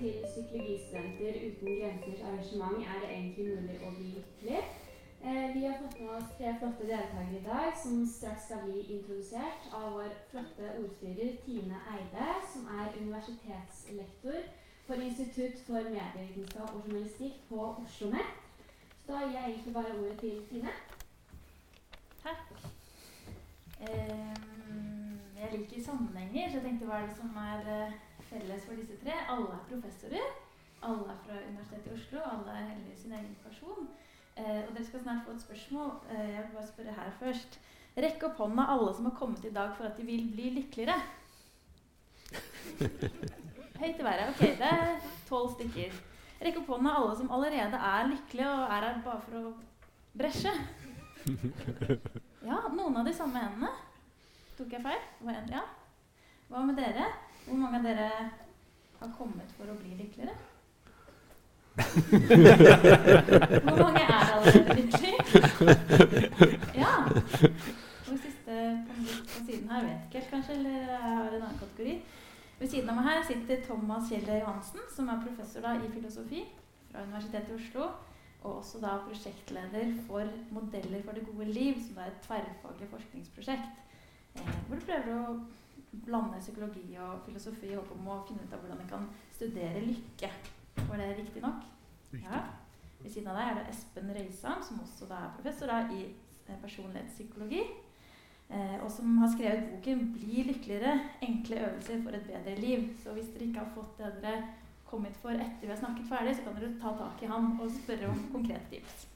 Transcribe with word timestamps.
Til 0.00 0.14
Psykologistudenter 0.24 1.32
uten 1.46 1.80
grensers 1.80 2.20
arrangement 2.28 2.78
Er 2.90 3.00
det 3.02 3.08
egentlig 3.16 3.44
mulig 3.48 3.74
å 3.84 3.90
bli 3.96 4.06
lykkelig? 4.14 4.60
Eh, 5.24 5.48
vi 5.54 5.64
har 5.66 5.76
fått 5.80 5.98
med 6.00 6.14
oss 6.14 6.30
tre 6.38 6.54
flotte 6.60 6.86
deltakere 6.88 7.36
i 7.40 7.42
dag 7.48 7.76
som 7.82 8.06
straks 8.08 8.46
skal 8.46 8.62
bli 8.64 8.86
introdusert 8.94 9.68
av 9.76 9.90
vår 9.98 10.16
flotte 10.30 10.72
ordstyrer 10.78 11.36
Tine 11.44 11.82
Eide, 11.92 12.30
som 12.52 12.72
er 12.78 12.96
universitetslektor 13.02 14.40
for 14.86 15.04
Institutt 15.08 15.60
for 15.68 15.92
medievitenskap 15.98 16.74
og 16.74 16.82
journalistikk 16.88 17.36
på 17.52 17.60
Oslo 17.66 17.84
OsloMet. 17.84 18.34
Så 19.04 19.12
da 19.12 19.24
gir 19.26 19.36
jeg 19.36 19.50
egentlig 19.50 19.74
bare 19.74 19.96
ordet 19.98 20.18
til 20.24 20.42
Tine. 20.48 20.76
Takk. 22.24 22.44
Um, 23.80 25.18
jeg 25.40 25.58
liker 25.58 25.84
sammenhenger, 25.84 26.48
så 26.48 26.56
jeg 26.56 26.70
tenkte 26.70 26.88
hva 26.88 27.02
er 27.02 27.10
det 27.10 27.20
som 27.20 27.36
er 27.50 27.74
uh, 27.76 28.00
felles 28.30 28.64
for 28.66 28.78
disse 28.78 28.96
tre? 29.02 29.16
Alle 29.28 29.50
er 29.56 29.66
professorer. 29.68 30.30
Alle 30.82 31.12
er 31.12 31.18
fra 31.24 31.38
Universitetet 31.48 31.90
i 31.90 31.96
Oslo. 31.98 32.22
Alle 32.32 32.56
er 32.56 32.68
heller 32.72 32.96
sin 32.96 33.12
egen 33.18 33.36
person. 33.44 33.88
Eh, 34.36 34.60
og 34.66 34.74
dere 34.74 34.86
skal 34.86 35.02
snart 35.04 35.24
få 35.26 35.34
et 35.36 35.42
spørsmål. 35.46 35.90
Eh, 36.10 36.28
jeg 36.34 36.44
vil 36.44 36.54
bare 36.54 36.66
spørre 36.66 36.98
her 36.98 37.10
først. 37.20 37.58
Rekk 38.00 38.22
opp 38.28 38.38
hånda 38.40 38.68
alle 38.72 38.92
som 38.96 39.08
har 39.10 39.16
kommet 39.18 39.44
i 39.44 39.52
dag 39.54 39.74
for 39.76 39.88
at 39.88 39.98
de 39.98 40.06
vil 40.06 40.28
bli 40.32 40.50
lykkeligere. 40.60 41.00
Høyt 43.80 43.98
i 44.00 44.06
været. 44.06 44.28
Ok, 44.28 44.40
det 44.62 44.70
er 44.70 44.94
tolv 45.28 45.50
stykker. 45.56 45.98
Rekk 46.40 46.62
opp 46.62 46.72
hånda 46.76 46.94
alle 46.96 47.16
som 47.18 47.32
allerede 47.34 47.82
er 47.90 48.08
lykkelige 48.14 48.48
og 48.48 48.64
er 48.76 48.86
her 48.86 49.02
bare 49.04 49.24
for 49.26 49.40
å 49.40 49.52
bresje. 50.16 50.54
Ja, 52.40 52.62
noen 52.72 52.96
av 52.96 53.04
de 53.04 53.12
samme 53.12 53.42
hendene. 53.42 53.74
Tok 54.56 54.72
jeg 54.72 54.84
feil? 54.84 55.02
Ja. 55.52 55.66
Hva 56.48 56.62
med 56.64 56.80
dere? 56.80 57.04
Hvor 57.50 57.58
mange 57.58 57.78
av 57.78 57.82
dere 57.82 58.10
har 59.00 59.08
kommet 59.18 59.50
for 59.58 59.66
å 59.66 59.74
bli 59.80 59.96
lykkeligere? 59.98 60.36
Hvor 63.64 63.80
mange 63.80 64.02
er 64.04 64.12
allerede 64.20 64.76
lykkelige? 64.78 65.18
Ja. 66.78 66.92
Og 68.06 68.18
siste 68.22 68.54
på, 68.86 68.94
på 69.02 69.40
siden 69.48 69.66
her 69.72 69.82
vet 69.88 70.04
ikke 70.06 70.20
helt, 70.20 70.30
kanskje, 70.30 70.52
eller 70.60 70.76
jeg 70.78 71.00
har 71.02 71.26
en 71.26 71.42
annen 71.42 71.58
kategori. 71.58 71.96
Ved 72.60 72.70
siden 72.70 72.92
av 72.92 73.00
meg 73.00 73.08
her 73.08 73.26
sitter 73.26 73.64
Thomas 73.66 74.06
Kjeller 74.12 74.44
Johansen, 74.44 74.86
som 74.94 75.10
er 75.10 75.24
professor 75.26 75.66
da, 75.66 75.74
i 75.74 75.90
filosofi 75.90 76.44
fra 76.92 77.02
Universitetet 77.08 77.50
i 77.50 77.58
Oslo 77.58 77.90
og 78.40 78.52
også 78.60 78.78
da 78.80 78.94
prosjektleder 79.04 79.90
for 80.06 80.28
Modeller 80.54 81.02
for 81.04 81.12
det 81.18 81.26
gode 81.26 81.50
liv, 81.50 81.74
som 81.86 81.98
er 81.98 82.08
et 82.08 82.22
tverrfaglig 82.24 82.88
forskningsprosjekt. 82.94 83.82
Eh, 84.38 84.54
hvor 84.68 84.78
du 84.78 84.86
prøver 84.86 85.10
å 85.18 85.34
blande 85.92 86.38
psykologi 86.40 86.96
og 87.02 87.24
filosofi 87.26 87.70
i 87.72 87.76
håp 87.76 87.90
om 87.96 88.08
å 88.08 88.22
finne 88.28 88.46
ut 88.46 88.54
av 88.54 88.62
hvordan 88.62 88.82
en 88.82 88.90
kan 88.90 89.06
studere 89.34 89.82
lykke. 89.84 90.30
Var 90.86 91.02
det 91.02 91.12
riktig 91.18 91.42
nok? 91.42 91.66
Ja. 92.22 92.44
Ved 93.00 93.12
siden 93.12 93.30
av 93.32 93.38
deg 93.38 93.50
er 93.50 93.58
det 93.58 93.68
Espen 93.72 94.10
Røisam, 94.14 94.62
som 94.62 94.82
også 94.84 95.08
da 95.10 95.24
er 95.24 95.36
professor 95.36 95.70
da, 95.70 95.82
i 95.94 96.02
eh, 96.06 96.58
personlighetspsykologi. 96.62 97.62
Eh, 98.50 98.76
og 98.84 98.90
som 98.90 99.18
har 99.22 99.30
skrevet 99.30 99.68
boken 99.70 100.08
'Bli 100.12 100.42
lykkeligere 100.48 100.98
enkle 101.22 101.60
øvelser 101.66 102.02
for 102.02 102.16
et 102.16 102.26
bedre 102.26 102.56
liv'. 102.56 102.88
Så 103.02 103.12
hvis 103.12 103.30
dere 103.34 103.46
ikke 103.46 103.64
har 103.64 103.72
fått 103.74 103.98
det 103.98 104.14
dere 104.22 104.48
kommet 104.84 105.16
for 105.22 105.30
etter 105.30 105.62
vi 105.62 105.72
har 105.72 105.78
snakket 105.78 106.08
ferdig, 106.08 106.36
så 106.36 106.42
kan 106.42 106.58
dere 106.58 106.80
ta 106.82 106.90
tak 106.98 107.22
i 107.22 107.30
han 107.30 107.60
og 107.60 107.70
spørre 107.70 108.08
om 108.10 108.28
konkrete 108.32 108.66
tips. 108.70 109.06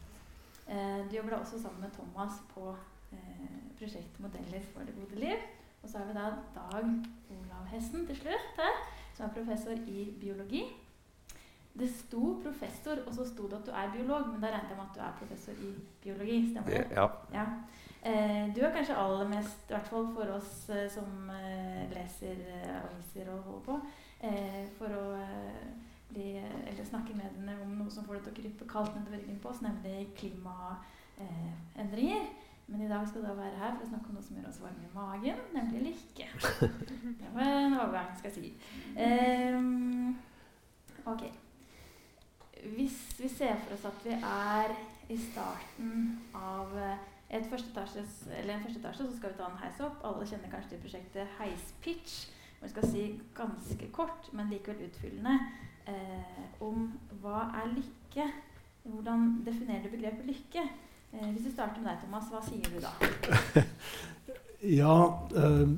Eh, 0.68 1.00
du 1.10 1.16
jobber 1.16 1.30
da 1.30 1.36
også 1.36 1.62
sammen 1.62 1.80
med 1.80 1.90
Thomas 1.90 2.40
på 2.54 2.76
eh, 3.12 3.58
prosjektet 3.78 4.20
'Modeller 4.20 4.62
for 4.72 4.80
det 4.80 4.94
gode 4.94 5.20
liv'. 5.20 5.44
Og 5.84 5.90
så 5.90 5.98
har 5.98 6.06
vi 6.08 6.14
da 6.16 6.20
Dag 6.54 6.84
Olav 7.30 7.66
Hessen 7.68 8.06
til 8.08 8.16
slutt 8.16 8.56
her, 8.56 8.72
som 9.14 9.26
er 9.26 9.34
professor 9.36 9.76
i 9.86 10.14
biologi. 10.20 10.62
Det 11.78 11.90
sto 11.90 12.40
professor, 12.42 12.96
og 13.06 13.14
så 13.14 13.24
sto 13.28 13.42
det 13.50 13.56
at 13.58 13.66
du 13.66 13.70
er 13.70 13.92
biolog, 13.92 14.28
men 14.32 14.40
da 14.40 14.46
regnet 14.46 14.70
jeg 14.70 14.78
med 14.78 14.86
at 14.86 14.94
du 14.96 15.00
er 15.00 15.12
professor 15.18 15.52
i 15.52 15.54
biologi. 16.02 16.50
Stemmer 16.50 16.70
det? 16.70 16.86
Ja. 16.96 17.06
ja. 17.34 17.44
Eh, 18.04 18.54
du 18.56 18.60
er 18.60 18.72
kanskje 18.72 18.96
aller 18.96 19.28
mest, 19.28 19.58
i 19.68 19.72
hvert 19.74 19.88
fall 19.88 20.14
for 20.14 20.24
oss 20.38 20.70
eh, 20.70 20.90
som 20.92 21.30
eh, 21.34 21.92
leser 21.92 22.36
aviser 22.78 23.28
og 23.32 23.42
holder 23.48 23.64
på, 23.68 23.74
for 24.78 24.88
å 24.96 25.04
bli, 26.08 26.28
eller 26.40 26.84
snakke 26.88 27.12
med 27.16 27.24
henne 27.26 27.54
om 27.60 27.70
noe 27.76 27.90
som 27.92 28.04
får 28.06 28.14
det 28.14 28.22
til 28.24 28.32
å 28.32 28.38
krype 28.38 28.64
kaldt 28.70 28.94
nedover 28.96 29.18
ryggen 29.20 29.42
på 29.42 29.48
oss, 29.50 29.60
nemlig 29.60 30.14
klimaendringer. 30.16 32.22
Men 32.66 32.82
i 32.82 32.88
dag 32.88 33.08
skal 33.08 33.22
du 33.22 33.28
være 33.28 33.58
her 33.60 33.74
for 33.76 33.84
å 33.84 33.88
snakke 33.90 34.10
om 34.10 34.18
noe 34.18 34.24
som 34.24 34.36
gjør 34.38 34.48
oss 34.48 34.60
varme 34.62 34.86
i 34.86 34.92
magen, 34.94 35.40
nemlig 35.52 35.82
lykke. 35.90 36.28
Det 37.20 37.32
var 37.34 37.50
en 37.50 37.78
overgang, 37.78 38.12
skal 38.18 38.30
jeg 38.30 38.36
si. 38.38 38.52
Um, 38.96 40.14
ok. 41.12 41.26
Hvis 42.76 43.00
vi 43.20 43.28
ser 43.28 43.58
for 43.64 43.76
oss 43.76 43.88
at 43.90 44.06
vi 44.06 44.16
er 44.16 44.72
i 45.12 45.18
starten 45.20 45.98
av 46.34 46.72
et 47.34 47.50
første 47.50 47.68
etasjes, 47.74 48.22
eller 48.38 48.54
en 48.54 48.64
første 48.64 48.80
etasje, 48.80 49.10
så 49.10 49.18
skal 49.18 49.34
vi 49.34 49.42
ta 49.42 49.50
en 49.50 49.60
heis 49.60 49.84
opp. 49.84 50.00
Alle 50.08 50.28
kjenner 50.30 50.52
kanskje 50.52 50.72
til 50.74 50.82
prosjektet 50.86 51.36
Heispitch 51.36 52.24
vi 52.64 52.70
skal 52.72 52.86
si 52.88 53.02
ganske 53.36 53.86
kort, 53.92 54.30
men 54.32 54.48
likevel 54.48 54.86
utfyllende, 54.86 55.34
eh, 55.86 56.62
om 56.64 56.86
hva 57.20 57.50
er 57.60 57.74
lykke? 57.74 58.24
Hvordan 58.84 59.42
definerer 59.44 59.82
du 59.82 59.90
begrepet 59.92 60.26
lykke? 60.26 60.62
Eh, 61.14 61.30
hvis 61.30 61.46
vi 61.46 61.52
starter 61.52 61.82
med 61.82 61.92
deg, 61.92 62.00
Thomas, 62.02 62.30
hva 62.32 62.40
sier 62.42 62.70
du 62.72 62.80
da? 62.82 63.62
ja, 64.80 64.96
eh, 65.38 65.68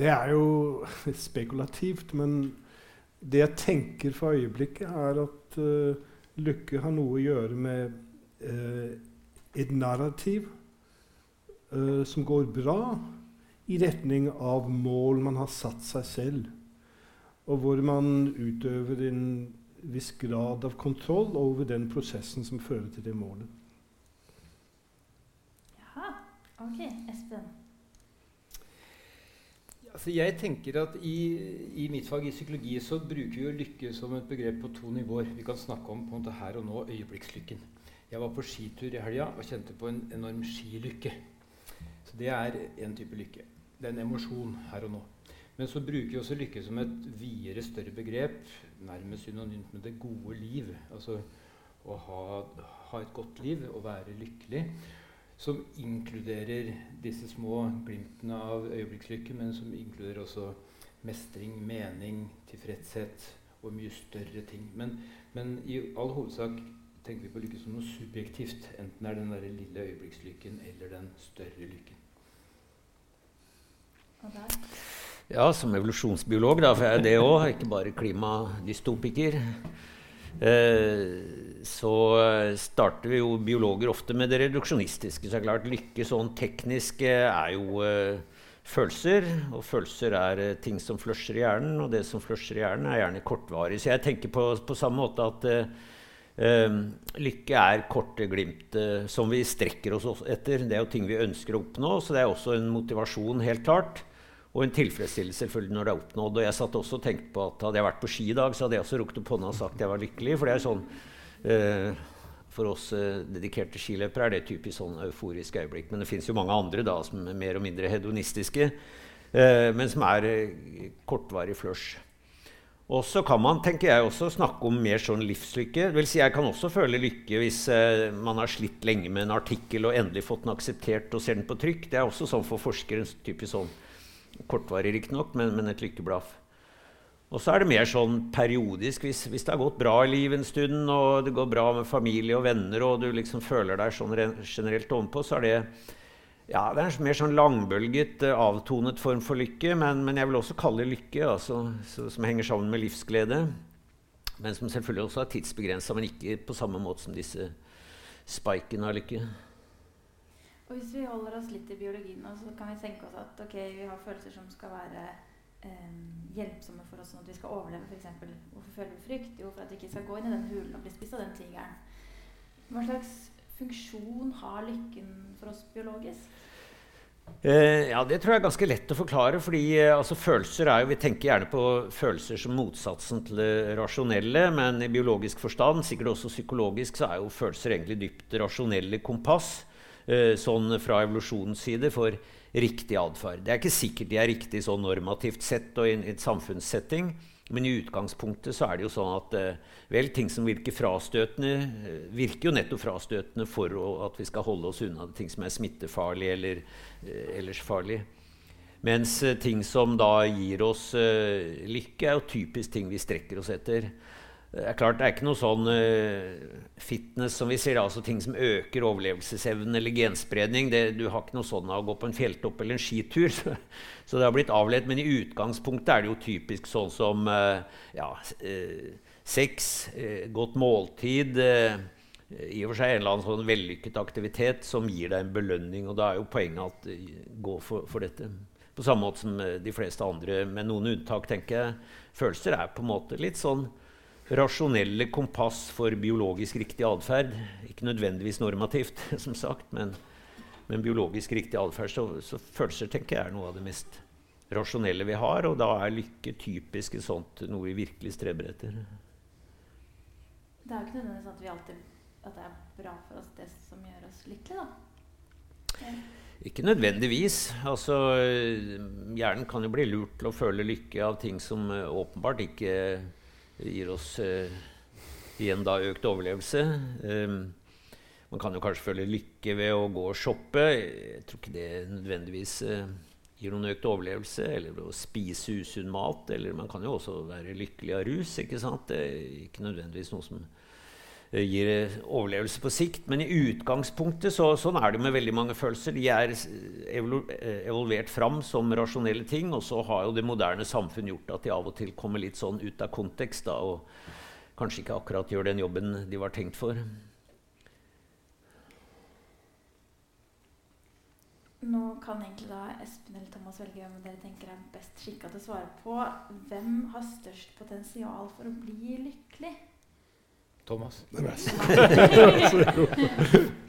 det 0.00 0.08
er 0.08 0.32
jo 0.32 0.46
spekulativt, 1.26 2.14
men 2.16 2.38
det 3.20 3.42
jeg 3.42 3.58
tenker 3.60 4.16
for 4.16 4.38
øyeblikket, 4.38 4.88
er 4.88 5.20
at 5.26 5.58
uh, 5.60 5.92
lykke 6.42 6.80
har 6.82 6.94
noe 6.94 7.18
å 7.18 7.22
gjøre 7.22 7.58
med 7.68 8.00
et 9.54 9.70
narrativ 9.70 10.48
som 11.70 12.24
går 12.26 12.48
bra, 12.50 12.96
i 13.70 13.78
retning 13.78 14.26
av 14.32 14.66
mål 14.66 15.22
man 15.22 15.38
har 15.38 15.52
satt 15.54 15.84
seg 15.86 16.08
selv, 16.08 16.48
og 17.46 17.62
hvor 17.62 17.84
man 17.86 18.32
utøver 18.34 19.04
en 19.06 19.22
viss 19.94 20.10
grad 20.18 20.66
av 20.66 20.74
kontroll 20.80 21.30
over 21.38 21.70
den 21.70 21.86
prosessen 21.92 22.42
som 22.42 22.58
fører 22.58 22.90
til 22.96 23.06
det 23.06 23.14
målet. 23.14 23.61
Ok. 26.62 26.80
Espen? 27.12 27.50
Altså 29.92 30.10
jeg 30.14 30.38
tenker 30.40 30.78
at 30.80 30.94
i, 31.04 31.16
i, 31.84 31.88
mitt 31.92 32.08
fag 32.08 32.24
i 32.24 32.32
psykologi 32.32 32.78
så 32.80 32.96
bruker 33.02 33.50
vi 33.50 33.56
lykke 33.58 33.92
som 33.92 34.14
et 34.16 34.28
begrep 34.28 34.62
på 34.62 34.72
to 34.80 34.90
nivåer. 34.94 35.34
Vi 35.36 35.44
kan 35.44 35.58
snakke 35.60 35.92
om 35.92 36.06
på 36.06 36.16
en 36.16 36.22
måte 36.22 36.36
her 36.38 36.56
og 36.60 36.68
nå 36.68 36.86
øyeblikkslykken. 36.88 37.60
Jeg 38.12 38.20
var 38.20 38.32
på 38.32 38.44
skitur 38.44 38.92
i 38.92 39.02
helga 39.04 39.30
og 39.36 39.44
kjente 39.44 39.76
på 39.76 39.92
en 39.92 40.04
enorm 40.14 40.44
skilykke. 40.44 41.12
Så 42.08 42.16
det 42.20 42.32
er 42.32 42.56
en 42.84 42.96
type 42.96 43.16
lykke 43.16 43.52
det 43.82 43.90
er 43.90 43.96
en 43.96 44.04
emosjon 44.04 44.54
her 44.70 44.84
og 44.86 44.94
nå. 44.94 45.00
Men 45.58 45.68
så 45.68 45.80
bruker 45.82 46.10
vi 46.12 46.18
også 46.20 46.36
lykke 46.38 46.62
som 46.62 46.78
et 46.78 46.92
videre, 47.18 47.62
større 47.66 47.90
begrep, 47.94 48.36
nærmest 48.86 49.26
synonymt 49.26 49.72
med 49.74 49.82
det 49.82 49.96
gode 50.00 50.36
liv. 50.38 50.70
Altså 50.94 51.18
å 51.82 51.96
ha, 52.06 52.20
ha 52.92 53.00
et 53.02 53.10
godt 53.14 53.42
liv, 53.42 53.64
å 53.66 53.82
være 53.82 54.14
lykkelig. 54.20 54.62
Som 55.36 55.64
inkluderer 55.78 56.72
disse 57.02 57.28
små 57.28 57.64
glimtene 57.86 58.36
av 58.38 58.68
øyeblikkslykke, 58.70 59.34
men 59.34 59.54
som 59.54 59.72
inkluderer 59.74 60.22
også 60.22 60.52
mestring, 61.02 61.56
mening, 61.66 62.28
tilfredshet 62.50 63.26
og 63.62 63.74
mye 63.74 63.90
større 63.90 64.44
ting. 64.46 64.68
Men, 64.78 64.98
men 65.34 65.56
i 65.66 65.80
all 65.98 66.14
hovedsak 66.14 66.60
tenker 67.06 67.26
vi 67.26 67.32
på 67.34 67.42
lykke 67.42 67.58
som 67.58 67.74
noe 67.74 67.86
subjektivt. 67.86 68.68
Enten 68.78 69.06
er 69.06 69.18
den 69.18 69.32
der 69.34 69.48
lille 69.48 69.88
øyeblikkslykken 69.88 70.60
eller 70.68 70.94
den 70.96 71.10
større 71.18 71.66
lykken. 71.66 71.98
Ja, 75.30 75.48
som 75.52 75.74
evolusjonsbiolog, 75.74 76.62
da, 76.62 76.70
for 76.76 76.86
jeg 76.86 76.98
er 77.00 77.02
det 77.02 77.16
òg, 77.18 77.48
ikke 77.50 77.70
bare 77.70 77.94
klimadystopiker. 77.96 79.38
Eh, 80.40 81.62
så 81.66 81.94
starter 82.58 83.12
vi 83.12 83.20
jo 83.20 83.36
biologer 83.38 83.90
ofte 83.92 84.16
med 84.16 84.32
det 84.32 84.40
reduksjonistiske. 84.46 85.28
Så 85.28 85.34
det 85.36 85.42
er 85.42 85.48
klart 85.48 85.68
lykke 85.68 86.06
sånn 86.08 86.32
teknisk 86.38 87.04
er 87.06 87.52
jo 87.54 87.82
eh, 87.86 88.22
følelser. 88.62 89.26
Og 89.52 89.64
følelser 89.66 90.16
er 90.16 90.42
eh, 90.42 90.58
ting 90.62 90.78
som 90.82 91.00
flusher 91.00 91.38
i 91.38 91.44
hjernen, 91.44 91.80
og 91.82 91.90
det 91.94 92.04
som 92.08 92.22
flusher 92.22 92.60
i 92.60 92.64
hjernen, 92.64 92.90
er 92.90 93.02
gjerne 93.04 93.24
kortvarig. 93.26 93.80
Så 93.82 93.92
jeg 93.92 94.04
tenker 94.04 94.32
på, 94.32 94.46
på 94.66 94.78
samme 94.78 95.02
måte 95.02 95.26
at 95.26 95.48
uh, 96.42 96.78
lykke 97.20 97.58
er 97.58 97.84
korte 97.92 98.28
glimt 98.30 98.78
uh, 98.78 99.04
som 99.10 99.30
vi 99.32 99.42
strekker 99.46 99.98
oss 99.98 100.24
etter. 100.30 100.66
Det 100.68 100.78
er 100.78 100.84
jo 100.84 100.92
ting 100.94 101.08
vi 101.10 101.20
ønsker 101.20 101.56
å 101.56 101.62
oppnå, 101.64 101.98
så 102.00 102.16
det 102.16 102.22
er 102.22 102.30
også 102.30 102.56
en 102.56 102.70
motivasjon, 102.72 103.44
helt 103.44 103.66
klart. 103.66 104.04
Og 104.52 104.66
en 104.66 104.72
tilfredsstillelse 104.76 105.46
selvfølgelig 105.46 105.72
når 105.72 105.86
det 105.86 105.92
er 105.92 106.00
oppnådd. 106.00 106.38
Og 106.38 106.44
jeg 106.44 106.56
satt 106.58 106.74
også 106.76 106.98
og 106.98 107.04
tenkte 107.06 107.30
på 107.32 107.44
at 107.48 107.62
hadde 107.66 107.80
jeg 107.80 107.86
vært 107.88 108.02
på 108.02 108.10
ski 108.14 108.26
i 108.28 108.36
dag, 108.36 108.54
så 108.54 108.66
hadde 108.66 108.76
jeg 108.76 108.84
også 108.84 109.00
rukket 109.00 109.20
opp 109.22 109.32
hånda 109.32 109.48
og 109.48 109.56
sagt 109.56 109.78
at 109.78 109.84
jeg 109.84 109.92
var 109.92 110.02
lykkelig. 110.02 110.34
For 110.38 110.48
det 110.48 110.54
er 110.56 110.64
sånn 110.66 110.82
eh, 111.54 112.02
For 112.52 112.68
oss 112.74 112.90
eh, 112.96 113.22
dedikerte 113.32 113.80
skiløpere 113.80 114.28
er 114.28 114.34
det 114.36 114.44
typisk 114.50 114.82
sånn 114.82 114.98
euforisk 115.06 115.56
øyeblikk. 115.62 115.88
Men 115.92 116.04
det 116.04 116.10
fins 116.10 116.28
jo 116.28 116.36
mange 116.36 116.52
andre 116.52 116.84
da 116.84 116.98
som 117.06 117.24
er 117.24 117.38
mer 117.38 117.56
og 117.56 117.64
mindre 117.64 117.88
hedonistiske, 117.88 118.68
eh, 119.32 119.68
men 119.72 119.88
som 119.88 120.04
er 120.10 120.28
eh, 120.28 120.90
kortvarig 121.08 121.56
flush. 121.56 121.96
Og 122.92 123.06
så 123.08 123.22
kan 123.24 123.40
man 123.40 123.62
tenker 123.64 123.88
jeg, 123.88 124.04
også 124.04 124.28
snakke 124.34 124.68
om 124.68 124.76
mer 124.84 125.00
sånn 125.00 125.22
livslykke. 125.24 125.86
Det 125.88 125.96
vil 125.96 126.08
si, 126.10 126.18
jeg 126.20 126.34
kan 126.34 126.44
også 126.44 126.68
føle 126.74 127.00
lykke 127.00 127.40
hvis 127.40 127.62
eh, 127.72 128.10
man 128.12 128.36
har 128.42 128.52
slitt 128.52 128.84
lenge 128.84 129.08
med 129.08 129.24
en 129.24 129.38
artikkel 129.38 129.88
og 129.88 129.96
endelig 129.96 130.26
fått 130.26 130.44
den 130.44 130.52
akseptert 130.52 131.14
og 131.16 131.24
ser 131.24 131.38
den 131.38 131.48
på 131.48 131.56
trykk. 131.62 131.88
Det 131.88 132.02
er 132.02 132.04
også 132.04 132.28
sånn 132.28 132.44
for 132.44 132.60
forskere. 132.60 133.08
typisk 133.24 133.54
sånn 133.54 133.72
Kortvarig 134.50 134.94
riktignok, 134.96 135.36
men, 135.38 135.54
men 135.56 135.70
et 135.72 135.82
lykkeblaff. 135.84 136.38
Og 137.32 137.40
så 137.40 137.54
er 137.54 137.62
det 137.62 137.70
mer 137.70 137.88
sånn 137.88 138.18
periodisk. 138.34 139.06
Hvis, 139.08 139.24
hvis, 139.32 139.46
det 139.46 139.54
har 139.54 139.62
gått 139.62 139.80
bra 139.80 139.94
i 140.04 140.10
livet 140.12 140.40
en 140.40 140.44
stund, 140.44 140.84
og 140.92 141.24
det 141.24 141.32
går 141.36 141.48
bra 141.48 141.64
med 141.78 141.88
familie 141.88 142.36
og 142.36 142.44
venner, 142.44 142.84
og 142.84 143.00
du 143.00 143.08
liksom 143.08 143.40
føler 143.44 143.80
deg 143.80 143.94
sånn 143.96 144.12
generelt 144.44 144.92
ovenpå, 144.92 145.24
så 145.24 145.38
er 145.38 145.46
det 145.46 145.56
ja, 146.50 146.66
det 146.74 146.82
er 146.82 146.90
en 146.90 147.06
mer 147.06 147.16
sånn 147.16 147.36
langbølget, 147.38 148.24
eh, 148.26 148.36
avtonet 148.36 149.00
form 149.00 149.22
for 149.24 149.40
lykke. 149.40 149.76
Men, 149.78 150.02
men 150.04 150.18
jeg 150.20 150.28
vil 150.28 150.40
også 150.42 150.58
kalle 150.60 150.84
det 150.84 150.90
lykke, 150.90 151.22
altså, 151.30 151.62
som 151.88 152.26
henger 152.28 152.50
sammen 152.50 152.68
med 152.72 152.82
livsglede. 152.82 153.38
Men 154.42 154.58
som 154.58 154.68
selvfølgelig 154.68 155.06
også 155.06 155.22
er 155.22 155.30
tidsbegrensa, 155.32 155.96
men 155.96 156.10
ikke 156.10 156.36
på 156.48 156.56
samme 156.58 156.82
måte 156.82 157.06
som 157.06 157.16
disse 157.16 157.48
spikene 158.28 158.90
av 158.90 158.98
lykke. 158.98 159.22
Og 160.72 160.78
Hvis 160.78 160.94
vi 160.96 161.02
holder 161.04 161.34
oss 161.36 161.50
litt 161.52 161.68
i 161.68 161.76
biologien, 161.76 162.24
så 162.24 162.52
kan 162.56 162.70
vi 162.72 162.78
tenke 162.80 163.04
oss 163.04 163.16
at 163.20 163.40
okay, 163.44 163.74
vi 163.76 163.84
har 163.84 163.98
følelser 164.06 164.32
som 164.32 164.46
skal 164.48 164.70
være 164.72 165.02
eh, 165.68 165.96
hjelpsomme 166.32 166.86
for 166.88 167.02
oss 167.02 167.10
sånn 167.12 167.20
at 167.20 167.28
vi 167.28 167.34
skal 167.36 167.52
overleve. 167.58 167.90
Eksempel. 167.92 168.30
Hvorfor 168.54 168.78
føler 168.78 168.94
vi 168.94 169.02
frykt? 169.04 169.34
Jo, 169.42 169.50
for 169.52 169.66
at 169.66 169.68
vi 169.68 169.76
ikke 169.76 169.90
skal 169.92 170.06
gå 170.08 170.16
inn 170.16 170.30
i 170.30 170.32
den 170.32 170.46
hulen 170.48 170.70
og 170.78 170.80
bli 170.86 170.92
spist 170.94 171.12
av 171.12 171.20
den 171.20 171.34
tigeren. 171.36 171.74
Hva 172.70 172.86
slags 172.86 173.10
funksjon 173.58 174.30
har 174.38 174.64
lykken 174.64 175.10
for 175.42 175.50
oss 175.52 175.60
biologisk? 175.74 176.30
Eh, 177.44 177.90
ja, 177.90 178.00
Det 178.08 178.22
tror 178.22 178.32
jeg 178.32 178.40
er 178.40 178.46
ganske 178.46 178.68
lett 178.70 178.94
å 178.94 178.96
forklare. 178.96 179.42
fordi 179.44 179.60
eh, 179.76 179.92
altså, 179.92 180.16
følelser 180.16 180.70
er 180.72 180.86
jo, 180.86 180.88
Vi 180.94 180.98
tenker 181.04 181.28
gjerne 181.28 181.50
på 181.52 181.66
følelser 181.92 182.40
som 182.40 182.56
motsatsen 182.56 183.20
til 183.28 183.42
det 183.44 183.76
rasjonelle. 183.76 184.46
Men 184.56 184.80
i 184.80 184.88
biologisk 184.88 185.44
forstand, 185.44 185.84
sikkert 185.84 186.14
også 186.14 186.32
psykologisk, 186.32 186.96
så 186.96 187.10
er 187.10 187.20
jo 187.20 187.28
følelser 187.28 187.76
egentlig 187.76 188.00
dypt 188.06 188.40
rasjonelle 188.40 189.02
kompass. 189.04 189.66
Eh, 190.06 190.34
sånn 190.40 190.72
fra 190.82 191.02
evolusjonens 191.04 191.60
side 191.62 191.92
for 191.94 192.16
riktig 192.52 192.96
atferd. 192.98 193.44
Det 193.46 193.52
er 193.52 193.60
ikke 193.60 193.72
sikkert 193.72 194.10
de 194.10 194.18
er 194.18 194.30
riktig 194.32 194.64
sånn 194.66 194.82
normativt 194.82 195.44
sett 195.46 195.78
og 195.78 195.86
i 195.88 195.94
en 195.94 196.18
samfunnssetting. 196.18 197.12
Men 197.52 197.66
i 197.68 197.74
utgangspunktet 197.82 198.56
så 198.56 198.68
er 198.70 198.78
det 198.78 198.86
jo 198.86 198.92
sånn 198.94 199.12
at 199.12 199.34
eh, 199.36 199.78
vel, 199.92 200.08
ting 200.14 200.30
som 200.32 200.46
virker 200.48 200.74
frastøtende, 200.74 201.52
eh, 201.84 202.00
virker 202.16 202.48
jo 202.48 202.54
nettopp 202.56 202.80
frastøtende 202.80 203.46
for 203.50 203.74
å, 203.76 203.86
at 204.06 204.16
vi 204.18 204.26
skal 204.28 204.46
holde 204.46 204.70
oss 204.70 204.80
unna 204.86 205.08
ting 205.16 205.28
som 205.30 205.44
er 205.44 205.52
smittefarlige 205.52 206.36
eller 206.38 206.62
eh, 206.62 207.36
ellers 207.38 207.60
farlig. 207.62 208.00
Mens 208.82 209.20
ting 209.38 209.60
som 209.62 209.94
da 210.00 210.24
gir 210.26 210.64
oss 210.66 210.88
eh, 210.98 211.62
lykke, 211.68 212.08
er 212.08 212.16
jo 212.16 212.26
typisk 212.30 212.72
ting 212.74 212.88
vi 212.90 212.98
strekker 212.98 213.42
oss 213.42 213.52
etter. 213.54 213.90
Det 214.52 214.66
er 214.68 214.74
klart, 214.76 214.98
det 215.00 215.06
er 215.06 215.14
ikke 215.14 215.24
noe 215.24 215.38
sånn 215.40 215.64
uh, 215.64 216.56
fitness 216.76 217.38
som 217.40 217.48
vi 217.48 217.56
sier, 217.56 217.78
altså 217.80 218.02
ting 218.04 218.18
som 218.20 218.34
øker 218.36 218.84
overlevelsesevnen 218.84 219.78
eller 219.78 219.94
genspredning. 219.96 220.68
Det, 220.68 220.82
du 220.98 221.06
har 221.08 221.24
ikke 221.24 221.38
noe 221.38 221.48
sånn 221.48 221.72
av 221.72 221.80
å 221.80 221.86
gå 221.86 221.94
på 222.02 222.10
en 222.10 222.18
fjelltopp 222.18 222.60
eller 222.60 222.76
en 222.76 222.82
skitur. 222.84 223.32
Så, 223.38 223.54
så 224.04 224.20
det 224.20 224.26
har 224.28 224.36
blitt 224.36 224.52
avledt. 224.52 224.90
Men 224.90 225.00
i 225.00 225.08
utgangspunktet 225.22 225.94
er 225.94 226.04
det 226.04 226.12
jo 226.12 226.18
typisk 226.20 226.68
sånn 226.68 226.92
som 226.92 227.24
uh, 227.32 227.64
ja, 227.96 228.10
uh, 228.44 229.16
sex, 229.24 229.72
godt 230.34 230.56
måltid 230.58 231.38
I 231.38 232.64
og 232.66 232.72
for 232.72 232.76
seg 232.76 232.90
en 232.90 232.96
eller 232.98 233.12
annen 233.12 233.24
sånn 233.24 233.44
vellykket 233.46 234.00
aktivitet 234.02 234.66
som 234.68 234.88
gir 234.90 235.14
deg 235.14 235.22
en 235.22 235.32
belønning. 235.32 235.88
Og 235.88 235.96
da 235.96 236.10
er 236.10 236.20
jo 236.20 236.28
poenget 236.28 236.66
at 236.66 236.90
gå 237.46 237.60
for, 237.64 237.88
for 237.88 238.04
dette. 238.04 238.28
På 238.76 238.84
samme 238.84 239.06
måte 239.06 239.24
som 239.24 239.38
de 239.40 239.72
fleste 239.72 240.04
andre, 240.04 240.42
med 240.44 240.68
noen 240.68 240.92
unntak, 240.92 241.30
tenker 241.30 241.56
jeg. 241.56 241.94
Følelser 242.18 242.58
er 242.58 242.74
på 242.74 242.84
en 242.84 242.92
måte 242.92 243.16
litt 243.20 243.40
sånn 243.40 243.70
rasjonelle 244.30 245.08
kompass 245.10 245.66
for 245.74 245.94
biologisk 245.98 246.56
riktig 246.62 246.86
atferd. 246.86 247.34
Ikke 247.68 247.86
nødvendigvis 247.88 248.40
normativt, 248.40 249.00
som 249.24 249.34
sagt, 249.34 249.66
men, 249.74 249.94
men 250.68 250.84
biologisk 250.84 251.32
riktig 251.32 251.60
atferd. 251.60 251.90
Så, 251.90 252.06
så, 252.24 252.40
følelser 252.54 252.90
tenker 252.92 253.18
jeg 253.18 253.30
er 253.30 253.36
noe 253.36 253.50
av 253.50 253.58
det 253.58 253.66
mest 253.66 254.00
rasjonelle 254.52 255.06
vi 255.08 255.16
har, 255.16 255.48
og 255.48 255.56
da 255.60 255.70
er 255.80 255.94
lykke 255.96 256.36
typisk 256.40 256.98
sånt 257.00 257.44
noe 257.48 257.70
vi 257.70 257.78
virkelig 257.86 258.14
streber 258.18 258.50
etter. 258.52 258.76
Det 260.62 260.76
er 260.76 260.82
jo 260.82 260.88
ikke 260.90 261.02
nødvendigvis 261.02 261.32
at, 261.32 261.40
vi 261.40 261.52
alltid, 261.52 261.84
at 262.22 262.34
det 262.36 262.44
er 262.46 262.56
bra 262.78 262.96
for 263.08 263.22
oss, 263.22 263.30
det 263.38 263.48
som 263.68 263.86
gjør 263.88 264.08
oss 264.08 264.26
lykkelige, 264.28 264.66
da. 264.66 265.92
Ikke 266.42 266.64
nødvendigvis. 266.66 267.36
Altså, 267.70 267.96
hjernen 269.16 269.46
kan 269.48 269.62
jo 269.62 269.70
bli 269.72 269.86
lurt 269.86 270.16
til 270.18 270.28
å 270.28 270.34
føle 270.34 270.66
lykke 270.66 271.02
av 271.06 271.18
ting 271.22 271.38
som 271.42 271.68
uh, 271.70 271.86
åpenbart 271.86 272.42
ikke 272.44 272.72
gir 273.64 273.90
oss 273.92 274.16
eh, 274.22 274.52
igjen 275.42 275.64
da 275.66 275.78
økt 275.82 276.06
overlevelse. 276.08 276.62
Um, 277.04 277.38
man 278.32 278.40
kan 278.40 278.54
jo 278.56 278.62
kanskje 278.64 278.86
føle 278.86 279.06
lykke 279.08 279.56
ved 279.58 279.72
å 279.76 279.88
gå 279.92 280.04
og 280.10 280.18
shoppe. 280.18 280.66
Jeg 280.72 281.24
tror 281.28 281.40
ikke 281.40 281.54
det 281.54 281.68
nødvendigvis 281.90 282.54
uh, 282.64 282.86
gir 283.40 283.54
noen 283.54 283.72
økt 283.72 283.88
overlevelse. 283.88 284.48
Eller 284.56 284.78
å 284.80 284.94
spise 284.96 285.58
usunn 285.60 285.92
mat. 285.92 286.32
Eller 286.34 286.56
man 286.56 286.70
kan 286.72 286.84
jo 286.84 286.96
også 286.96 287.18
være 287.28 287.56
lykkelig 287.58 287.96
av 287.98 288.06
rus. 288.08 288.38
ikke 288.42 288.60
sant? 288.62 288.88
Det 288.90 289.00
er 289.02 289.46
ikke 289.46 289.66
nødvendigvis 289.66 290.14
noe 290.14 290.26
som 290.26 290.42
gir 291.32 291.94
overlevelse 292.04 292.60
på 292.60 292.70
sikt. 292.72 293.06
Men 293.08 293.22
i 293.24 293.28
utgangspunktet 293.48 294.34
så, 294.34 294.50
sånn 294.60 294.76
er 294.80 294.92
det 294.92 295.00
med 295.00 295.14
veldig 295.14 295.34
mange 295.36 295.56
følelser. 295.56 295.96
De 295.96 296.04
er 296.12 296.34
evolvert 296.92 298.12
fram 298.12 298.42
som 298.44 298.72
rasjonelle 298.76 299.24
ting, 299.28 299.54
og 299.56 299.64
så 299.64 299.80
har 299.88 300.08
jo 300.08 300.16
det 300.16 300.26
moderne 300.28 300.66
samfunn 300.68 301.08
gjort 301.14 301.32
at 301.38 301.46
de 301.46 301.54
av 301.54 301.70
og 301.72 301.78
til 301.78 301.94
kommer 301.96 302.20
litt 302.20 302.40
sånn 302.40 302.60
ut 302.60 302.84
av 302.84 302.92
kontekst 302.92 303.48
da, 303.48 303.56
og 303.56 303.88
kanskje 304.60 304.84
ikke 304.84 304.98
akkurat 305.00 305.32
gjør 305.32 305.48
den 305.48 305.64
jobben 305.64 305.96
de 306.10 306.20
var 306.20 306.36
tenkt 306.36 306.58
for. 306.58 306.76
Nå 311.62 311.82
kan 312.02 312.18
egentlig 312.18 312.48
da 312.50 312.72
Espen 312.82 313.14
eller 313.14 313.28
Thomas 313.30 313.60
velge 313.62 313.78
hvem 313.78 314.00
dere 314.02 314.18
tenker 314.18 314.50
er 314.50 314.62
best 314.74 314.98
skikka 314.98 315.28
til 315.30 315.38
å 315.38 315.44
svare 315.44 315.68
på. 315.84 315.94
Hvem 316.50 316.88
har 316.90 317.04
størst 317.06 317.54
potensial 317.54 318.32
for 318.34 318.50
å 318.50 318.56
bli 318.64 318.96
lykkelig? 319.06 319.52
Thomas. 320.66 321.06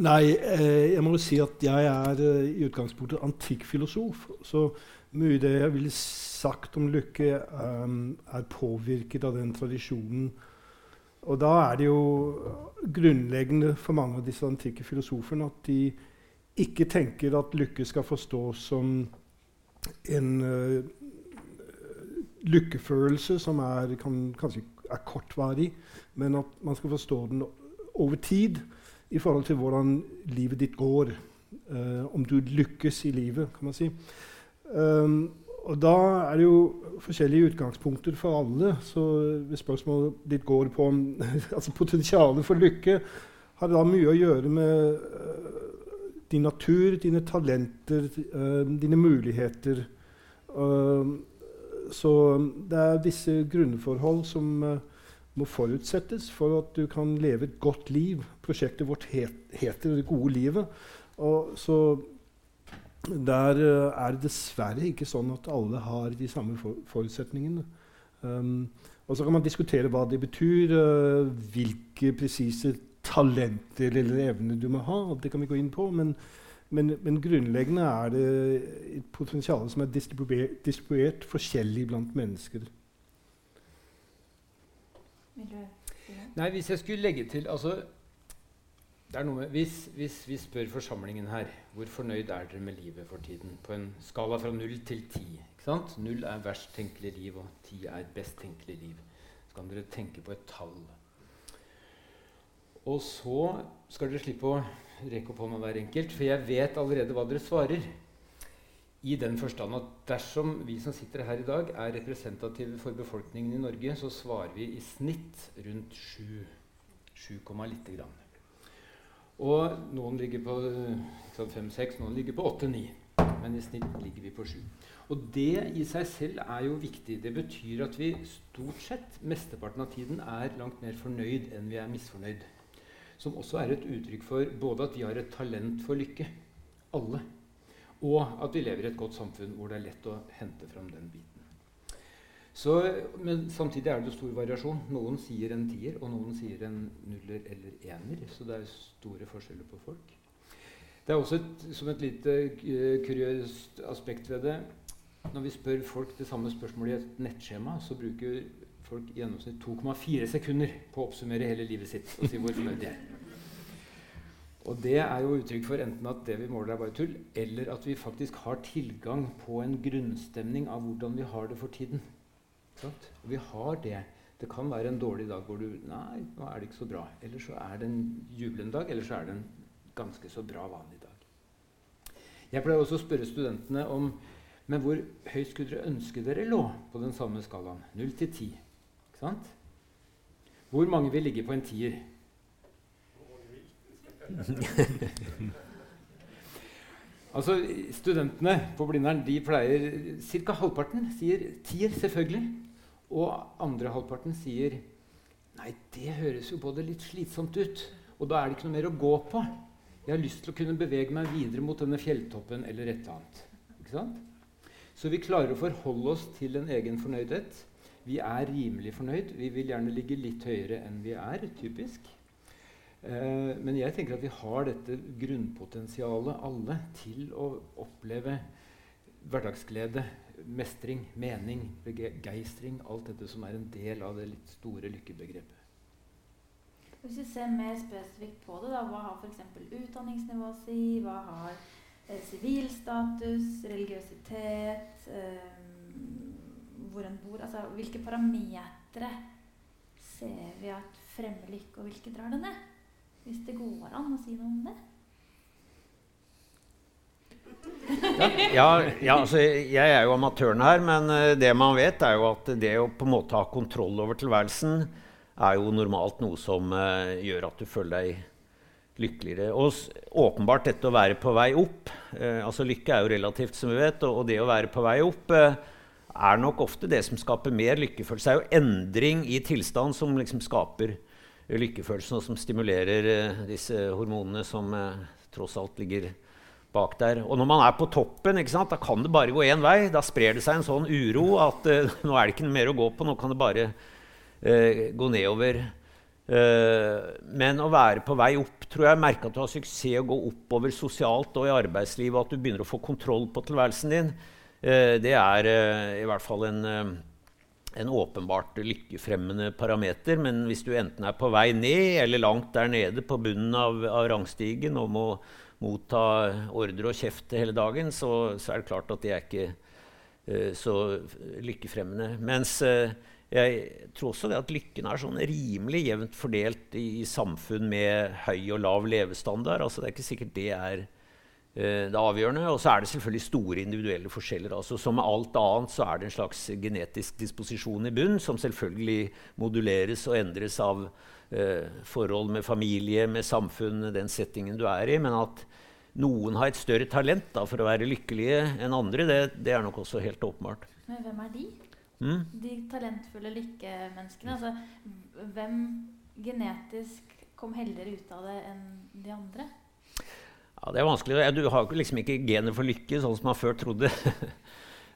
Nei, 0.00 0.32
eh, 0.32 0.94
jeg 0.94 1.02
må 1.04 1.10
jo 1.16 1.20
si 1.20 1.36
at 1.42 1.64
jeg 1.64 1.86
er 1.90 2.20
eh, 2.24 2.50
i 2.54 2.64
utgangspunktet 2.68 3.24
antikkfilosof. 3.26 4.28
Så 4.46 4.60
mye 5.18 5.40
det 5.42 5.52
jeg 5.58 5.74
ville 5.74 5.90
sagt 5.92 6.76
om 6.78 6.86
lykke, 6.88 7.40
um, 7.50 8.16
er 8.32 8.46
påvirket 8.48 9.24
av 9.26 9.34
den 9.36 9.52
tradisjonen. 9.54 10.30
Og 11.28 11.40
da 11.42 11.50
er 11.66 11.74
det 11.76 11.86
jo 11.90 12.00
grunnleggende 12.80 13.74
for 13.76 13.92
mange 13.98 14.16
av 14.20 14.24
disse 14.24 14.46
antikke 14.46 14.84
filosofene 14.86 15.44
at 15.50 15.58
de 15.66 15.92
ikke 16.60 16.84
tenker 16.88 17.36
at 17.36 17.54
lykke 17.58 17.84
skal 17.84 18.04
forstås 18.06 18.58
som 18.70 18.86
en 20.08 20.40
uh, 20.40 20.80
lykkefølelse 22.48 23.38
som 23.42 23.60
er, 23.64 23.94
kan, 24.00 24.34
kanskje 24.38 24.62
er 24.92 25.04
kortvarig, 25.06 25.70
men 26.14 26.34
at 26.40 26.62
man 26.62 26.76
skal 26.76 26.90
forstå 26.90 27.26
den 27.30 27.44
over 27.94 28.16
tid 28.16 28.58
i 29.10 29.18
forhold 29.18 29.44
til 29.44 29.56
hvordan 29.56 30.02
livet 30.24 30.60
ditt 30.60 30.76
går. 30.76 31.12
Uh, 31.70 32.14
om 32.14 32.24
du 32.24 32.38
lykkes 32.40 33.04
i 33.04 33.10
livet, 33.14 33.48
kan 33.56 33.64
man 33.70 33.74
si. 33.74 33.90
Um, 34.74 35.30
og 35.68 35.76
da 35.82 35.94
er 36.30 36.38
det 36.38 36.46
jo 36.46 36.58
forskjellige 37.02 37.50
utgangspunkter 37.50 38.14
for 38.18 38.38
alle. 38.40 38.76
Så 38.80 39.02
hvis 39.48 39.62
spørsmålet 39.62 40.22
ditt 40.30 40.44
går 40.46 40.70
på 40.74 40.86
om 40.88 41.00
altså 41.56 41.72
potensialet 41.72 42.44
for 42.44 42.54
lykke, 42.54 43.00
har 43.60 43.68
da 43.68 43.82
mye 43.84 44.08
å 44.08 44.16
gjøre 44.16 44.48
med 44.48 44.94
uh, 44.96 45.50
din 46.32 46.46
natur, 46.46 46.96
dine 47.02 47.20
talenter, 47.26 48.06
uh, 48.34 48.62
dine 48.64 48.96
muligheter. 48.96 49.84
Uh, 50.48 51.18
så 51.94 52.12
det 52.70 52.78
er 52.78 53.02
visse 53.04 53.34
grunnforhold 53.50 54.24
som 54.28 54.62
må 55.38 55.46
forutsettes 55.46 56.28
for 56.34 56.58
at 56.58 56.72
du 56.76 56.86
kan 56.90 57.14
leve 57.22 57.46
et 57.46 57.58
godt 57.62 57.90
liv. 57.90 58.24
Prosjektet 58.42 58.88
vårt 58.88 59.04
het, 59.12 59.36
heter 59.52 59.96
'Det 59.96 60.06
gode 60.06 60.32
livet'. 60.32 60.66
Og 61.18 61.52
så 61.56 61.98
der 63.08 63.56
uh, 63.56 63.92
er 63.96 64.12
det 64.12 64.26
dessverre 64.26 64.84
ikke 64.90 65.08
sånn 65.08 65.32
at 65.32 65.48
alle 65.52 65.80
har 65.80 66.12
de 66.16 66.28
samme 66.28 66.56
for 66.60 66.76
forutsetningene. 66.90 67.64
Um, 68.22 68.68
og 69.08 69.16
så 69.16 69.24
kan 69.24 69.32
man 69.32 69.44
diskutere 69.44 69.88
hva 69.90 70.04
det 70.08 70.20
betyr, 70.20 70.74
uh, 70.76 71.30
hvilke 71.54 72.12
presise 72.18 72.74
talenter 73.02 73.96
eller 73.96 74.28
evner 74.28 74.60
du 74.60 74.68
må 74.68 74.84
ha. 74.84 75.00
Det 75.16 75.32
kan 75.32 75.40
vi 75.40 75.48
gå 75.48 75.56
inn 75.58 75.72
på. 75.72 75.88
Men, 75.90 76.12
men, 76.70 76.96
men 77.02 77.22
grunnleggende 77.22 77.82
er 77.82 78.12
det 78.14 78.26
et 78.96 79.06
potensial 79.12 79.70
som 79.70 79.82
er 79.82 79.90
distribuert, 79.90 80.60
distribuert 80.66 81.24
forskjellig 81.26 81.86
blant 81.90 82.14
mennesker. 82.16 82.66
Nei, 86.36 86.50
hvis 86.50 86.70
jeg 86.70 86.78
skulle 86.78 87.02
legge 87.02 87.24
til 87.28 87.48
altså, 87.48 87.74
det 89.10 89.18
er 89.18 89.26
noe 89.26 89.40
med, 89.40 89.48
hvis, 89.50 89.88
hvis, 89.94 90.20
vi 90.28 90.36
spør 90.38 90.68
forsamlingen 90.70 91.26
her 91.26 91.48
hvor 91.74 91.90
fornøyd 91.90 92.28
er 92.30 92.46
dere 92.46 92.60
med 92.62 92.78
livet 92.78 93.06
for 93.10 93.18
tiden, 93.26 93.58
på 93.62 93.72
en 93.74 93.88
skala 94.00 94.38
fra 94.38 94.52
null 94.54 94.78
til 94.86 95.02
ti? 95.10 95.40
Null 95.98 96.22
er 96.24 96.38
verst 96.44 96.70
tenkelig 96.74 97.12
liv, 97.16 97.36
og 97.36 97.46
ti 97.66 97.84
er 97.86 98.06
best 98.14 98.38
tenkelig 98.40 98.76
liv. 98.78 98.94
Så 99.48 99.54
kan 99.54 99.68
dere 99.70 99.82
tenke 99.90 100.22
på 100.22 100.32
et 100.32 100.46
tall. 100.46 100.76
Og 102.86 103.02
så 103.02 103.64
skal 103.88 104.10
dere 104.10 104.22
slippe 104.22 104.46
å 104.46 104.62
rekke 105.08 105.32
opp 105.32 105.42
hånda 105.44 105.60
hver 105.62 105.80
enkelt, 105.80 106.14
for 106.14 106.26
jeg 106.26 106.46
vet 106.48 106.78
allerede 106.80 107.16
hva 107.16 107.24
dere 107.28 107.42
svarer. 107.42 107.84
I 109.00 109.16
den 109.16 109.38
forstand 109.40 109.74
at 109.78 109.92
dersom 110.10 110.58
vi 110.68 110.76
som 110.82 110.92
sitter 110.92 111.24
her 111.24 111.40
i 111.40 111.46
dag, 111.46 111.70
er 111.72 111.94
representative 111.96 112.76
for 112.82 112.92
befolkningen 112.92 113.54
i 113.56 113.62
Norge, 113.62 113.96
så 113.96 114.10
svarer 114.12 114.52
vi 114.54 114.66
i 114.76 114.82
snitt 114.84 115.46
rundt 115.64 115.94
7, 115.96 116.24
7, 117.14 117.38
lite 117.64 117.96
grann. 117.96 118.18
Og 119.40 119.94
noen 119.96 120.18
ligger 120.20 120.42
på 120.44 120.58
5-6, 121.38 121.96
noen 122.02 122.14
ligger 122.18 122.36
på 122.36 122.44
8-9. 122.50 122.82
Men 123.40 123.56
i 123.56 123.62
snitt 123.64 123.88
ligger 124.02 124.26
vi 124.26 124.32
på 124.36 124.44
7. 124.44 124.58
Og 125.10 125.22
det 125.34 125.72
i 125.80 125.84
seg 125.88 126.04
selv 126.06 126.42
er 126.44 126.66
jo 126.66 126.76
viktig. 126.80 127.22
Det 127.24 127.32
betyr 127.34 127.86
at 127.86 127.96
vi 127.98 128.12
stort 128.28 128.84
sett 128.84 129.16
mesteparten 129.24 129.80
av 129.80 129.88
tiden 129.94 130.20
er 130.20 130.52
langt 130.60 130.82
mer 130.84 130.96
fornøyd 131.00 131.54
enn 131.56 131.72
vi 131.72 131.80
er 131.80 131.88
misfornøyd. 131.88 132.44
Som 133.20 133.36
også 133.36 133.60
er 133.60 133.74
et 133.74 133.84
uttrykk 133.84 134.24
for 134.24 134.54
både 134.60 134.86
at 134.86 134.96
vi 134.96 135.04
har 135.04 135.18
et 135.20 135.32
talent 135.34 135.82
for 135.84 135.98
lykke, 136.00 136.26
alle, 136.96 137.20
og 138.00 138.40
at 138.44 138.54
vi 138.56 138.62
lever 138.64 138.86
i 138.86 138.90
et 138.90 138.96
godt 138.96 139.18
samfunn 139.18 139.52
hvor 139.58 139.68
det 139.68 139.76
er 139.76 139.90
lett 139.90 140.08
å 140.08 140.22
hente 140.38 140.68
fram 140.72 140.88
den 140.88 141.10
biten. 141.12 141.26
Så, 142.60 142.74
men 143.22 143.44
samtidig 143.52 143.92
er 143.92 144.00
det 144.04 144.14
stor 144.14 144.32
variasjon. 144.36 144.80
Noen 144.92 145.18
sier 145.22 145.52
en 145.54 145.68
tier, 145.70 146.00
og 146.00 146.10
noen 146.12 146.34
sier 146.36 146.64
en 146.66 146.80
nuller 147.08 147.44
eller 147.52 147.86
ener. 147.94 148.24
Så 148.32 148.44
det 148.48 148.56
er 148.56 148.66
store 148.72 149.28
forskjeller 149.30 149.68
på 149.70 149.78
folk. 149.84 150.16
Det 151.06 151.14
er 151.14 151.20
også 151.20 151.38
et, 151.40 151.62
som 151.76 151.88
et 151.92 152.02
lite 152.02 152.34
uh, 152.50 152.96
kuriøst 153.06 153.80
aspekt 153.88 154.28
ved 154.30 154.44
det 154.44 154.58
Når 155.32 155.40
vi 155.40 155.50
spør 155.50 155.80
folk 155.84 156.12
det 156.18 156.26
samme 156.26 156.50
spørsmålet 156.50 156.92
i 156.92 156.96
et 156.98 157.22
nettskjema, 157.24 157.78
så 157.80 157.94
bruker 157.94 158.42
folk 158.90 159.10
i 159.14 159.20
gjennomsnitt 159.22 159.62
2,4 159.62 160.26
sekunder 160.30 160.76
på 160.92 161.02
å 161.02 161.08
oppsummere 161.08 161.48
hele 161.50 161.66
livet 161.68 161.90
sitt 161.90 162.14
og 162.18 162.30
si 162.30 162.40
hvor 162.42 162.54
fornøyd 162.56 162.80
de 162.82 162.88
er. 162.90 163.00
Og 164.68 164.80
det 164.84 164.98
er 165.00 165.24
jo 165.24 165.36
uttrykk 165.38 165.64
for 165.66 165.82
enten 165.82 166.08
at 166.10 166.24
det 166.26 166.36
vi 166.42 166.48
måler, 166.50 166.74
er 166.74 166.80
bare 166.82 166.94
tull, 166.94 167.14
eller 167.38 167.70
at 167.72 167.86
vi 167.88 167.96
faktisk 167.96 168.42
har 168.44 168.60
tilgang 168.66 169.24
på 169.40 169.62
en 169.64 169.78
grunnstemning 169.82 170.68
av 170.70 170.82
hvordan 170.84 171.16
vi 171.16 171.28
har 171.32 171.48
det 171.48 171.58
for 171.58 171.72
tiden. 171.72 172.02
Vi 173.28 173.38
har 173.50 173.80
det. 173.84 174.02
Det 174.40 174.48
kan 174.52 174.70
være 174.72 174.92
en 174.92 175.00
dårlig 175.00 175.28
dag 175.28 175.44
hvor 175.44 175.58
du 175.60 175.66
Nei, 175.88 176.20
nå 176.36 176.46
er 176.48 176.60
det 176.60 176.68
ikke 176.68 176.80
så 176.80 176.90
bra. 176.92 177.06
Eller 177.22 177.42
så 177.42 177.56
er 177.60 177.80
det 177.80 177.88
en 177.88 178.04
jublende 178.36 178.76
dag, 178.76 178.92
eller 178.92 179.04
så 179.04 179.18
er 179.18 179.28
det 179.28 179.38
en 179.38 179.46
ganske 179.96 180.28
så 180.32 180.44
bra 180.44 180.66
vanlig 180.68 181.00
dag. 181.02 182.18
Jeg 182.50 182.64
pleier 182.64 182.82
også 182.82 182.98
å 182.98 183.02
spørre 183.04 183.28
studentene 183.28 183.86
om 183.88 184.12
men 184.70 184.82
hvor 184.84 185.00
høyt 185.32 185.48
skulle 185.50 185.72
dere 185.72 185.88
ønske 185.90 186.22
dere 186.22 186.46
lå 186.46 186.60
på 186.92 187.00
den 187.02 187.10
samme 187.14 187.40
skalaen? 187.42 187.80
0 187.98 188.12
til 188.18 188.28
10. 188.30 188.50
Sant? 189.20 189.50
Hvor 190.70 190.88
mange 190.88 191.10
vil 191.12 191.22
ligge 191.26 191.42
på 191.44 191.52
en 191.52 191.62
tier? 191.66 191.92
altså, 197.34 197.56
Studentene 197.92 198.54
på 198.78 198.86
Blindern 198.86 199.24
de 199.26 199.40
pleier 199.44 199.90
Ca. 200.22 200.52
halvparten 200.62 201.10
sier 201.18 201.38
tier, 201.66 201.90
selvfølgelig. 201.92 202.44
Og 203.10 203.28
andre 203.60 203.92
halvparten 203.92 204.34
sier 204.38 204.78
Nei, 205.60 205.74
det 205.92 206.14
høres 206.16 206.48
jo 206.52 206.56
både 206.62 206.86
litt 206.86 207.02
slitsomt 207.04 207.56
ut, 207.58 207.82
og 208.22 208.28
da 208.30 208.38
er 208.38 208.48
det 208.48 208.54
ikke 208.56 208.68
noe 208.68 208.76
mer 208.78 208.86
å 208.88 208.96
gå 208.96 209.14
på. 209.28 209.40
Jeg 210.06 210.14
har 210.14 210.22
lyst 210.22 210.40
til 210.44 210.54
å 210.54 210.56
kunne 210.56 210.78
bevege 210.78 211.12
meg 211.12 211.28
videre 211.34 211.60
mot 211.64 211.76
denne 211.76 211.98
fjelltoppen 212.00 212.64
eller 212.70 212.88
et 212.88 213.02
eller 213.02 213.18
annet. 213.18 213.42
Ikke 213.82 213.96
sant? 213.98 214.16
Så 214.96 215.10
vi 215.12 215.20
klarer 215.20 215.52
å 215.52 215.58
forholde 215.60 216.14
oss 216.14 216.24
til 216.38 216.56
en 216.56 216.70
egen 216.72 216.96
fornøydhet. 217.02 217.60
Vi 218.10 218.18
er 218.18 218.48
rimelig 218.48 218.94
fornøyd. 218.96 219.36
Vi 219.38 219.48
vil 219.54 219.70
gjerne 219.70 219.92
ligge 219.94 220.16
litt 220.18 220.42
høyere 220.48 220.80
enn 220.82 220.96
vi 221.04 221.12
er, 221.14 221.44
typisk. 221.60 222.08
Eh, 223.06 223.52
men 223.62 223.78
jeg 223.78 223.94
tenker 223.94 224.16
at 224.16 224.24
vi 224.24 224.32
har 224.40 224.66
dette 224.66 224.96
grunnpotensialet, 225.20 226.40
alle, 226.48 226.80
til 226.98 227.30
å 227.30 227.52
oppleve 227.84 228.34
hverdagsglede, 229.30 230.02
mestring, 230.58 231.04
mening, 231.14 231.68
begeistring. 231.84 232.80
Alt 232.90 233.12
dette 233.12 233.30
som 233.30 233.46
er 233.46 233.60
en 233.60 233.70
del 233.70 234.02
av 234.02 234.18
det 234.18 234.26
litt 234.32 234.54
store 234.58 234.90
lykkebegrepet. 234.90 235.56
Hvis 237.00 237.16
vi 237.22 237.24
ser 237.30 237.54
mer 237.54 237.78
spesifikt 237.80 238.42
på 238.44 238.58
det, 238.64 238.74
da, 238.74 238.82
hva 238.90 239.06
har 239.06 239.22
f.eks. 239.22 239.38
utdanningsnivå 239.70 240.50
å 240.50 240.58
si? 240.66 240.80
Hva 241.04 241.20
har 241.30 241.54
sivilstatus, 242.26 243.62
eh, 243.62 243.70
religiøsitet, 243.70 245.08
eh, 245.14 245.60
hvor 246.92 247.06
en 247.06 247.18
bor 247.22 247.42
altså, 247.44 247.64
Hvilke 247.76 248.02
parametere 248.04 249.10
ser 250.16 250.54
vi 250.60 250.70
at 250.74 251.02
fremmer 251.14 251.50
lykke, 251.50 251.80
og 251.80 251.88
hvilke 251.88 252.12
drar 252.14 252.30
det 252.32 252.40
ned? 252.42 252.62
Hvis 253.24 253.42
det 253.46 253.56
går 253.58 253.92
an 253.92 254.14
å 254.14 254.22
si 254.22 254.36
noe 254.36 254.48
om 254.48 254.62
det? 254.68 254.78
ja, 258.54 258.68
ja 259.02 259.16
altså, 259.18 259.40
jeg 259.40 259.76
er 259.76 260.06
jo 260.06 260.14
amatøren 260.14 260.62
her, 260.64 260.82
men 260.84 261.10
uh, 261.12 261.34
det 261.38 261.50
man 261.56 261.76
vet, 261.78 262.02
er 262.06 262.16
jo 262.18 262.30
at 262.30 262.52
det 262.60 262.74
å 262.80 262.88
på 262.88 263.06
en 263.06 263.14
måte 263.14 263.36
ha 263.38 263.46
kontroll 263.52 264.00
over 264.02 264.18
tilværelsen 264.18 264.84
er 265.40 265.56
jo 265.56 265.72
normalt 265.74 266.20
noe 266.22 266.38
som 266.40 266.72
uh, 266.74 267.16
gjør 267.20 267.48
at 267.50 267.60
du 267.60 267.68
føler 267.68 267.96
deg 267.96 269.00
lykkeligere. 269.00 269.50
Og 269.56 269.72
åpenbart 270.20 270.68
dette 270.68 270.88
å 270.88 270.94
være 270.94 271.16
på 271.20 271.34
vei 271.36 271.50
opp 271.58 271.92
uh, 272.16 272.40
altså 272.46 272.66
Lykke 272.68 272.96
er 272.96 273.04
jo 273.04 273.12
relativt, 273.14 273.58
som 273.58 273.72
vi 273.72 273.80
vet, 273.80 274.02
og, 274.06 274.22
og 274.22 274.30
det 274.30 274.40
å 274.42 274.48
være 274.48 274.72
på 274.72 274.84
vei 274.84 274.98
opp 275.04 275.36
er 276.14 276.40
nok 276.40 276.60
ofte 276.64 276.88
det 276.90 277.02
som 277.06 277.18
skaper 277.20 277.54
mer 277.54 277.80
lykkefølelse. 277.80 278.26
Det 278.26 278.32
er 278.32 278.40
jo 278.40 278.60
endring 278.60 279.22
i 279.28 279.40
tilstand 279.44 279.96
som 279.96 280.16
liksom 280.18 280.42
skaper 280.44 280.96
lykkefølelsen, 281.58 282.18
og 282.18 282.24
som 282.24 282.38
stimulerer 282.38 283.08
uh, 283.10 283.44
disse 283.48 283.88
hormonene 283.96 284.44
som 284.46 284.70
uh, 284.74 285.00
tross 285.34 285.56
alt 285.60 285.80
ligger 285.82 286.10
bak 286.74 286.94
der. 287.00 287.22
Og 287.24 287.38
når 287.38 287.48
man 287.50 287.64
er 287.66 287.74
på 287.78 287.88
toppen, 287.90 288.38
da 288.38 288.78
kan 288.78 289.02
det 289.02 289.12
bare 289.12 289.34
gå 289.34 289.42
én 289.48 289.62
vei. 289.62 289.90
Da 289.90 290.02
sprer 290.06 290.38
det 290.38 290.44
seg 290.46 290.60
en 290.60 290.66
sånn 290.66 290.86
uro 290.86 291.40
at 291.42 291.66
uh, 291.66 291.90
nå 292.06 292.14
er 292.14 292.28
det 292.28 292.36
ikke 292.36 292.50
mer 292.50 292.70
å 292.70 292.78
gå 292.78 292.90
på. 292.94 293.06
Nå 293.06 293.16
kan 293.18 293.34
det 293.34 293.40
bare 293.40 293.70
gå 294.40 295.06
nedover. 295.12 295.58
men 297.36 297.58
å 297.60 297.66
være 297.68 298.00
på 298.06 298.14
vei 298.16 298.30
opp 298.40 298.64
tror 298.72 298.86
jeg 298.86 299.00
merker 299.02 299.28
at 299.28 299.34
du 299.34 299.40
har 299.42 299.50
suksess 299.52 299.98
å 300.00 300.06
gå 300.08 300.16
oppover 300.30 300.72
sosialt 300.72 301.36
og 301.36 301.44
i 301.44 301.52
arbeidslivet, 301.52 302.16
at 302.16 302.32
du 302.32 302.38
begynner 302.40 302.64
å 302.64 302.70
få 302.70 302.78
kontroll 302.80 303.26
på 303.34 303.42
tilværelsen 303.44 303.92
din. 303.92 304.08
Det 304.60 305.14
er 305.16 305.46
i 306.02 306.04
hvert 306.04 306.24
fall 306.24 306.44
en 306.50 306.64
en 307.78 307.88
åpenbart 307.88 308.58
lykkefremmende 308.58 309.52
parameter. 309.52 310.18
Men 310.18 310.44
hvis 310.48 310.64
du 310.66 310.72
enten 310.76 311.06
er 311.06 311.16
på 311.18 311.30
vei 311.32 311.50
ned 311.56 312.00
eller 312.04 312.22
langt 312.22 312.52
der 312.54 312.70
nede 312.70 313.04
på 313.06 313.20
bunnen 313.22 313.54
av, 313.56 313.84
av 313.86 314.08
rangstigen 314.10 314.78
og 314.80 314.90
må 314.90 315.06
motta 315.60 316.02
ordre 316.56 316.90
og 316.90 316.96
kjeft 316.96 317.36
hele 317.36 317.54
dagen, 317.56 317.92
så, 317.94 318.36
så, 318.40 318.54
er 318.54 318.62
det 318.62 318.70
klart 318.70 318.90
at 318.90 319.04
det 319.04 319.14
er 319.14 319.24
ikke 319.24 319.48
uh, 319.52 320.50
så 320.56 320.76
lykkefremmende. 321.44 322.14
Mens 322.24 322.56
uh, 322.64 322.90
jeg 323.30 323.90
tror 323.94 324.10
også 324.10 324.30
det 324.32 324.40
at 324.40 324.50
lykken 324.50 324.88
er 324.90 324.98
sånn 324.98 325.20
rimelig 325.30 325.84
jevnt 325.86 326.16
fordelt 326.18 326.74
i, 326.74 327.04
i, 327.04 327.06
samfunn 327.06 327.68
med 327.70 328.16
høy 328.24 328.56
og 328.56 328.64
lav 328.64 328.88
levestandard. 328.90 329.62
Altså, 329.62 329.84
det 329.84 329.90
er 329.90 329.94
ikke 329.94 330.10
sikkert 330.10 330.34
det 330.34 330.48
er 330.56 330.88
Eh, 330.88 330.99
det 331.54 331.98
avgjørende. 331.98 332.44
Og 332.52 332.60
så 332.62 332.72
er 332.72 332.82
det 332.82 332.90
selvfølgelig 332.92 333.22
store 333.24 333.62
individuelle 333.64 334.10
forskjeller. 334.12 334.54
Altså, 334.54 334.78
som 334.78 334.98
med 334.98 335.06
alt 335.06 335.38
annet 335.40 335.74
så 335.74 335.86
er 335.86 335.98
det 335.98 336.10
en 336.10 336.14
slags 336.14 336.44
genetisk 336.62 337.18
disposisjon 337.18 337.88
i 337.90 337.94
bunn, 337.94 338.20
som 338.22 338.38
selvfølgelig 338.38 339.10
moduleres 339.42 340.06
og 340.10 340.18
endres 340.20 340.60
av 340.62 340.84
eh, 340.86 341.66
forhold 341.86 342.30
med 342.36 342.46
familie, 342.46 343.06
med 343.10 343.26
samfunn, 343.26 343.90
den 343.94 344.10
settingen 344.10 344.58
du 344.60 344.66
er 344.70 344.94
i. 344.94 344.98
Men 345.02 345.16
at 345.18 345.44
noen 346.00 346.38
har 346.38 346.50
et 346.50 346.58
større 346.58 346.86
talent 346.90 347.32
da, 347.34 347.44
for 347.48 347.62
å 347.62 347.68
være 347.68 347.88
lykkelige 347.88 348.42
enn 348.62 348.76
andre, 348.76 349.06
det, 349.08 349.20
det, 349.40 349.54
er 349.54 349.64
nok 349.66 349.82
også 349.82 350.02
helt 350.04 350.22
åpenbart. 350.22 350.68
Men 350.90 351.02
hvem 351.06 351.24
er 351.24 351.32
de? 351.34 351.48
Mm? 352.00 352.20
De 352.42 352.52
talentfulle 352.70 353.32
lykkemenneskene. 353.34 354.36
Altså, 354.36 354.54
hvem 355.34 355.56
genetisk 356.20 357.16
kom 357.40 357.52
heldigere 357.56 357.96
ut 357.96 358.14
av 358.14 358.28
det 358.28 358.38
enn 358.52 358.62
de 358.92 359.12
andre? 359.14 359.48
Ja, 360.60 360.72
Det 360.72 360.80
er 360.80 360.88
vanskelig. 360.88 361.34
Du 361.34 361.48
har 361.48 361.70
liksom 361.72 362.00
ikke 362.02 362.20
gener 362.28 362.52
for 362.52 362.68
lykke, 362.68 363.00
sånn 363.00 363.16
som 363.16 363.30
man 363.30 363.38
før 363.38 363.56
trodde. 363.58 363.92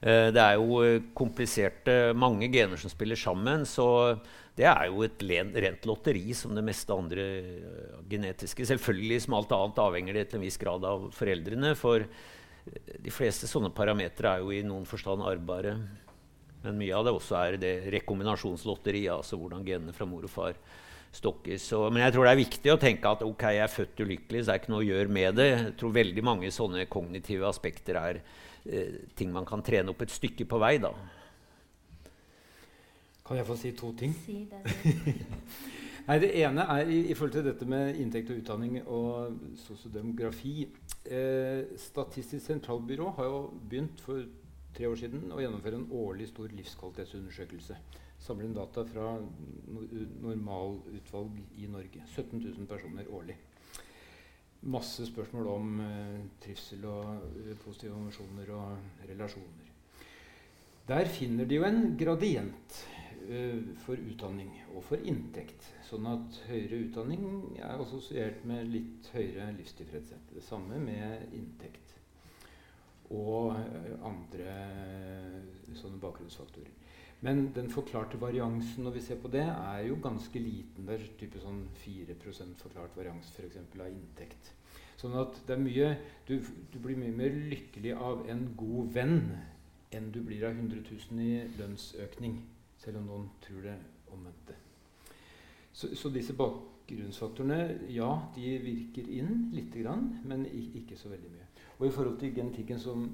Eh, 0.04 0.26
det 0.36 0.40
er 0.42 0.58
jo 0.58 0.82
eh, 0.84 1.04
kompliserte, 1.16 1.92
mange 2.12 2.50
gener 2.52 2.76
som 2.76 2.90
spiller 2.92 3.16
sammen. 3.16 3.62
Så 3.64 3.86
det 4.52 4.66
er 4.68 4.90
jo 4.90 5.00
et 5.06 5.22
rent 5.64 5.86
lotteri 5.88 6.34
som 6.36 6.52
det 6.52 6.64
meste 6.66 6.92
andre 6.92 7.24
eh, 7.38 7.94
genetiske. 8.10 8.66
Selvfølgelig 8.68 9.22
som 9.24 9.38
alt 9.38 9.54
annet 9.56 9.80
avhenger 9.80 10.18
det 10.18 10.26
til 10.28 10.42
en 10.42 10.44
viss 10.44 10.60
grad 10.60 10.84
av 10.84 11.06
foreldrene. 11.14 11.72
For 11.80 12.04
de 12.04 13.14
fleste 13.14 13.48
sånne 13.48 13.72
parametere 13.72 14.34
er 14.34 14.44
jo 14.44 14.52
i 14.52 14.60
noen 14.66 14.84
forstand 14.84 15.24
arvbare. 15.24 15.72
Men 16.66 16.82
mye 16.82 17.00
av 17.00 17.08
det 17.08 17.16
også 17.16 17.40
er 17.40 17.56
det 17.64 17.74
rekombinasjonslotteriet, 17.96 19.14
altså 19.14 19.40
hvordan 19.40 19.64
genene 19.64 19.96
fra 19.96 20.10
mor 20.10 20.28
og 20.28 20.34
far 20.36 20.60
Stokkis. 21.14 21.68
Så, 21.70 21.80
men 21.90 22.02
jeg 22.02 22.14
tror 22.14 22.26
det 22.26 22.32
er 22.34 22.40
viktig 22.42 22.72
å 22.72 22.80
tenke 22.80 23.10
at 23.10 23.22
ok, 23.26 23.44
jeg 23.54 23.64
er 23.64 23.72
født 23.72 24.02
ulykkelig, 24.04 24.42
så 24.42 24.50
det 24.50 24.54
er 24.54 24.62
ikke 24.62 24.74
noe 24.74 24.82
å 24.82 24.88
gjøre 24.88 25.14
med 25.18 25.38
det. 25.38 25.46
Jeg 25.52 25.76
tror 25.80 25.94
veldig 25.94 26.24
mange 26.26 26.50
sånne 26.54 26.86
kognitive 26.90 27.46
aspekter 27.48 28.00
er 28.00 28.20
eh, 28.20 28.98
ting 29.18 29.30
man 29.34 29.46
kan 29.48 29.62
trene 29.64 29.94
opp 29.94 30.02
et 30.02 30.14
stykke 30.14 30.48
på 30.50 30.60
vei. 30.62 30.76
da. 30.82 30.90
Kan 33.24 33.40
jeg 33.40 33.48
få 33.48 33.56
si 33.56 33.72
to 33.78 33.94
ting? 33.96 34.12
Si 34.24 34.42
det 34.50 34.60
Nei, 36.04 36.18
Det 36.20 36.34
ene 36.36 36.66
er 36.68 36.90
i, 36.92 36.98
i 37.08 37.14
forhold 37.16 37.32
til 37.32 37.46
dette 37.46 37.64
med 37.64 37.96
inntekt 37.96 38.28
og 38.28 38.42
utdanning 38.42 38.82
og 38.82 39.38
sosiodemografi. 39.56 40.66
Eh, 41.08 41.62
Statistisk 41.80 42.44
sentralbyrå 42.44 43.14
har 43.16 43.30
jo 43.30 43.38
begynt 43.70 44.02
for 44.04 44.26
tre 44.76 44.90
år 44.90 44.98
siden 45.00 45.30
å 45.32 45.40
gjennomføre 45.40 45.78
en 45.78 45.86
årlig 45.94 46.28
stor 46.28 46.52
livskvalitetsundersøkelse 46.58 47.78
samler 48.24 48.48
inn 48.48 48.56
data 48.56 48.84
fra 48.88 49.10
normalutvalg 50.24 51.42
i 51.60 51.68
Norge. 51.68 52.06
17 52.08 52.40
000 52.40 52.68
personer 52.70 53.10
årlig. 53.12 53.36
Masse 54.64 55.04
spørsmål 55.06 55.48
om 55.52 55.80
eh, 55.84 56.20
trivsel 56.40 56.86
og 56.88 57.24
uh, 57.36 57.50
positive 57.60 57.92
emosjoner 57.98 58.48
og 58.56 59.02
relasjoner. 59.10 59.72
Der 60.88 61.08
finner 61.12 61.44
de 61.44 61.58
jo 61.58 61.66
en 61.68 61.98
gradient 62.00 62.78
uh, 63.28 63.60
for 63.84 64.00
utdanning 64.00 64.54
og 64.72 64.80
for 64.88 65.04
inntekt. 65.04 65.68
Sånn 65.84 66.08
at 66.08 66.40
høyere 66.48 66.80
utdanning 66.86 67.26
er 67.58 67.76
assosiert 67.76 68.40
med 68.48 68.72
litt 68.72 69.10
høyere 69.12 69.50
livstilfredshet. 69.58 70.32
Det 70.32 70.46
samme 70.48 70.80
med 70.80 71.28
inntekt. 71.36 71.92
Og 73.12 73.52
uh, 73.52 74.08
andre 74.08 74.56
sånne 75.76 76.00
bakgrunnsfaktorer. 76.00 76.72
Men 77.20 77.46
den 77.56 77.70
forklarte 77.72 78.20
variansen 78.20 78.84
når 78.84 78.98
vi 78.98 79.02
ser 79.04 79.20
på 79.22 79.30
det, 79.32 79.44
er 79.46 79.86
jo 79.88 79.96
ganske 80.02 80.40
liten. 80.40 80.86
Det 80.86 80.98
er 80.98 81.06
type 81.20 81.40
sånn 81.40 81.62
4% 81.84 82.60
forklart 82.66 82.96
varians 82.98 83.30
for 83.32 83.46
eksempel, 83.46 83.84
av 83.86 83.92
inntekt. 83.92 84.52
Sånn 85.00 85.16
at 85.18 85.38
det 85.46 85.56
er 85.56 85.62
mye, 85.62 85.88
du, 86.28 86.36
du, 86.72 86.78
blir 86.82 86.98
mye 87.00 87.14
mer 87.14 87.34
lykkelig 87.52 87.94
av 87.96 88.26
en 88.30 88.46
god 88.58 88.92
venn 88.94 89.18
enn 89.94 90.10
du 90.12 90.20
blir 90.26 90.44
av 90.46 90.56
100 90.56 90.84
000 90.84 91.24
i 91.24 91.58
lønnsøkning. 91.58 92.38
Selv 92.82 93.00
om 93.00 93.08
noen 93.08 93.28
tror 93.44 93.62
det 93.64 93.78
omvendte. 94.12 94.56
Så, 95.74 95.90
så 95.98 96.10
disse 96.12 96.36
bakgrunnsfaktorene, 96.38 97.88
ja, 97.94 98.10
de 98.36 98.56
virker 98.62 99.08
inn 99.10 99.48
lite 99.54 99.82
grann, 99.82 100.10
men 100.28 100.44
ikke 100.46 100.98
så 100.98 101.10
veldig 101.12 101.32
mye. 101.32 101.48
Og 101.78 101.88
i 101.88 101.94
forhold 101.94 102.18
til 102.20 102.34
genetikken, 102.36 102.80
som 102.80 103.08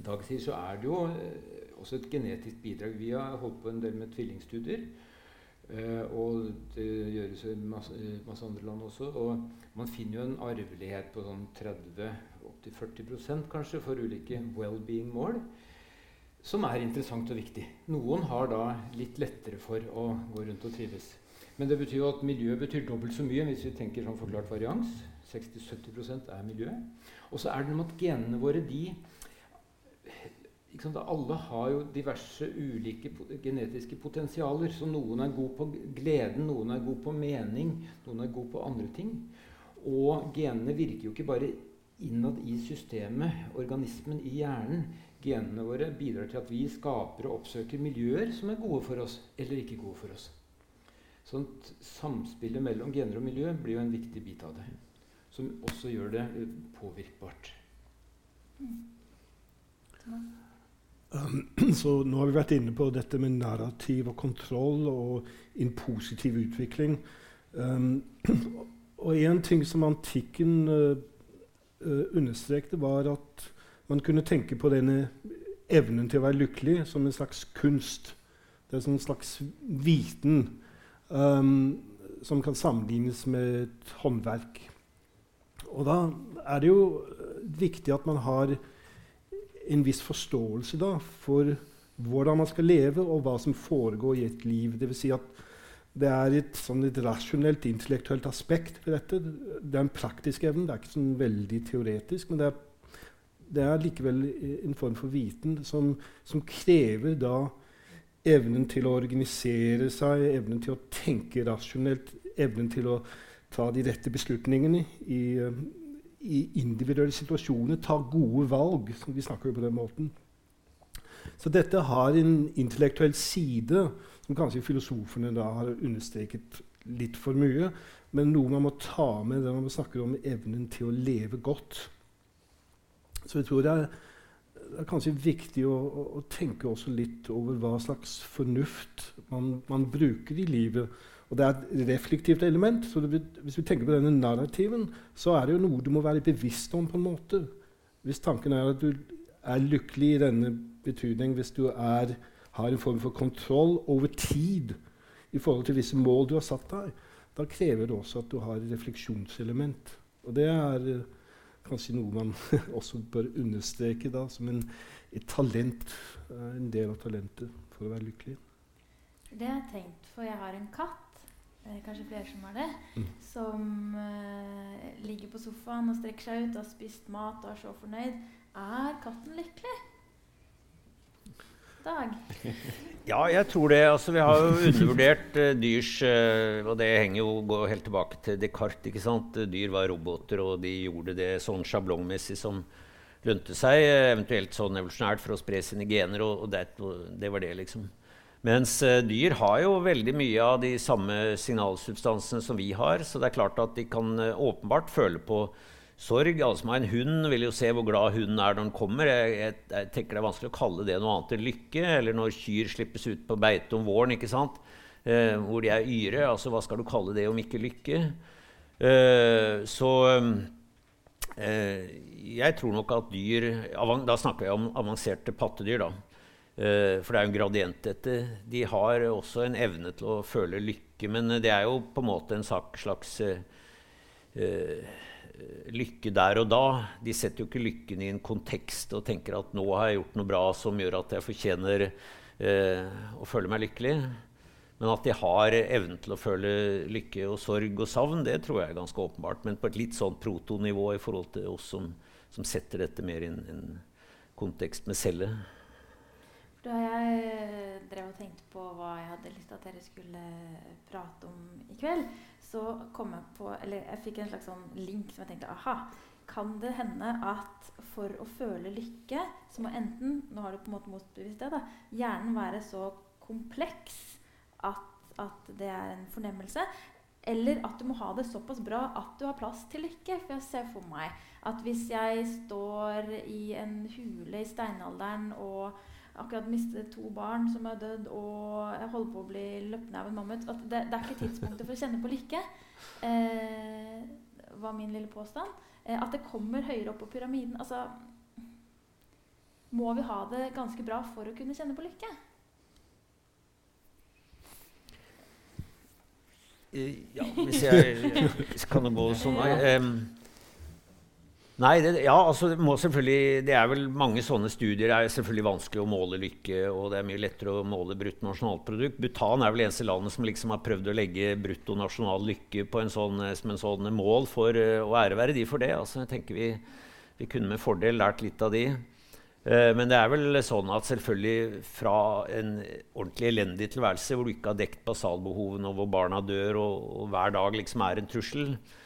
Dag 0.00 0.22
sier, 0.24 0.40
så 0.40 0.56
er 0.56 0.78
det 0.80 0.88
jo 0.88 0.96
eh, 1.08 1.69
også 1.80 1.96
et 1.98 2.10
genetisk 2.12 2.60
bidrag. 2.62 2.98
Vi 2.98 3.10
har 3.14 3.38
holdt 3.40 3.62
på 3.62 3.72
en 3.72 3.80
del 3.82 3.96
med 3.96 4.12
tvillingstudier. 4.14 4.84
Uh, 5.70 6.02
og 6.18 6.48
det 6.74 6.86
gjøres 7.14 7.44
i 7.46 7.54
masse, 7.54 7.94
masse, 8.26 8.46
andre 8.46 8.64
land 8.66 8.82
også. 8.88 9.10
Og 9.14 9.50
man 9.78 9.88
finner 9.88 10.18
jo 10.18 10.26
en 10.26 10.38
arvelighet 10.48 11.12
på 11.14 11.24
sånn 11.24 11.46
30-40% 11.58 13.46
kanskje 13.52 13.82
for 13.84 14.00
ulike 14.00 14.40
well-being-mål. 14.56 15.38
Som 16.42 16.64
er 16.64 16.80
interessant 16.80 17.30
og 17.30 17.36
viktig. 17.36 17.66
Noen 17.92 18.24
har 18.30 18.48
da 18.50 18.62
litt 18.96 19.20
lettere 19.20 19.60
for 19.60 19.84
å 19.92 20.06
gå 20.34 20.46
rundt 20.46 20.64
og 20.66 20.74
trives. 20.74 21.12
Men 21.60 21.68
det 21.68 21.76
betyr 21.76 21.98
jo 22.00 22.08
at 22.08 22.22
miljøet 22.24 22.62
betyr 22.62 22.86
dobbelt 22.88 23.12
så 23.12 23.26
mye 23.26 23.44
hvis 23.50 23.66
vi 23.68 23.74
tenker 23.76 24.06
sånn 24.06 24.18
forklart 24.18 24.48
varians. 24.50 24.88
60-70% 25.30 26.30
er 26.32 26.46
miljø. 26.46 26.72
Og 27.30 27.42
så 27.42 27.52
er 27.52 27.62
det 27.62 27.70
noe 27.70 27.82
med 27.82 27.92
at 27.92 28.00
genene 28.00 28.40
våre 28.40 28.62
de 28.64 28.94
alle 30.88 31.34
har 31.34 31.70
jo 31.70 31.80
diverse 31.92 32.46
ulike 32.56 33.10
genetiske 33.42 33.96
potensialer. 34.00 34.72
Så 34.72 34.88
noen 34.88 35.20
er 35.20 35.34
god 35.36 35.56
på 35.58 35.66
gleden, 35.96 36.46
noen 36.48 36.72
er 36.74 36.84
god 36.84 37.02
på 37.04 37.12
mening, 37.12 37.74
noen 38.06 38.24
er 38.24 38.32
god 38.32 38.48
på 38.54 38.64
andre 38.64 38.88
ting. 38.96 39.12
Og 39.90 40.32
genene 40.36 40.76
virker 40.76 41.08
jo 41.08 41.14
ikke 41.14 41.28
bare 41.28 41.52
innad 42.00 42.40
i 42.48 42.56
systemet, 42.64 43.52
organismen 43.60 44.20
i 44.24 44.38
hjernen. 44.40 44.84
Genene 45.20 45.64
våre 45.68 45.90
bidrar 45.92 46.30
til 46.30 46.40
at 46.40 46.48
vi 46.48 46.62
skaper 46.72 47.28
og 47.28 47.42
oppsøker 47.42 47.80
miljøer 47.82 48.30
som 48.32 48.52
er 48.52 48.60
gode 48.60 48.80
for 48.86 49.02
oss 49.02 49.18
eller 49.36 49.60
ikke 49.60 49.76
gode 49.82 49.98
for 50.00 50.14
oss. 50.14 50.30
Sånt 51.28 51.74
samspillet 51.84 52.64
mellom 52.64 52.92
gener 52.94 53.20
og 53.20 53.26
miljø 53.26 53.52
blir 53.52 53.76
jo 53.76 53.82
en 53.84 53.92
viktig 53.92 54.22
bit 54.24 54.44
av 54.48 54.56
det. 54.56 54.64
Som 55.30 55.52
også 55.68 55.92
gjør 55.92 56.14
det 56.16 56.24
eh, 56.40 56.54
påvirkbart. 56.80 57.52
Mm. 58.64 58.78
Um, 61.10 61.48
så 61.74 62.00
nå 62.06 62.20
har 62.20 62.30
vi 62.30 62.36
vært 62.38 62.54
inne 62.54 62.74
på 62.76 62.90
dette 62.94 63.18
med 63.18 63.40
narrativ 63.40 64.12
og 64.12 64.18
kontroll 64.20 64.86
og 64.90 65.30
en 65.60 65.72
positiv 65.76 66.38
utvikling. 66.38 66.98
Um, 67.52 68.02
og 69.04 69.16
en 69.16 69.42
ting 69.42 69.64
som 69.66 69.86
antikken 69.88 70.68
uh, 70.68 70.96
understrekte, 72.14 72.80
var 72.80 73.08
at 73.10 73.50
man 73.90 74.02
kunne 74.04 74.22
tenke 74.22 74.54
på 74.54 74.70
denne 74.70 75.08
evnen 75.70 76.08
til 76.10 76.20
å 76.20 76.28
være 76.28 76.42
lykkelig 76.44 76.84
som 76.90 77.06
en 77.06 77.14
slags 77.14 77.44
kunst. 77.56 78.14
Det 78.70 78.78
er 78.78 78.90
en 78.90 79.02
slags 79.02 79.40
viten 79.60 80.44
um, 81.08 81.80
som 82.22 82.42
kan 82.44 82.54
sammenlignes 82.54 83.24
med 83.26 83.62
et 83.64 83.94
håndverk. 84.02 84.60
Og 85.70 85.86
da 85.86 85.96
er 86.44 86.62
det 86.62 86.70
jo 86.70 86.82
viktig 87.60 87.94
at 87.94 88.06
man 88.06 88.20
har 88.22 88.54
en 89.70 89.84
viss 89.86 90.00
forståelse 90.02 90.78
da, 90.80 90.96
for 91.24 91.54
hvordan 92.00 92.40
man 92.40 92.48
skal 92.48 92.66
leve, 92.66 93.02
og 93.02 93.22
hva 93.24 93.36
som 93.40 93.54
foregår 93.56 94.20
i 94.20 94.26
et 94.26 94.44
liv. 94.48 94.76
Det 94.80 94.88
vil 94.90 94.98
si 94.98 95.12
at 95.14 95.46
det 96.00 96.10
er 96.10 96.36
et, 96.38 96.56
sånn 96.56 96.84
et 96.86 96.98
rasjonelt, 97.02 97.66
intellektuelt 97.66 98.26
aspekt 98.30 98.78
ved 98.84 98.94
dette. 98.96 99.20
Det 99.60 99.76
er 99.76 99.84
en 99.84 99.92
praktisk 99.92 100.46
evne. 100.48 100.66
Det 100.66 100.74
er 100.74 100.82
ikke 100.82 100.94
sånn 100.94 101.14
veldig 101.20 101.62
teoretisk, 101.70 102.30
men 102.30 102.42
det 102.42 102.50
er, 102.50 102.60
det 103.50 103.64
er 103.66 103.82
likevel 103.82 104.20
en 104.60 104.78
form 104.78 104.94
for 104.98 105.12
viten 105.12 105.58
som, 105.66 105.92
som, 106.24 106.44
krever 106.46 107.16
da 107.18 107.48
evnen 108.30 108.68
til 108.70 108.86
å 108.86 108.94
organisere 109.00 109.90
seg, 109.92 110.28
evnen 110.30 110.60
til 110.62 110.76
å 110.76 110.82
tenke 110.92 111.42
rasjonelt, 111.48 112.12
evnen 112.38 112.70
til 112.70 112.86
å 112.92 113.00
ta 113.50 113.66
de 113.74 113.82
rette 113.82 114.12
beslutningene 114.14 114.84
i, 115.10 115.22
i 116.20 116.40
individuelle 116.60 117.14
situasjoner 117.14 117.80
tar 117.80 118.08
gode 118.12 118.48
valg. 118.50 118.92
som 118.96 119.14
Vi 119.14 119.22
snakker 119.24 119.50
jo 119.50 119.54
på 119.54 119.64
den 119.64 119.74
måten. 119.74 120.10
Så 121.40 121.48
dette 121.48 121.80
har 121.80 122.16
en 122.16 122.50
intellektuell 122.56 123.14
side 123.14 123.88
som 124.26 124.36
kanskje 124.36 124.62
filosofene 124.62 125.32
da 125.34 125.46
har 125.60 125.72
understreket 125.72 126.60
litt 126.84 127.16
for 127.16 127.36
mye, 127.36 127.70
men 128.16 128.32
noe 128.32 128.50
man 128.52 128.64
må 128.66 128.74
ta 128.80 129.22
med 129.24 129.44
når 129.44 129.58
man 129.58 129.72
snakker 129.72 130.02
om 130.04 130.16
evnen 130.24 130.68
til 130.72 130.88
å 130.88 130.94
leve 130.94 131.40
godt. 131.42 131.88
Så 133.24 133.40
jeg 133.40 133.48
tror 133.48 133.64
det 133.64 133.72
er, 133.72 133.86
det 134.54 134.82
er 134.82 134.88
kanskje 134.88 135.14
viktig 135.16 135.64
å, 135.68 135.76
å, 135.76 136.04
å, 136.18 136.22
tenke 136.32 136.68
også 136.70 136.92
litt 136.94 137.28
over 137.32 137.58
hva 137.60 137.74
slags 137.82 138.18
fornuft 138.22 139.10
man, 139.32 139.60
man 139.70 139.88
bruker 139.92 140.38
i 140.38 140.48
livet 140.48 140.88
og 141.30 141.38
det 141.38 141.46
er 141.46 141.54
et 141.54 141.88
reflektivt 141.88 142.42
element. 142.42 142.84
så 142.86 143.00
det, 143.00 143.22
Hvis 143.42 143.58
vi 143.58 143.62
tenker 143.62 143.86
på 143.86 143.94
denne 143.94 144.10
narrativen, 144.10 144.88
så 145.14 145.36
er 145.38 145.46
det 145.46 145.54
jo 145.54 145.62
noe 145.68 145.80
du 145.80 145.90
må 145.90 146.02
være 146.02 146.20
bevisst 146.20 146.74
om. 146.74 146.86
på 146.86 146.96
en 146.98 147.06
måte. 147.06 147.46
Hvis 148.02 148.20
tanken 148.20 148.52
er 148.52 148.70
at 148.70 148.80
du 148.80 148.92
er 149.42 149.58
lykkelig 149.58 150.14
i 150.14 150.18
denne 150.18 150.50
betydning, 150.84 151.34
hvis 151.34 151.50
du 151.50 151.66
er, 151.68 152.16
har 152.52 152.68
en 152.68 152.78
form 152.78 153.00
for 153.00 153.10
kontroll 153.10 153.78
over 153.86 154.06
tid 154.06 154.74
i 155.32 155.38
forhold 155.38 155.64
til 155.64 155.76
visse 155.76 155.96
mål 155.96 156.28
du 156.28 156.34
har 156.34 156.44
satt 156.44 156.66
deg, 156.70 156.90
da 157.36 157.44
krever 157.44 157.86
det 157.86 157.96
også 157.96 158.18
at 158.18 158.30
du 158.30 158.38
har 158.38 158.58
refleksjonselement. 158.72 159.98
Og 160.26 160.34
det 160.34 160.48
er 160.50 160.88
uh, 160.96 161.04
kanskje 161.64 161.94
noe 161.94 162.10
man 162.12 162.34
også 162.78 162.98
bør 163.12 163.30
understreke 163.38 164.10
da, 164.10 164.26
som 164.28 164.48
en, 164.48 164.64
et 165.12 165.26
talent, 165.28 165.94
uh, 166.30 166.56
en 166.56 166.70
del 166.70 166.90
av 166.90 166.98
talentet 167.04 167.52
for 167.76 167.86
å 167.86 167.94
være 167.94 168.08
lykkelig. 168.08 168.36
Det 169.30 169.46
har 169.46 169.60
jeg 169.60 169.70
tenkt, 169.72 170.10
for 170.10 170.26
jeg 170.26 170.34
har 170.34 170.56
en 170.58 170.66
katt 170.74 170.98
eh, 170.98 171.09
kanskje 171.84 172.06
flere 172.08 172.26
som 172.28 172.44
har 172.48 172.56
det, 172.56 172.68
mm. 172.96 173.06
som 173.20 173.94
eh, 174.00 174.90
ligger 175.06 175.30
på 175.32 175.40
sofaen 175.42 175.90
og 175.92 175.98
strekker 176.00 176.26
seg 176.26 176.44
ut, 176.44 176.58
har 176.60 176.68
spist 176.68 177.08
mat 177.12 177.44
og 177.44 177.52
er 177.52 177.62
så 177.62 177.72
fornøyd. 177.80 178.20
Er 178.58 178.98
katten 179.04 179.38
lykkelig? 179.38 179.76
Dag? 181.84 182.10
ja, 183.10 183.20
jeg 183.32 183.46
tror 183.48 183.72
det. 183.72 183.80
Altså, 183.88 184.12
vi 184.12 184.20
har 184.20 184.36
jo 184.36 184.50
undervurdert 184.68 185.38
uh, 185.40 185.46
dyrs 185.56 185.94
uh, 186.04 186.66
Og 186.68 186.74
det 186.76 186.88
henger 186.90 187.22
jo 187.22 187.30
går 187.48 187.70
helt 187.70 187.86
tilbake 187.86 188.18
til 188.26 188.36
Descartes. 188.42 188.90
ikke 188.90 189.00
sant? 189.00 189.38
Dyr 189.48 189.72
var 189.72 189.88
roboter, 189.88 190.42
og 190.44 190.60
de 190.60 190.74
gjorde 190.82 191.16
det 191.16 191.30
sånn 191.40 191.64
sjablongmessig 191.64 192.36
som 192.36 192.60
lønte 193.24 193.56
seg, 193.56 193.80
eventuelt 194.10 194.56
sånn 194.56 194.76
evolusjonært 194.80 195.20
for 195.20 195.36
å 195.36 195.40
spre 195.40 195.60
sine 195.64 195.84
gener, 195.88 196.22
og, 196.24 196.44
og 196.44 196.52
det, 196.52 196.66
det 197.20 197.32
var 197.32 197.44
det, 197.44 197.52
liksom. 197.58 197.88
Mens 198.46 198.78
uh, 198.86 199.02
dyr 199.04 199.36
har 199.36 199.58
jo 199.64 199.74
veldig 199.84 200.14
mye 200.16 200.44
av 200.44 200.62
de 200.62 200.72
samme 200.80 201.36
signalsubstansene 201.40 202.40
som 202.44 202.56
vi 202.56 202.70
har. 202.76 203.04
Så 203.04 203.20
det 203.20 203.30
er 203.30 203.36
klart 203.36 203.60
at 203.60 203.76
de 203.76 203.84
kan 203.90 204.14
uh, 204.16 204.32
åpenbart 204.32 204.92
føle 204.92 205.20
på 205.20 205.44
sorg. 206.00 206.40
Alle 206.40 206.56
som 206.56 206.72
har 206.72 206.80
en 206.80 206.90
hund, 206.92 207.28
vil 207.32 207.48
jo 207.48 207.54
se 207.54 207.68
hvor 207.76 207.84
glad 207.86 208.16
hunden 208.16 208.40
er 208.40 208.56
når 208.56 208.62
den 208.62 208.74
kommer. 208.76 209.10
Jeg, 209.12 209.38
jeg, 209.38 209.58
jeg, 209.74 209.92
tenker 209.96 210.16
det 210.16 210.22
er 210.22 210.28
vanskelig 210.30 210.52
å 210.52 210.58
kalle 210.60 210.88
det 210.88 211.00
noe 211.00 211.18
annet 211.18 211.36
enn 211.36 211.48
lykke. 211.50 211.86
Eller 212.00 212.16
når 212.16 212.36
kyr 212.38 212.72
slippes 212.72 213.08
ut 213.10 213.26
på 213.28 213.40
beite 213.40 213.76
om 213.76 213.88
våren. 213.88 214.16
ikke 214.16 214.30
sant? 214.30 214.60
eh, 215.04 215.36
hvor 215.40 215.64
de 215.64 215.72
er 215.72 215.86
yre. 215.86 216.24
Altså, 216.28 216.52
hva 216.52 216.62
skal 216.64 216.80
du 216.80 216.86
kalle 216.88 217.14
det 217.16 217.28
om 217.30 217.38
ikke 217.40 217.60
lykke? 217.60 218.00
Eh, 218.80 219.56
så 219.68 219.90
eh, 221.36 221.82
jeg 222.40 222.56
tror 222.56 222.72
nok 222.72 222.94
at 222.96 223.10
dyr 223.12 223.44
Da 224.08 224.14
snakker 224.16 224.46
jeg 224.46 224.54
om 224.54 224.70
avanserte 224.80 225.34
pattedyr, 225.36 225.84
da. 225.84 225.90
Eh, 226.60 227.00
for 227.00 227.14
det 227.14 227.20
er 227.20 227.24
jo 227.24 227.30
en 227.30 227.38
gradient 227.38 227.78
dette. 227.86 228.14
De 228.52 228.64
har 228.68 229.04
også 229.08 229.46
en 229.46 229.56
evne 229.56 229.94
til 229.96 230.10
å 230.12 230.22
føle 230.26 230.60
lykke, 230.60 231.08
men 231.08 231.38
det 231.40 231.52
er 231.54 231.64
jo 231.64 231.78
på 231.94 232.02
en 232.02 232.10
måte 232.10 232.36
en 232.36 232.44
slags 232.44 233.14
uh, 233.24 234.90
lykke 235.72 236.10
der 236.12 236.42
og 236.42 236.50
da. 236.52 236.64
De 237.00 237.14
setter 237.16 237.40
jo 237.40 237.48
ikke 237.48 237.62
lykken 237.64 238.02
i 238.04 238.10
en 238.12 238.20
kontekst 238.20 238.92
og 238.92 239.06
tenker 239.06 239.38
at 239.38 239.54
nå 239.56 239.64
har 239.72 239.88
jeg 239.88 240.02
gjort 240.02 240.18
noe 240.20 240.28
bra 240.28 240.42
som 240.52 240.82
gjør 240.82 240.98
at 240.98 241.14
jeg 241.16 241.24
fortjener 241.24 241.86
uh, 241.88 242.90
å 243.16 243.28
føle 243.28 243.48
meg 243.48 243.64
lykkelig. 243.64 243.94
Men 244.80 244.92
at 244.92 245.08
de 245.08 245.14
har 245.16 245.56
evnen 245.60 245.96
til 246.04 246.12
å 246.12 246.20
føle 246.20 246.50
lykke 246.92 247.24
og 247.28 247.40
sorg 247.40 247.80
og 247.80 247.88
savn, 247.88 248.20
det 248.24 248.36
tror 248.44 248.60
jeg 248.60 248.74
er 248.74 248.76
ganske 248.82 249.00
åpenbart. 249.00 249.48
Men 249.48 249.56
på 249.60 249.68
et 249.72 249.80
litt 249.80 249.96
sånn 249.96 250.20
protonivå 250.20 250.90
i 250.92 251.00
forhold 251.00 251.32
til 251.38 251.48
oss 251.54 251.72
som, 251.72 251.88
som 252.36 252.44
setter 252.48 252.84
dette 252.84 253.04
mer 253.04 253.24
i 253.24 253.32
en 253.32 253.64
kontekst 254.40 254.88
med 254.88 255.00
cellet. 255.00 255.56
Da 256.60 256.76
jeg 256.76 257.20
eh, 257.24 257.76
drev 257.88 258.10
og 258.10 258.18
tenkte 258.18 258.44
på 258.52 258.62
hva 258.76 258.90
jeg 258.98 259.08
hadde 259.14 259.32
lyst 259.32 259.48
til 259.48 259.56
at 259.56 259.64
dere 259.64 259.82
skulle 259.84 260.24
prate 260.90 261.28
om 261.30 261.44
i 261.72 261.76
kveld, 261.80 262.04
så 262.50 262.64
kom 262.92 263.14
jeg 263.16 263.34
på 263.38 263.48
Eller 263.54 263.86
jeg 263.86 264.02
fikk 264.04 264.20
en 264.20 264.32
slags 264.32 264.48
sånn 264.50 264.66
link 264.76 265.14
som 265.14 265.24
jeg 265.24 265.32
tenkte 265.32 265.52
aha. 265.54 265.76
Kan 266.28 266.58
det 266.62 266.74
hende 266.76 267.14
at 267.26 267.70
for 267.94 268.12
å 268.20 268.26
føle 268.36 268.72
lykke, 268.74 269.22
så 269.50 269.64
må 269.64 269.72
enten 269.72 270.20
Nå 270.30 270.44
har 270.44 270.52
du 270.52 270.60
på 270.60 270.70
en 270.70 270.76
måte 270.76 270.92
motbevist 270.92 271.40
det. 271.40 271.48
da, 271.54 271.62
Hjernen 271.96 272.36
være 272.36 272.60
så 272.62 272.90
kompleks 273.24 273.96
at, 274.66 274.84
at 275.16 275.52
det 275.56 275.70
er 275.72 275.94
en 275.94 276.06
fornemmelse. 276.12 276.66
Eller 277.30 277.62
at 277.64 277.80
du 277.80 277.86
må 277.88 277.96
ha 278.00 278.12
det 278.16 278.26
såpass 278.28 278.60
bra 278.64 278.82
at 278.96 279.16
du 279.20 279.24
har 279.26 279.38
plass 279.40 279.64
til 279.72 279.86
lykke. 279.88 280.20
For 280.26 280.36
jeg 280.36 280.44
ser 280.44 280.68
for 280.74 280.84
meg 280.92 281.16
at 281.48 281.64
hvis 281.64 281.88
jeg 281.88 282.26
står 282.28 283.08
i 283.24 283.54
en 283.56 283.86
hule 283.96 284.44
i 284.44 284.48
steinalderen 284.48 285.32
og 285.40 285.72
akkurat 286.20 286.48
mistet 286.50 286.92
to 286.94 287.10
barn 287.14 287.48
som 287.52 287.66
er 287.66 287.78
dødd, 287.80 288.06
og 288.12 288.74
jeg 288.76 288.90
holder 288.92 289.12
på 289.14 289.22
å 289.22 289.28
bli 289.28 289.46
løpt 289.72 289.90
ned 289.90 290.00
av 290.02 290.10
en 290.10 290.18
mammut. 290.20 290.46
At 290.48 290.62
det, 290.64 290.84
det, 290.90 290.98
er 290.98 291.08
ikke 291.08 291.24
tidspunktet 291.24 291.66
for 291.66 291.74
å 291.74 291.80
kjenne 291.82 292.00
på 292.02 292.12
lykke. 292.12 292.44
Eh, 293.08 293.98
var 294.60 294.76
min 294.76 294.92
lille 294.94 295.10
påstand. 295.10 295.52
Eh, 295.84 295.96
at 295.96 296.12
det 296.12 296.24
kommer 296.28 296.66
høyere 296.66 296.92
opp 296.92 297.02
på 297.02 297.12
pyramiden. 297.16 297.56
Altså 297.58 297.86
Må 299.70 299.94
vi 299.94 300.02
ha 300.02 300.24
det 300.32 300.50
ganske 300.54 300.82
bra 300.82 300.98
for 301.14 301.30
å 301.30 301.36
kunne 301.36 301.54
kjenne 301.54 301.76
på 301.78 301.86
lykke? 301.86 302.10
Eh, 306.72 307.02
ja, 307.16 307.26
hvis 307.34 307.64
jeg 307.64 308.10
kan 308.70 308.86
det 308.86 308.94
gå 308.94 309.06
sånn 309.18 309.38
um, 309.38 309.92
Nei, 311.60 311.74
det, 311.84 311.90
ja, 312.06 312.14
altså, 312.16 312.54
det, 312.54 313.16
det, 313.44 313.52
er 313.52 313.66
vel 313.68 313.82
mange 313.92 314.22
sånne 314.24 314.48
studier. 314.48 314.88
Det 314.88 314.94
er 314.96 315.10
selvfølgelig 315.12 315.44
vanskelig 315.44 315.82
å 315.82 315.90
måle 315.90 316.20
lykke, 316.22 316.62
og 316.72 316.86
det 316.88 317.00
er 317.00 317.08
mye 317.10 317.20
lettere 317.20 317.52
å 317.52 317.66
måle 317.68 317.96
bruttonasjonalprodukt. 318.00 318.96
Bhutan 319.02 319.44
er 319.44 319.52
vel 319.52 319.66
eneste 319.66 319.84
landet 319.84 320.14
som 320.14 320.24
liksom 320.24 320.54
har 320.54 320.62
prøvd 320.64 320.88
å 320.88 320.94
legge 320.96 321.34
bruttonasjonal 321.44 322.24
lykke 322.30 322.64
en 322.80 322.94
sånn, 322.94 323.20
som 323.36 323.52
en 323.52 323.60
sånn 323.60 323.92
mål 323.92 324.30
for 324.30 324.56
uh, 324.56 324.86
å 324.86 324.96
ære 325.02 325.20
være 325.20 325.36
de 325.36 325.44
for 325.50 325.60
det. 325.60 325.74
Altså, 325.76 326.00
jeg 326.00 326.12
tenker 326.14 326.40
vi, 326.40 326.50
vi, 327.20 327.28
kunne 327.28 327.52
med 327.52 327.60
fordel 327.60 328.00
lært 328.00 328.24
litt 328.24 328.40
av 328.40 328.56
de. 328.56 328.64
Uh, 329.44 329.76
men 329.76 329.92
det 329.92 330.00
er 330.00 330.08
vel 330.16 330.40
sånn 330.46 330.72
at 330.72 330.88
selvfølgelig 330.88 331.64
fra 331.76 331.96
en 332.40 332.56
ordentlig 332.96 333.34
elendig 333.34 333.74
tilværelse 333.76 334.16
hvor 334.16 334.24
du 334.24 334.32
ikke 334.32 334.54
har 334.54 334.62
dekt 334.64 334.80
basalbehovene, 334.88 335.68
og 335.68 335.76
hvor 335.76 335.92
barna 335.92 336.24
dør, 336.24 336.64
og, 336.64 336.92
og 337.02 337.12
hver 337.12 337.36
dag 337.36 337.60
liksom 337.60 337.84
er 337.84 338.00
en 338.00 338.14
trussel, 338.16 338.54
Eh, 338.54 338.78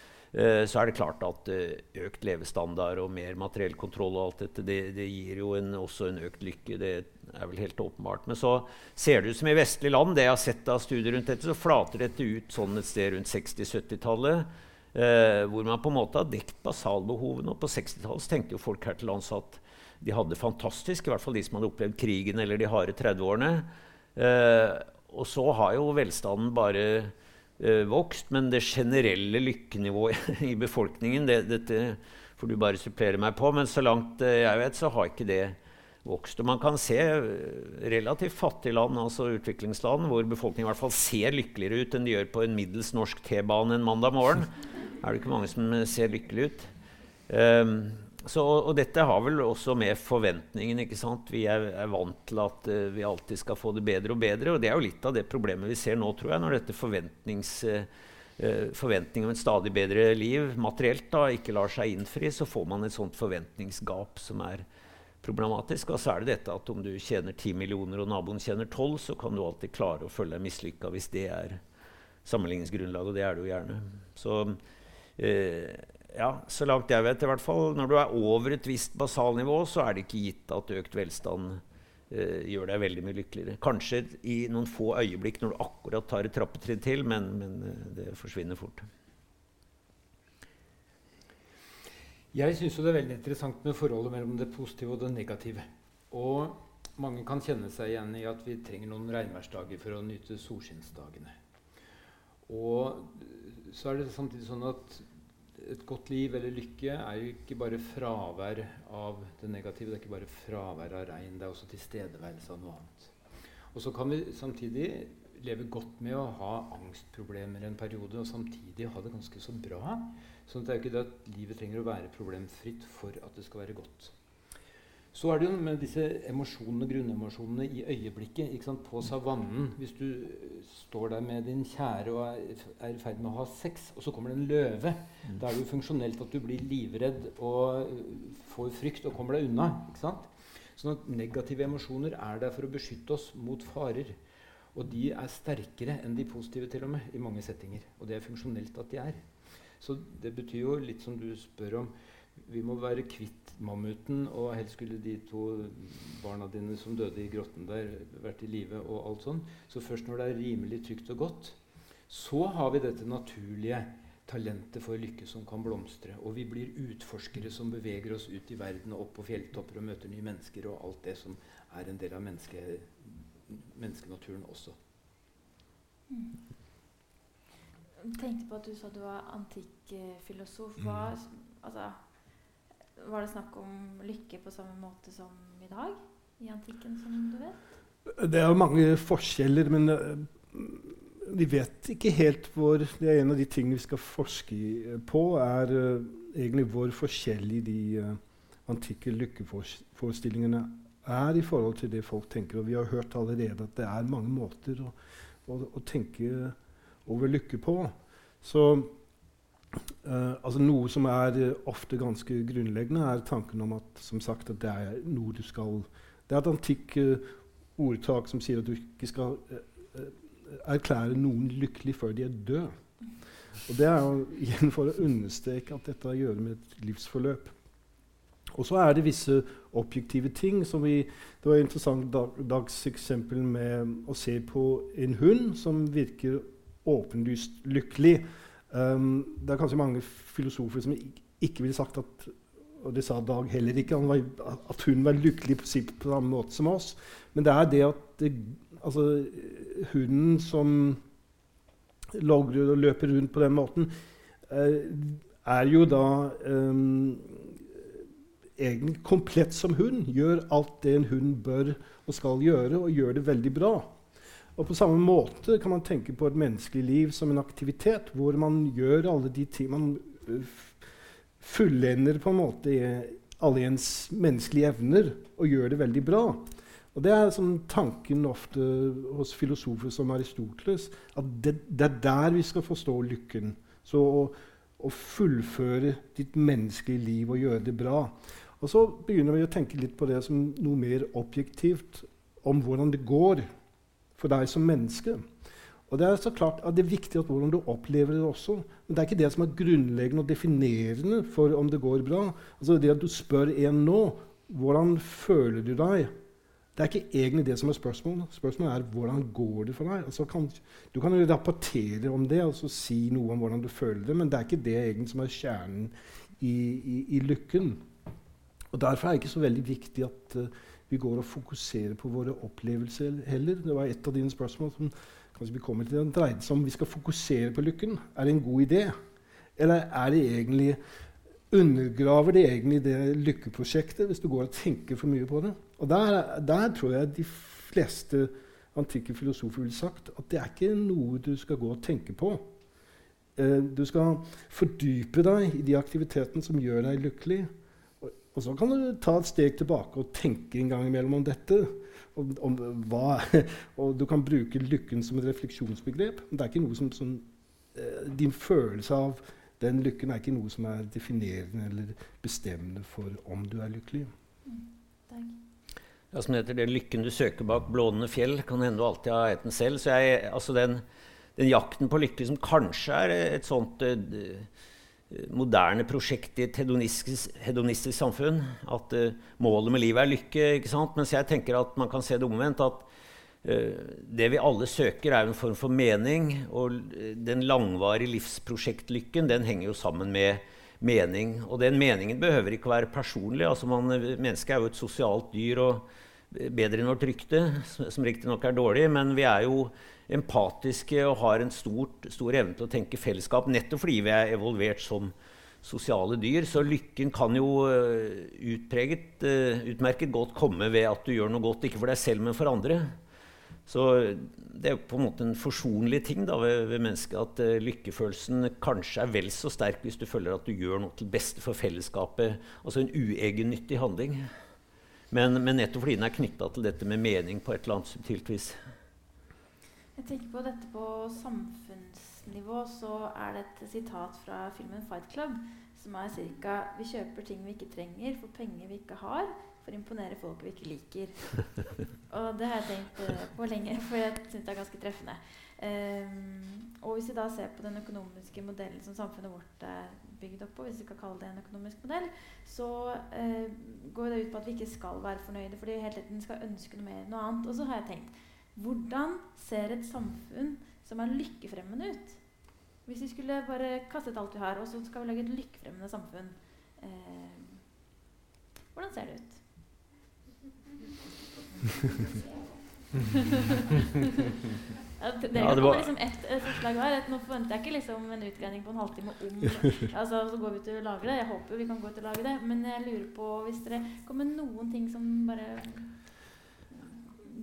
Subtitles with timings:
[0.66, 4.64] så er det klart at eh, økt levestandard og mer materiell kontroll og alt dette,
[4.66, 6.78] det, det gir jo en, også en økt lykke.
[6.80, 8.26] Det er vel helt åpenbart.
[8.26, 8.56] Men så
[8.98, 11.46] ser det ut som i vestlige land, det jeg har sett av studier rundt dette,
[11.46, 14.62] så flater dette ut sånn et sted rundt 60-70-tallet.
[14.94, 17.54] Eh, hvor man på en måte har dekt basalbehovene.
[17.54, 19.58] Og på 60-tallet tenkte jo folk her til lands at
[20.04, 23.52] de hadde fantastisk, i hvert fall de som hadde opplevd krigen eller de harde 30-årene.
[24.14, 24.72] Eh,
[25.14, 26.84] og så har jo velstanden bare
[27.88, 28.30] vokst.
[28.34, 31.80] Men det generelle lykkenivået i befolkningen det, Dette
[32.40, 33.52] får du bare supplere meg på.
[33.56, 35.42] Men så langt uh, jeg vet, så har ikke det
[36.04, 36.40] vokst.
[36.42, 37.30] Og man kan se uh,
[37.94, 42.16] relativt fattige land, altså utviklingsland, hvor befolkningen i hvert fall ser lykkeligere ut enn de
[42.16, 44.48] gjør på en middels norsk T-bane en mandag morgen.
[45.00, 46.66] Er det ikke mange som ser lykkelige ut?
[47.34, 47.76] Um,
[48.26, 50.84] så, og, dette har vel også med forventningen.
[50.84, 51.28] ikke sant?
[51.32, 54.54] Vi er, er vant til at uh, vi alltid skal få det bedre og bedre.
[54.54, 56.76] Og det er jo litt av det problemet vi ser nå, tror jeg, når dette
[56.76, 62.48] forventnings, uh, forventning om et stadig bedre liv materielt da, ikke lar seg innfri, så
[62.48, 64.64] får man et sånt forventningsgap som er
[65.24, 65.94] problematisk.
[65.94, 68.98] Og så er det dette at om du tjener 10 millioner og naboen tjener 12,
[69.08, 71.58] så kan du alltid klare å føle deg mislykka hvis det er
[72.24, 73.78] sammenligningsgrunnlaget, og det er det jo gjerne.
[74.16, 78.66] Så uh, ja, så langt jeg vet i hvert fall, Når du er over et
[78.68, 81.54] visst basalnivå, så er det ikke gitt at økt velstand
[82.10, 83.60] eh, gjør deg veldig mye lykkeligere.
[83.62, 87.88] Kanskje i noen få øyeblikk når du akkurat tar et trappetrinn til, men, men eh,
[87.98, 88.84] det forsvinner fort.
[92.34, 95.62] Jeg syns det er veldig interessant med forholdet mellom det positive og det negative.
[96.18, 100.38] Og mange kan kjenne seg igjen i at vi trenger noen regnværsdager for å nyte
[100.38, 101.34] solskinnsdagene.
[102.54, 103.02] Og
[103.74, 104.98] så er det samtidig sånn at
[105.72, 108.60] et godt liv eller lykke er jo ikke bare fravær
[108.94, 109.90] av det negative.
[109.90, 113.06] Det er ikke bare fravær av regn, det er også tilstedeværelse av noe annet.
[113.74, 114.88] Og så kan vi samtidig
[115.44, 119.96] leve godt med å ha angstproblemer en periode, og samtidig ha det ganske så bra.
[120.48, 123.44] Så det er jo ikke det at livet trenger å være problemfritt for at det
[123.46, 124.13] skal være godt.
[125.14, 128.50] Så er det jo med disse emosjonene, grunnemosjonene i øyeblikket.
[128.52, 129.68] ikke sant, På savannen.
[129.78, 130.24] Hvis du
[130.66, 132.26] står der med din kjære og
[132.80, 135.38] er, i ferd med å ha sex, og så kommer det en løve, mm.
[135.38, 138.00] da er det jo funksjonelt at du blir livredd og øh,
[138.56, 139.68] får frykt og kommer deg unna.
[139.92, 140.26] ikke sant?
[140.74, 144.10] Sånn at negative emosjoner er der for å beskytte oss mot farer.
[144.74, 147.86] Og de er sterkere enn de positive til og med, i mange settinger.
[148.00, 149.14] Og det er funksjonelt at de er.
[149.78, 151.88] Så det betyr jo litt som du spør om
[152.50, 155.44] vi må være kvitt mammuten, og helst skulle de to
[156.22, 157.90] barna dine som døde i grotten der,
[158.22, 159.42] vært i live og alt sånn.
[159.68, 161.52] Så først når det er rimelig trygt og godt,
[162.08, 163.80] så har vi dette naturlige
[164.26, 166.16] talentet for lykke som kan blomstre.
[166.22, 169.88] Og vi blir utforskere som beveger oss ut i verden og opp på fjelltopper og
[169.90, 171.36] møter nye mennesker og alt det som
[171.74, 172.64] er en del av menneske,
[173.76, 174.74] menneskenaturen også.
[176.08, 176.54] Mm.
[178.04, 180.76] Jeg tenkte på at du sa du var antikkfilosof.
[180.84, 181.14] Hva,
[181.64, 181.86] altså,
[183.10, 185.94] var det snakk om lykke på samme måte som i dag
[186.44, 187.72] i antikken, som du vet?
[188.30, 190.16] Det er mange forskjeller, men uh,
[191.34, 195.24] vi vet ikke helt hvor Det er en av de tingene vi skal forske på,
[195.40, 196.04] er uh,
[196.34, 198.16] egentlig hvor forskjellige de
[198.68, 200.64] antikke lykkeforestillingene
[201.06, 202.58] er i forhold til det folk tenker.
[202.60, 204.92] Og vi har hørt allerede at det er mange måter å,
[205.48, 206.52] å, å tenke
[207.06, 207.76] over lykke på.
[208.44, 208.64] Så
[210.06, 214.60] uh, altså noe som er uh, ofte ganske grunnleggende, er tanken om at, sagt, at
[214.62, 215.82] det er noe du skal
[216.28, 217.32] Det er et antikk uh,
[217.78, 219.38] ordtak som sier at du ikke skal
[220.70, 222.68] erklære noen lykkelig før de er døde.
[223.68, 226.86] Og det er jo igjen for å understreke at dette har å gjøre med et
[226.86, 227.50] livsforløp.
[228.54, 229.40] Og så er det visse
[229.72, 230.66] objektive ting.
[230.66, 231.02] som vi,
[231.42, 236.40] Det var et interessant dag, dagseksempel med å se på en hund som virker
[236.86, 238.24] åpenlyst lykkelig.
[238.74, 242.26] Um, det er kanskje mange filosofer som ikke ville sagt at
[242.84, 244.20] og det sa Dag heller ikke, var,
[244.68, 245.68] at hun var lykkelig på,
[246.02, 246.90] på samme måte som oss.
[247.32, 248.32] Men det er det at det,
[248.84, 249.24] altså,
[249.94, 250.96] hunden som
[252.20, 253.88] logrer og løper rundt på den måten,
[254.52, 254.84] uh,
[255.44, 256.04] er jo da
[256.44, 257.16] um,
[258.58, 260.04] egentlig komplett som hund.
[260.12, 261.72] Gjør alt det en hund bør
[262.04, 263.74] og skal gjøre, og gjør det veldig bra.
[264.54, 268.36] Og På samme måte kan man tenke på et menneskelig liv som en aktivitet, hvor
[268.38, 269.98] man gjør alle de ting Man
[271.44, 272.76] fullender på en måte
[273.44, 276.22] alle ens menneskelige evner og gjør det veldig bra.
[276.94, 278.62] Og Det er sånn tanken ofte
[279.18, 280.86] hos filosofer som Aristoteles,
[281.18, 283.56] at det, det, er der vi skal forstå lykken.
[283.84, 284.22] Så å,
[284.78, 288.06] å fullføre ditt menneskelige liv og gjøre det bra.
[288.62, 292.04] Og så begynner vi å tenke litt på det som noe mer objektivt
[292.46, 293.42] om hvordan det går
[294.24, 295.18] for deg som menneske.
[295.92, 298.56] Og Det er så klart at det er viktig at hvordan du opplever det også.
[298.56, 302.32] Men det er ikke det som er grunnleggende og definerende for om det går bra.
[302.58, 304.00] Altså Det at du spør en nå
[304.48, 306.08] hvordan føler du deg,
[306.74, 308.34] det er ikke egentlig det som er spørsmålet.
[308.34, 310.04] Spørsmålet er hvordan går det for deg.
[310.04, 310.50] Altså kan,
[310.94, 314.38] du kan rapportere om det og si noe om hvordan du føler det, men det
[314.38, 315.90] er ikke det egentlig som er kjernen
[316.40, 317.76] i, i, i lykken.
[318.72, 320.48] Og Derfor er det ikke så veldig viktig at uh,
[320.94, 323.58] vi går og fokuserer på våre opplevelser heller.
[323.62, 324.92] Det var et av dine spørsmål som
[325.34, 325.98] kanskje vi kommer til.
[325.98, 327.98] Den dreide seg om vi skal fokusere på lykken.
[328.14, 328.84] Er det en god idé?
[329.58, 330.70] Eller er det egentlig
[331.54, 335.52] undergraver det egentlig det lykkeprosjektet hvis du går og tenker for mye på det?
[335.78, 338.28] Og der, der tror jeg de fleste
[338.76, 342.32] antikke filosofer ville sagt at det er ikke noe du skal gå og tenke på.
[343.38, 344.16] Eh, du skal
[344.50, 347.44] fordype deg i de aktivitetene som gjør deg lykkelig.
[348.34, 351.60] Og så kan du ta et steg tilbake og tenke en gang imellom om dette.
[352.18, 352.58] Om, om
[352.90, 353.20] hva,
[353.80, 356.26] og du kan bruke lykken som et refleksjonsbegrep.
[356.28, 357.16] Men det er ikke noe som, som
[357.78, 359.22] eh, Din følelse av
[359.62, 364.04] den lykken er ikke noe som er definerende eller bestemmende for om du er lykkelig.
[364.44, 365.30] Mm,
[366.10, 369.30] ja, som heter Den lykken du søker bak blånende fjell, kan hende du alltid har
[369.30, 369.80] hatt den selv.
[369.82, 370.78] Så jeg, altså den,
[371.38, 374.70] den, jakten på lykke som kanskje er et sånt uh,
[375.34, 378.40] moderne prosjekt i et hedonistisk, hedonistisk samfunn.
[378.72, 380.48] At uh, målet med livet er lykke.
[380.58, 380.96] ikke sant?
[380.98, 382.62] Mens jeg tenker at man kan se det omvendt.
[382.64, 382.82] at
[383.48, 383.84] uh,
[384.20, 386.32] Det vi alle søker, er en form for mening.
[386.50, 386.80] Og
[387.16, 390.42] den langvarige livsprosjektlykken den henger jo sammen med
[390.84, 391.38] mening.
[391.48, 393.46] Og den meningen behøver ikke være personlig.
[393.46, 396.02] altså man, Mennesket er jo et sosialt dyr og
[396.34, 398.88] bedre enn vårt rykte, som riktignok er dårlig.
[398.92, 399.68] Men vi er jo
[400.12, 404.34] empatiske og har en stort, stor evne til å tenke fellesskap nettopp fordi vi er
[404.34, 405.12] evolvert som
[405.64, 406.44] sosiale dyr.
[406.48, 408.20] Så lykken kan jo uh,
[408.54, 412.26] utpreget, uh, utmerket godt komme ved at du gjør noe godt, ikke for deg selv,
[412.26, 412.82] men for andre.
[413.64, 413.80] Så
[414.36, 418.50] det er på en måte en forsonlig ting da, ved, ved, mennesket at uh, lykkefølelsen
[418.64, 421.56] kanskje er vel så sterk hvis du føler at du gjør noe til beste for
[421.56, 422.36] fellesskapet.
[422.60, 424.20] Altså en uegennyttig handling.
[425.14, 427.92] Men, men nettopp fordi den er knytta til dette med mening på et eller annet
[427.92, 428.48] subtilt vis.
[429.94, 430.86] Jeg tenker på dette på
[431.20, 435.36] samfunnsnivå, så er det et sitat fra filmen 'Fight Club'
[435.78, 439.30] som er ca.: Vi kjøper ting vi ikke trenger for penger vi ikke har,
[439.62, 441.06] for å imponere folk vi ikke liker.
[442.18, 445.14] og det har jeg tenkt uh, på lenge, for jeg syns det er ganske treffende.
[445.62, 449.86] Um, og hvis vi da ser på den økonomiske modellen som samfunnet vårt er
[450.24, 452.06] bygd opp på, hvis vi skal kalle det en økonomisk modell,
[452.48, 452.68] så
[453.14, 453.46] eh,
[453.94, 456.80] går det ut på at vi ikke skal være fornøyde, fordi hele tiden skal ønske
[456.80, 457.48] noe mer noe annet.
[457.50, 458.10] Og så har jeg tenkt
[458.64, 460.52] hvordan ser et samfunn
[460.86, 462.08] som er lykkefremmende ut?
[462.86, 465.88] Hvis vi skulle bare kastet alt vi har, og så skal vi lage et lykkefremmende
[465.88, 466.28] samfunn.
[466.82, 467.38] Eh,
[468.74, 469.32] hvordan ser det ut?
[475.04, 476.94] Ja, det, det Ja, det var- liksom ett et forslag hver.
[477.12, 479.42] Nå forventer jeg ikke liksom en utgreining på en halvtime om
[480.00, 481.16] altså, Så går vi ut og lager det.
[481.20, 482.36] Jeg håper vi kan gå ut og lage det.
[482.42, 485.50] Men jeg lurer på hvis dere kommer med noen ting som bare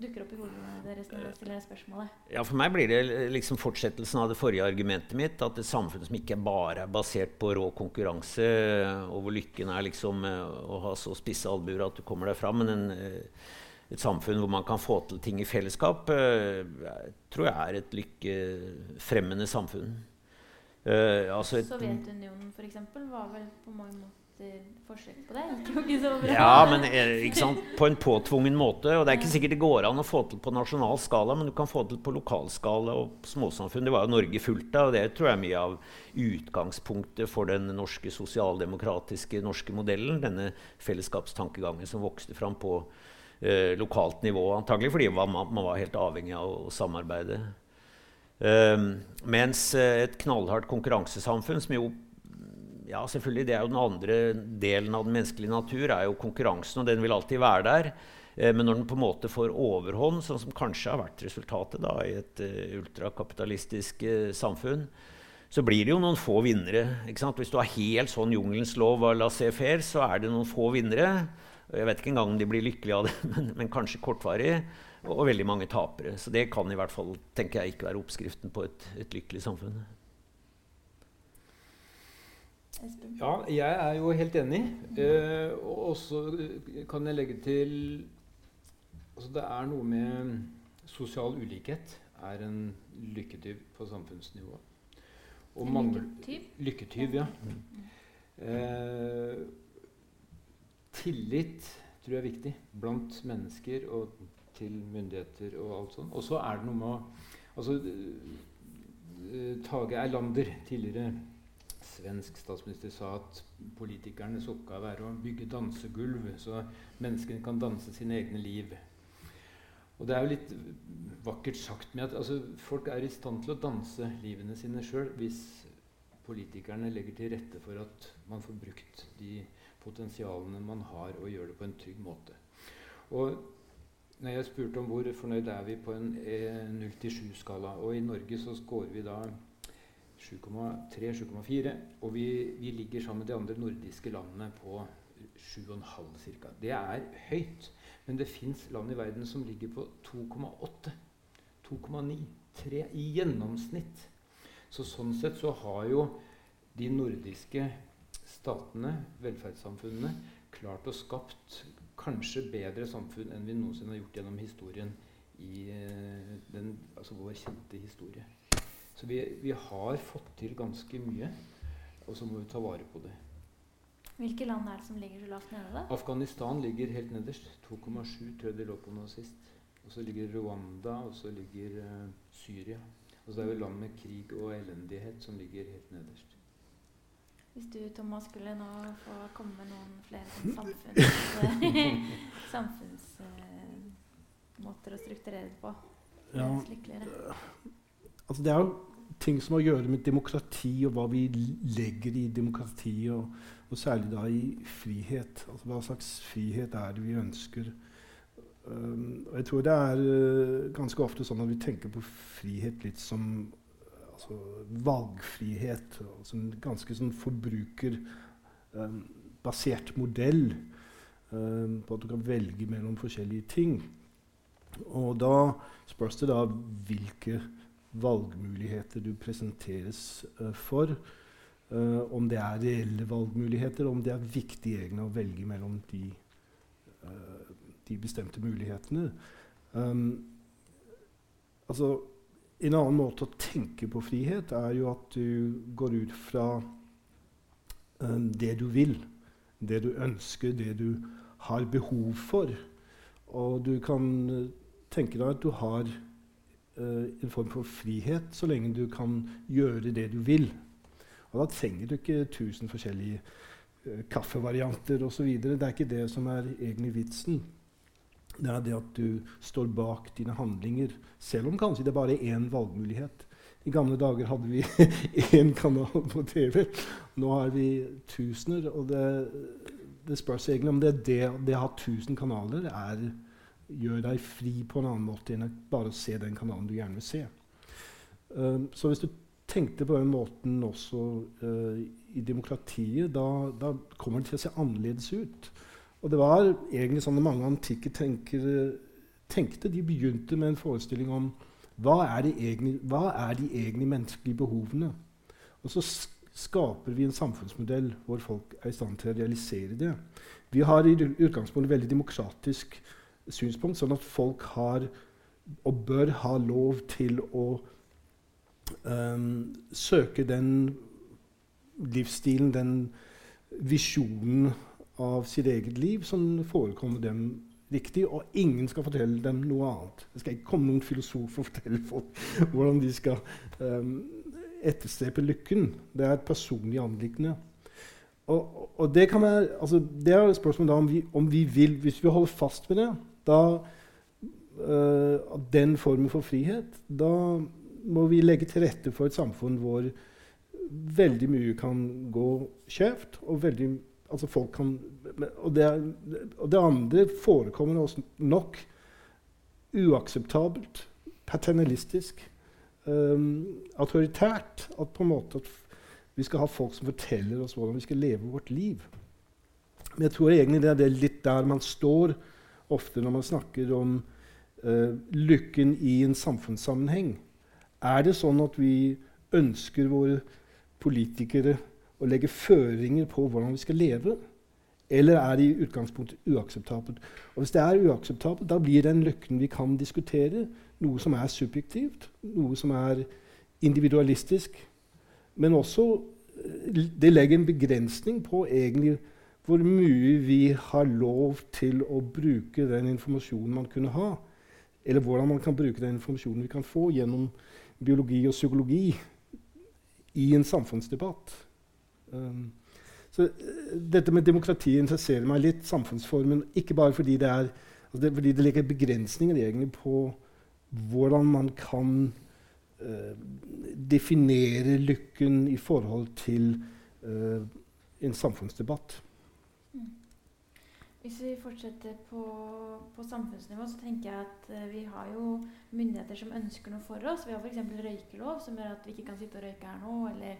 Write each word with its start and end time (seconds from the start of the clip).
dukker 0.01 0.23
opp 0.23 0.31
i 0.33 0.37
hodet 0.39 0.85
deres 0.85 1.09
når 1.11 1.19
dere 1.21 1.35
stiller 1.35 1.59
spørsmålet. 1.61 2.13
Ja, 2.33 2.41
For 2.47 2.57
meg 2.57 2.71
blir 2.73 2.89
det 2.89 3.01
liksom 3.35 3.59
fortsettelsen 3.61 4.21
av 4.23 4.31
det 4.31 4.37
forrige 4.39 4.65
argumentet 4.65 5.13
mitt. 5.19 5.41
At 5.45 5.59
et 5.61 5.67
samfunn 5.67 6.05
som 6.07 6.17
ikke 6.17 6.37
bare 6.41 6.85
er 6.87 6.91
basert 6.91 7.35
på 7.41 7.51
rå 7.57 7.67
konkurranse, 7.77 8.47
og 9.11 9.21
hvor 9.27 9.35
lykken 9.35 9.69
er 9.69 9.85
liksom 9.85 10.25
eh, 10.25 10.45
å 10.73 10.79
ha 10.87 10.95
så 10.97 11.13
spisse 11.17 11.51
albuer 11.51 11.85
at 11.85 11.99
du 11.99 12.05
kommer 12.07 12.31
deg 12.31 12.39
fram, 12.39 12.63
men 12.63 12.73
en, 12.73 12.85
eh, 12.95 13.51
et 13.91 13.99
samfunn 13.99 14.39
hvor 14.39 14.51
man 14.51 14.63
kan 14.67 14.79
få 14.79 15.01
til 15.09 15.19
ting 15.23 15.41
i 15.43 15.47
fellesskap, 15.47 16.09
eh, 16.13 16.63
tror 17.31 17.49
jeg 17.49 17.55
er 17.57 17.81
et 17.81 17.97
lykkefremmende 17.97 19.47
samfunn. 19.49 19.99
Uh, 20.81 21.29
altså 21.35 21.59
et, 21.59 21.67
Sovjetunionen 21.69 22.47
f.eks. 22.55 22.79
var 23.11 23.27
vel 23.29 23.43
på 23.61 23.69
mange 23.75 23.99
måter 23.99 24.63
forsøk 24.87 25.19
på 25.27 25.35
det. 25.35 25.43
Gikk 25.51 25.67
jo 25.75 25.81
ikke 25.83 25.97
så 26.01 26.13
bra. 26.23 26.31
Ja, 26.33 26.63
men 26.71 26.85
eh, 26.87 27.11
ikke 27.27 27.37
sant? 27.37 27.59
på 27.77 27.85
en 27.85 27.97
påtvungen 28.01 28.57
måte. 28.57 28.95
Og 28.97 29.05
det 29.05 29.13
er 29.13 29.19
ikke 29.19 29.29
sikkert 29.29 29.53
det 29.53 29.59
går 29.61 29.85
an 29.85 30.01
å 30.01 30.07
få 30.07 30.23
til 30.31 30.41
på 30.41 30.53
nasjonal 30.55 30.97
skala, 31.03 31.35
men 31.37 31.51
du 31.51 31.53
kan 31.53 31.69
få 31.69 31.83
til 31.91 31.99
på 32.01 32.15
lokal 32.15 32.49
skala 32.49 32.95
og 33.03 33.29
småsamfunn. 33.29 33.85
Det 33.85 33.93
var 33.93 34.07
jo 34.07 34.13
Norge 34.15 34.41
fullt 34.41 34.79
av, 34.79 34.89
og 34.89 34.97
det 34.97 35.05
tror 35.13 35.29
jeg 35.29 35.37
er 35.37 35.43
mye 35.43 35.61
av 35.61 35.77
utgangspunktet 36.25 37.29
for 37.29 37.51
den 37.51 37.69
norske 37.77 38.15
sosialdemokratiske 38.17 39.43
norske 39.45 39.77
modellen. 39.77 40.17
Denne 40.25 40.49
fellesskapstankegangen 40.81 41.89
som 41.89 42.01
vokste 42.01 42.33
fram 42.37 42.57
på 42.57 42.79
eh, 43.41 43.73
lokalt 43.79 44.21
nivå, 44.25 44.45
antagelig 44.55 44.93
fordi 44.93 45.09
man, 45.13 45.33
man 45.33 45.65
var 45.65 45.81
helt 45.81 45.97
avhengig 45.97 46.37
av 46.37 46.53
å, 46.53 46.71
samarbeide. 46.73 47.41
Eh, 48.39 48.87
mens 49.25 49.65
et 49.77 50.15
knallhardt 50.21 50.69
konkurransesamfunn, 50.71 51.61
som 51.65 51.77
jo 51.77 51.91
ja, 52.91 53.05
selvfølgelig, 53.07 53.45
det 53.47 53.53
er 53.55 53.61
jo 53.63 53.71
den 53.71 53.79
andre 53.79 54.15
delen 54.59 54.95
av 54.97 55.05
den 55.05 55.15
menneskelige 55.15 55.53
natur, 55.53 55.93
er 55.93 56.07
jo 56.09 56.17
konkurransen, 56.19 56.81
og 56.81 56.89
den 56.89 57.03
vil 57.03 57.15
alltid 57.15 57.39
være 57.41 57.67
der. 57.67 57.93
Eh, 58.35 58.51
men 58.55 58.67
når 58.67 58.81
den 58.81 58.89
på 58.89 58.97
en 58.97 59.03
måte 59.05 59.31
får 59.31 59.53
overhånd, 59.53 60.23
sånn 60.25 60.41
som 60.43 60.55
kanskje 60.55 60.93
har 60.93 61.01
vært 61.03 61.23
resultatet 61.25 61.83
da, 61.83 61.95
i 62.07 62.17
et 62.19 62.43
uh, 62.43 62.77
ultrakapitalistisk 62.81 64.05
uh, 64.07 64.29
samfunn, 64.35 64.85
så 65.51 65.63
blir 65.67 65.83
det 65.83 65.91
jo 65.91 65.99
noen 65.99 66.19
få 66.19 66.39
vinnere. 66.45 66.85
Hvis 67.07 67.51
du 67.51 67.57
har 67.59 67.71
helt 67.73 68.11
sånn 68.11 68.31
jungelens 68.31 68.77
lov 68.79 69.03
av 69.03 69.17
laissez-faire, 69.19 69.83
så 69.83 70.05
er 70.05 70.23
det 70.23 70.31
noen 70.31 70.47
få 70.47 70.69
vinnere. 70.75 71.25
Jeg 71.71 71.87
vet 71.87 72.01
ikke 72.01 72.11
engang 72.11 72.33
om 72.33 72.39
de 72.39 72.47
blir 72.49 72.65
lykkelige 72.65 72.97
av 72.97 73.07
det, 73.07 73.15
men, 73.33 73.51
men 73.59 73.71
kanskje 73.71 74.01
kortvarig. 74.03 74.53
Og, 75.05 75.15
og 75.15 75.25
veldig 75.31 75.47
mange 75.49 75.69
tapere. 75.71 76.13
Så 76.21 76.33
det 76.33 76.49
kan 76.53 76.69
i 76.71 76.77
hvert 76.77 76.93
fall 76.93 77.15
tenker 77.37 77.61
jeg, 77.61 77.73
ikke 77.75 77.87
være 77.89 78.01
oppskriften 78.01 78.53
på 78.53 78.67
et, 78.67 78.87
et 79.01 79.17
lykkelig 79.17 79.41
samfunn. 79.47 79.81
Ja, 83.19 83.33
jeg 83.49 83.73
er 83.77 83.97
jo 83.99 84.11
helt 84.17 84.35
enig. 84.35 84.61
Eh, 84.97 85.51
og 85.61 85.93
så 85.99 86.23
eh, 86.33 86.83
kan 86.89 87.05
jeg 87.07 87.17
legge 87.17 87.37
til 87.43 87.73
altså 89.15 89.29
Det 89.35 89.43
er 89.43 89.67
noe 89.69 89.85
med 89.85 90.31
sosial 90.89 91.35
ulikhet 91.37 91.97
er 92.25 92.41
en 92.45 92.73
lykketyv 93.15 93.59
på 93.77 93.85
samfunnsnivå. 93.85 94.57
Og 95.55 95.67
mangel- 95.67 96.01
lykketyv? 96.01 96.47
Lykketyv, 96.65 97.15
ja. 97.19 97.25
Eh, 98.41 99.35
tillit 100.95 101.67
tror 102.01 102.15
jeg 102.15 102.21
er 102.21 102.29
viktig 102.29 102.53
blant 102.81 103.19
mennesker 103.29 103.87
og 103.93 104.15
til 104.57 104.73
myndigheter 104.93 105.57
og 105.61 105.75
alt 105.79 105.93
sånt. 105.95 106.13
Og 106.13 106.25
så 106.25 106.39
er 106.41 106.59
det 106.59 106.69
noe 106.69 106.79
med 106.81 106.89
å 106.91 106.97
Altså 107.51 107.73
eh, 107.83 109.57
Tage 109.65 109.97
Erlander, 109.99 110.47
tidligere 110.67 111.11
svensk 111.83 112.37
statsminister, 112.39 112.89
sa 112.93 113.15
at 113.17 113.41
politikernes 113.77 114.47
oppgave 114.51 114.93
er 114.93 115.01
å 115.03 115.11
bygge 115.23 115.49
dansegulv, 115.51 116.29
så 116.39 116.61
menneskene 117.03 117.43
kan 117.43 117.59
danse 117.59 117.93
sine 117.93 118.21
egne 118.21 118.39
liv. 118.39 118.71
Og 119.99 120.07
det 120.07 120.15
er 120.15 120.23
jo 120.23 120.31
litt 120.31 120.53
vakkert 121.25 121.59
sagt 121.59 121.91
med 121.93 122.07
at 122.07 122.15
altså, 122.17 122.39
folk 122.57 122.87
er 122.89 123.03
i 123.05 123.11
stand 123.11 123.43
til 123.43 123.53
å 123.53 123.59
danse 123.61 124.07
livene 124.23 124.55
sine 124.57 124.81
sjøl 124.85 125.11
hvis 125.19 125.41
politikerne 126.25 126.89
legger 126.93 127.17
til 127.17 127.33
rette 127.35 127.59
for 127.61 127.77
at 127.81 128.07
man 128.31 128.41
får 128.41 128.57
brukt 128.63 129.05
de 129.19 129.41
potensialene 129.83 130.61
man 130.63 130.81
har, 130.91 131.15
og 131.19 131.29
gjøre 131.29 131.51
det 131.51 131.57
på 131.57 131.67
en 131.67 131.77
trygg 131.79 131.99
måte. 132.03 132.37
Og 133.11 133.35
når 134.21 134.35
jeg 134.35 134.45
spurte 134.45 134.77
om 134.77 134.89
hvor 134.91 135.07
fornøyd 135.17 135.47
er 135.49 135.63
vi 135.65 135.75
på 135.81 135.93
en 135.97 136.11
eh, 136.21 136.67
0-7-skala, 136.69 137.75
og 137.81 137.95
i 137.97 138.03
Norge 138.05 138.37
så 138.39 138.55
scorer 138.55 138.91
vi 138.93 139.01
da 139.05 139.17
7,3-7,4, 140.21 141.71
og 142.01 142.13
vi, 142.13 142.25
vi 142.59 142.71
ligger 142.77 143.01
sammen 143.01 143.25
med 143.25 143.27
de 143.27 143.33
andre 143.39 143.57
nordiske 143.59 144.13
landene 144.13 144.51
på 144.61 144.83
7,5 145.37 146.37
ca. 146.41 146.53
Det 146.61 146.71
er 146.71 147.01
høyt, 147.29 147.71
men 148.05 148.19
det 148.19 148.29
fins 148.29 148.67
land 148.71 148.91
i 148.91 148.97
verden 148.97 149.25
som 149.25 149.43
ligger 149.43 149.73
på 149.73 149.87
2,8, 150.05 150.93
2,9, 151.67 152.17
3 152.55 152.85
i 152.93 153.07
gjennomsnitt. 153.17 154.07
Så 154.69 154.85
sånn 154.87 155.13
sett 155.17 155.39
så 155.41 155.51
har 155.63 155.89
jo 155.89 156.05
de 156.77 156.89
nordiske 156.93 157.65
statene, 158.31 158.93
velferdssamfunnene, 159.23 160.11
klart 160.55 160.87
å 160.87 160.95
skapt 160.95 161.61
kanskje 162.01 162.47
bedre 162.51 162.87
samfunn 162.89 163.31
enn 163.35 163.47
vi 163.47 163.55
noensinne 163.55 163.93
har 163.93 164.01
gjort 164.01 164.19
gjennom 164.19 164.37
historien 164.41 164.93
i 165.41 165.65
eh, 165.73 166.37
den, 166.53 166.73
altså 166.97 167.17
vår 167.19 167.35
kjente 167.37 167.81
historie. 167.81 168.25
Så 168.95 169.07
vi, 169.09 169.19
vi 169.41 169.53
har 169.55 169.99
fått 170.11 170.33
til 170.39 170.55
ganske 170.57 171.01
mye, 171.01 171.29
og 172.07 172.17
så 172.17 172.27
må 172.27 172.41
vi 172.41 172.49
ta 172.51 172.61
vare 172.61 172.85
på 172.93 173.01
det. 173.03 173.13
Hvilke 174.21 174.45
land 174.45 174.67
er 174.69 174.77
det 174.77 174.85
som 174.85 174.99
ligger 175.01 175.23
så 175.23 175.29
lavt 175.31 175.53
nede, 175.53 175.69
da? 175.73 175.85
Afghanistan 175.95 176.59
ligger 176.61 176.91
helt 176.93 177.13
nederst. 177.15 177.47
2,7 177.65 178.35
tror 178.37 178.51
jeg 178.51 178.57
det 178.59 178.67
lå 178.69 178.75
på 178.77 178.93
nå 178.93 179.07
sist. 179.09 179.47
Og 179.81 179.93
så 179.95 180.03
ligger 180.05 180.29
Rwanda, 180.35 180.99
og 181.07 181.15
så 181.17 181.31
ligger 181.33 181.79
uh, 181.81 182.11
Syria. 182.29 182.77
Og 183.25 183.33
så 183.33 183.41
er 183.41 183.49
det 183.49 183.57
land 183.63 183.79
med 183.81 183.95
krig 183.97 184.33
og 184.37 184.53
elendighet 184.53 185.25
som 185.25 185.39
ligger 185.41 185.65
helt 185.71 185.91
nederst. 185.95 186.30
Hvis 187.53 187.65
du, 187.73 187.79
Thomas, 187.95 188.23
skulle 188.29 188.55
nå 188.55 188.65
få 189.03 189.11
komme 189.35 189.51
med 189.59 189.67
noen 189.73 189.93
flere 190.07 190.27
sånn 190.37 190.53
samfunns... 190.55 191.15
samfunnsmåter 192.53 194.91
å 194.95 194.97
strukturere 195.01 195.47
det 195.49 195.57
på. 195.59 195.69
Ja. 196.31 196.47
Lykkeligere. 196.69 197.05
Altså 198.27 198.43
det 198.45 198.51
er 198.53 198.59
jo 198.63 198.69
ting 199.21 199.37
som 199.43 199.53
har 199.57 199.61
å 199.61 199.67
gjøre 199.67 199.91
med 199.91 200.05
demokrati 200.05 200.85
og 200.87 200.93
hva 200.95 201.05
vi 201.11 201.21
legger 201.75 202.13
i 202.17 202.33
demokrati, 202.33 203.09
og, 203.13 203.23
og 203.67 203.77
særlig 203.77 204.07
da 204.13 204.21
i 204.31 204.57
frihet. 204.81 205.45
Altså 205.51 205.65
hva 205.69 205.81
slags 205.85 206.07
frihet 206.31 206.71
er 206.79 206.89
det 206.95 207.01
vi 207.03 207.19
ønsker? 207.19 207.65
Um, 208.61 209.25
og 209.27 209.35
jeg 209.39 209.45
tror 209.49 209.61
det 209.65 209.73
er 209.73 209.97
uh, 210.05 210.73
ganske 210.77 211.03
ofte 211.03 211.23
sånn 211.25 211.41
at 211.43 211.49
vi 211.49 211.57
tenker 211.61 211.89
på 211.91 212.01
frihet 212.05 212.83
litt 212.85 212.99
som 213.01 213.21
altså, 214.21 214.37
valgfrihet. 214.85 215.97
Altså 216.19 216.37
en 216.37 216.51
ganske 216.61 216.95
sånn 216.95 217.11
forbrukerbasert 217.15 219.91
um, 219.95 220.01
modell 220.03 220.55
um, 221.31 221.83
på 221.85 221.93
at 221.95 222.01
du 222.03 222.07
kan 222.11 222.27
velge 222.27 222.65
mellom 222.69 222.97
forskjellige 222.99 223.41
ting. 223.49 223.83
Og 224.93 225.19
da 225.19 225.53
spørs 225.89 226.15
det 226.21 226.27
da 226.31 226.45
hvilke 226.87 227.41
valgmuligheter 227.91 228.99
du 229.03 229.13
presenteres 229.19 230.25
uh, 230.41 230.53
for. 230.53 230.87
Om 231.71 232.27
det 232.27 232.35
er 232.35 232.59
reelle 232.59 233.05
valgmuligheter, 233.07 233.87
om 233.87 234.03
det 234.03 234.11
er 234.11 234.31
viktig 234.33 234.75
egne 234.75 235.05
å 235.05 235.13
velge 235.15 235.45
mellom 235.47 235.79
de, 235.87 236.11
de 237.87 237.95
bestemte 237.95 238.43
mulighetene. 238.43 239.07
Um, 239.71 240.19
altså, 241.71 242.10
en 242.61 242.75
annen 242.77 242.97
måte 242.97 243.25
å 243.25 243.33
tenke 243.41 243.87
på 243.89 244.03
frihet 244.05 244.53
er 244.53 244.75
jo 244.77 244.91
at 244.91 245.15
du 245.15 245.61
går 245.77 245.95
ut 246.03 246.13
fra 246.29 246.45
um, 246.61 248.27
det 248.37 248.53
du 248.59 248.67
vil, 248.73 248.95
det 249.59 249.81
du 249.85 249.91
ønsker, 249.95 250.53
det 250.57 250.75
du 250.79 251.01
har 251.47 251.65
behov 251.73 252.13
for. 252.29 252.51
Og 253.33 253.61
du 253.65 253.77
kan 253.83 254.05
tenke 254.93 255.17
deg 255.17 255.33
at 255.33 255.41
du 255.41 255.49
har 255.57 255.87
uh, 255.89 257.05
en 257.09 257.33
form 257.33 257.49
for 257.53 257.65
frihet 257.65 258.29
så 258.35 258.49
lenge 258.51 258.75
du 258.77 258.85
kan 258.91 259.23
gjøre 259.49 259.93
det 259.95 260.11
du 260.13 260.19
vil. 260.27 260.51
Og 261.31 261.41
da 261.41 261.47
trenger 261.49 261.89
du 261.89 261.97
ikke 261.97 262.27
1000 262.27 262.69
forskjellige 262.69 263.23
uh, 263.87 264.03
kaffevarianter 264.11 265.01
osv. 265.07 265.33
Det 265.41 265.57
er 265.57 265.73
ikke 265.73 265.89
det 265.89 266.05
som 266.13 266.29
er 266.29 266.53
egentlig 266.59 266.93
vitsen. 267.01 267.41
Det 268.37 268.49
er 268.49 268.61
det 268.63 268.77
at 268.77 268.93
du 268.97 269.19
står 269.43 269.67
bak 269.75 270.11
dine 270.17 270.35
handlinger, 270.37 270.93
selv 271.19 271.51
om 271.51 271.57
kanskje 271.59 271.85
det 271.85 271.95
bare 271.95 272.15
er 272.15 272.35
én 272.35 272.47
valgmulighet. 272.51 273.25
I 273.65 273.71
gamle 273.71 273.97
dager 273.99 274.25
hadde 274.25 274.47
vi 274.49 274.63
én 275.37 275.51
kanal 275.53 276.07
på 276.09 276.23
TV. 276.25 276.63
Nå 277.21 277.33
har 277.35 277.51
vi 277.53 277.67
tusener. 278.09 278.69
Og 278.71 278.87
det, 278.89 279.03
det 280.07 280.17
spørs 280.17 280.49
egentlig 280.49 280.69
om 280.69 280.79
det, 280.81 280.95
det, 281.05 281.19
det 281.45 281.57
å 281.57 281.67
ha 281.67 281.73
tusen 281.77 282.17
kanaler 282.17 282.65
er 282.71 283.03
gjør 283.71 284.01
deg 284.03 284.19
fri 284.23 284.61
på 284.67 284.81
en 284.81 284.89
annen 284.89 285.05
måte 285.05 285.35
enn 285.35 285.47
bare 285.71 285.91
å 285.91 285.95
se 285.95 286.17
den 286.19 286.35
kanalen 286.35 286.67
du 286.67 286.75
gjerne 286.75 286.99
vil 286.99 287.05
se. 287.05 287.21
Um, 288.35 288.67
så 288.75 288.91
hvis 288.91 289.03
du 289.03 289.09
tenkte 289.51 289.85
på 289.87 289.97
den 289.99 290.11
måten 290.11 290.61
også 290.63 291.01
uh, 291.43 291.79
i 292.15 292.23
demokratiet, 292.27 293.11
da, 293.13 293.51
da, 293.59 293.73
kommer 293.99 294.21
det 294.21 294.31
til 294.31 294.39
å 294.39 294.43
se 294.45 294.53
annerledes 294.55 295.11
ut. 295.13 295.51
Og 296.01 296.11
det 296.11 296.17
var 296.17 296.47
egentlig 296.71 297.03
sånn 297.05 297.19
at 297.19 297.25
mange 297.25 297.45
antikke 297.45 297.91
tenkere 297.93 298.71
tenkte. 299.29 299.69
De 299.69 299.83
begynte 299.85 300.37
med 300.37 300.53
en 300.53 300.59
forestilling 300.59 301.11
om 301.13 301.29
hva 301.81 302.01
er 302.17 302.27
de 302.27 302.33
hva 302.89 303.11
er 303.29 303.37
menneskelige 303.85 304.37
behovene? 304.37 304.91
Og 305.63 305.73
så 305.73 305.83
skaper 306.33 306.95
vi 306.95 307.05
en 307.05 307.15
samfunnsmodell 307.15 307.93
hvor 308.05 308.21
folk 308.23 308.55
er 308.61 308.69
i 308.69 308.75
stand 308.75 308.97
til 308.97 309.11
å 309.11 309.17
realisere 309.17 309.77
det. 309.77 309.93
Vi 310.51 310.65
har 310.65 310.85
i 310.85 310.95
utgangspunktet 310.95 311.69
et 311.69 311.75
veldig 311.75 311.89
demokratisk 311.89 312.75
synspunkt, 313.31 313.77
sånn 313.77 313.93
at 313.95 314.03
folk 314.03 314.43
har 314.55 314.87
og 315.63 315.85
bør 315.87 316.11
ha 316.21 316.37
lov 316.37 316.81
til 316.91 317.19
å 317.33 317.45
um, 318.85 319.53
søke 319.71 320.23
den 320.27 320.77
livsstilen, 321.81 322.53
den 322.53 322.73
visjonen 323.59 324.51
av 325.01 325.25
sitt 325.29 325.49
eget 325.49 325.79
liv 325.81 326.05
som 326.07 326.43
forekommer 326.47 327.01
dem 327.03 327.23
riktig, 327.71 328.03
og 328.07 328.27
ingen 328.37 328.67
skal 328.67 328.85
fortelle 328.85 329.21
dem 329.23 329.43
noe 329.47 329.69
annet. 329.69 330.03
Det 330.13 330.23
skal 330.23 330.35
ikke 330.35 330.49
komme 330.51 330.67
noen 330.67 330.83
filosof 330.83 331.39
og 331.39 331.47
fortelle 331.47 331.79
folk 331.87 332.19
hvordan 332.51 332.81
de 332.83 332.91
skal 332.93 333.21
um, 333.59 333.93
etterstrebe 334.61 335.23
lykken. 335.23 335.71
Det 335.95 336.05
er 336.05 336.17
et 336.17 336.27
personlig 336.27 336.81
anliggende. 336.83 337.37
Og, 338.31 338.69
og, 338.77 338.91
det 338.93 339.07
kan 339.09 339.23
være, 339.23 339.47
altså, 339.59 339.79
det 339.79 340.13
er 340.13 340.27
et 340.27 340.37
spørsmål 340.37 340.69
om 340.75 340.89
vi, 340.91 341.01
om 341.13 341.31
vi, 341.31 341.43
vil 341.43 341.73
Hvis 341.81 342.03
vi 342.03 342.09
holder 342.09 342.27
fast 342.27 342.69
ved 342.69 342.77
det, 342.77 342.91
da, 343.27 343.39
uh, 344.61 345.39
den 345.53 345.77
formen 345.77 346.09
for 346.09 346.21
frihet, 346.21 346.79
da 346.87 347.39
må 347.81 348.05
vi 348.07 348.21
legge 348.21 348.45
til 348.45 348.61
rette 348.61 348.91
for 348.93 349.09
et 349.09 349.17
samfunn 349.17 349.57
hvor 349.57 349.87
veldig 350.71 351.29
mye 351.29 351.55
kan 351.57 351.79
gå 352.13 352.29
skjevt. 352.69 353.19
Og 353.25 353.41
veldig, 353.43 353.71
altså 354.11 354.45
kan, 354.53 354.75
og 355.37 355.55
det, 355.55 355.67
og 356.37 356.51
det 356.51 356.59
andre 356.59 357.07
forekommer 357.23 357.81
også 357.81 358.01
nok 358.17 358.57
uakseptabelt, 359.71 360.87
paternalistisk 361.25 362.19
um, 362.85 363.47
autoritært. 363.79 364.67
At 364.79 364.93
på 364.93 365.03
en 365.03 365.13
måte 365.13 365.41
at 365.41 365.49
vi 366.15 366.25
skal 366.27 366.43
ha 366.43 366.49
folk 366.51 366.75
som 366.75 366.89
forteller 366.89 367.43
oss 367.43 367.55
hvordan 367.55 367.77
vi 367.79 367.85
skal 367.85 368.01
leve 368.03 368.33
vårt 368.33 368.51
liv. 368.51 368.81
Men 369.95 370.07
jeg 370.07 370.15
tror 370.17 370.35
egentlig 370.35 370.61
det 370.63 370.75
er 370.75 370.99
litt 371.01 371.23
der 371.23 371.47
man 371.47 371.63
står 371.63 372.15
ofte 372.71 373.03
når 373.03 373.15
man 373.15 373.27
snakker 373.27 373.71
om 373.75 373.97
uh, 374.63 374.91
lykken 375.15 375.77
i 375.79 376.01
en 376.05 376.15
samfunnssammenheng. 376.15 377.15
Er 377.81 378.03
det 378.05 378.15
sånn 378.19 378.43
at 378.43 378.59
vi 378.59 378.97
ønsker 379.35 379.89
våre 379.89 380.19
politikere 380.81 381.55
å 382.01 382.09
legge 382.09 382.27
føringer 382.27 383.05
på 383.09 383.27
hvordan 383.29 383.53
vi 383.53 383.61
skal 383.61 383.77
leve? 383.77 384.17
Eller 384.91 385.17
er 385.17 385.35
det 385.35 385.45
i 385.45 385.63
utgangspunktet 385.63 386.17
uakseptabelt? 386.27 386.97
Og 387.35 387.43
Hvis 387.43 387.51
det 387.51 387.61
er 387.61 387.79
uakseptabelt, 387.87 388.49
da 388.49 388.57
blir 388.59 388.81
den 388.81 389.03
lykken 389.03 389.39
vi 389.39 389.47
kan 389.47 389.77
diskutere, 389.77 390.47
noe 390.79 390.99
som 390.99 391.13
er 391.13 391.27
subjektivt, 391.27 392.09
noe 392.23 392.55
som 392.55 392.73
er 392.75 393.03
individualistisk. 393.61 394.57
Men 395.35 395.53
også 395.53 395.85
eh, 395.95 396.87
det 397.01 397.13
legger 397.13 397.37
en 397.37 397.45
begrensning 397.45 398.23
på 398.23 398.45
egentlig 398.45 398.97
hvor 399.45 399.57
mye 399.57 400.17
vi 400.21 400.55
har 400.57 400.83
lov 400.83 401.39
til 401.53 401.81
å 401.83 402.01
bruke 402.01 402.67
den 402.69 402.87
informasjonen 402.91 403.53
man 403.53 403.65
kunne 403.65 403.89
ha. 403.89 404.15
Eller 404.85 405.01
hvordan 405.01 405.27
man 405.27 405.39
kan 405.39 405.55
bruke 405.55 405.81
den 405.81 405.95
informasjonen 405.95 406.43
vi 406.43 406.51
kan 406.51 406.63
få 406.63 406.89
gjennom 406.91 407.29
biologi 407.85 408.25
og 408.27 408.35
psykologi 408.35 408.95
i 410.13 410.33
en 410.35 410.43
samfunnsdebatt. 410.43 411.50
Um, 412.13 412.51
så 413.11 413.27
uh, 413.27 413.75
dette 413.93 414.13
med 414.15 414.25
demokrati 414.27 414.77
interesserer 414.79 415.27
meg 415.27 415.43
litt. 415.45 415.61
Samfunnsformen. 415.67 416.45
Ikke 416.55 416.77
bare 416.77 416.95
fordi 416.95 417.17
det, 417.21 417.29
er, 417.29 417.51
altså 417.91 418.03
det, 418.05 418.13
fordi 418.17 418.33
det 418.37 418.47
legger 418.47 418.67
begrensninger 418.67 419.39
egentlig 419.39 419.71
på 419.75 420.09
hvordan 420.91 421.25
man 421.25 421.49
kan 421.57 422.13
uh, 422.81 423.15
definere 423.91 424.77
lykken 424.77 425.47
i 425.47 425.57
forhold 425.57 426.07
til 426.15 426.53
uh, 427.03 427.47
en 428.01 428.13
samfunnsdebatt. 428.13 429.01
Hvis 431.01 431.23
vi 431.23 431.35
fortsetter 431.41 431.93
på, 432.09 432.23
på, 432.95 433.03
samfunnsnivå, 433.03 433.65
så 433.67 433.77
tenker 433.81 434.11
jeg 434.11 434.19
at 434.19 434.49
uh, 434.49 434.73
vi 434.73 434.83
har 434.85 435.07
jo 435.13 435.43
myndigheter 435.71 436.15
som 436.15 436.33
ønsker 436.37 436.71
noe 436.71 436.83
for 436.85 437.01
oss. 437.09 437.25
Vi 437.25 437.33
har 437.33 437.41
f.eks. 437.41 437.57
røykelov, 437.57 438.41
som 438.45 438.57
gjør 438.57 438.75
at 438.75 438.85
vi 438.85 438.93
ikke 438.93 439.07
kan 439.07 439.17
sitte 439.17 439.39
og 439.39 439.47
røyke 439.47 439.65
her 439.65 439.79
nå. 439.81 439.95
Eller 440.11 440.35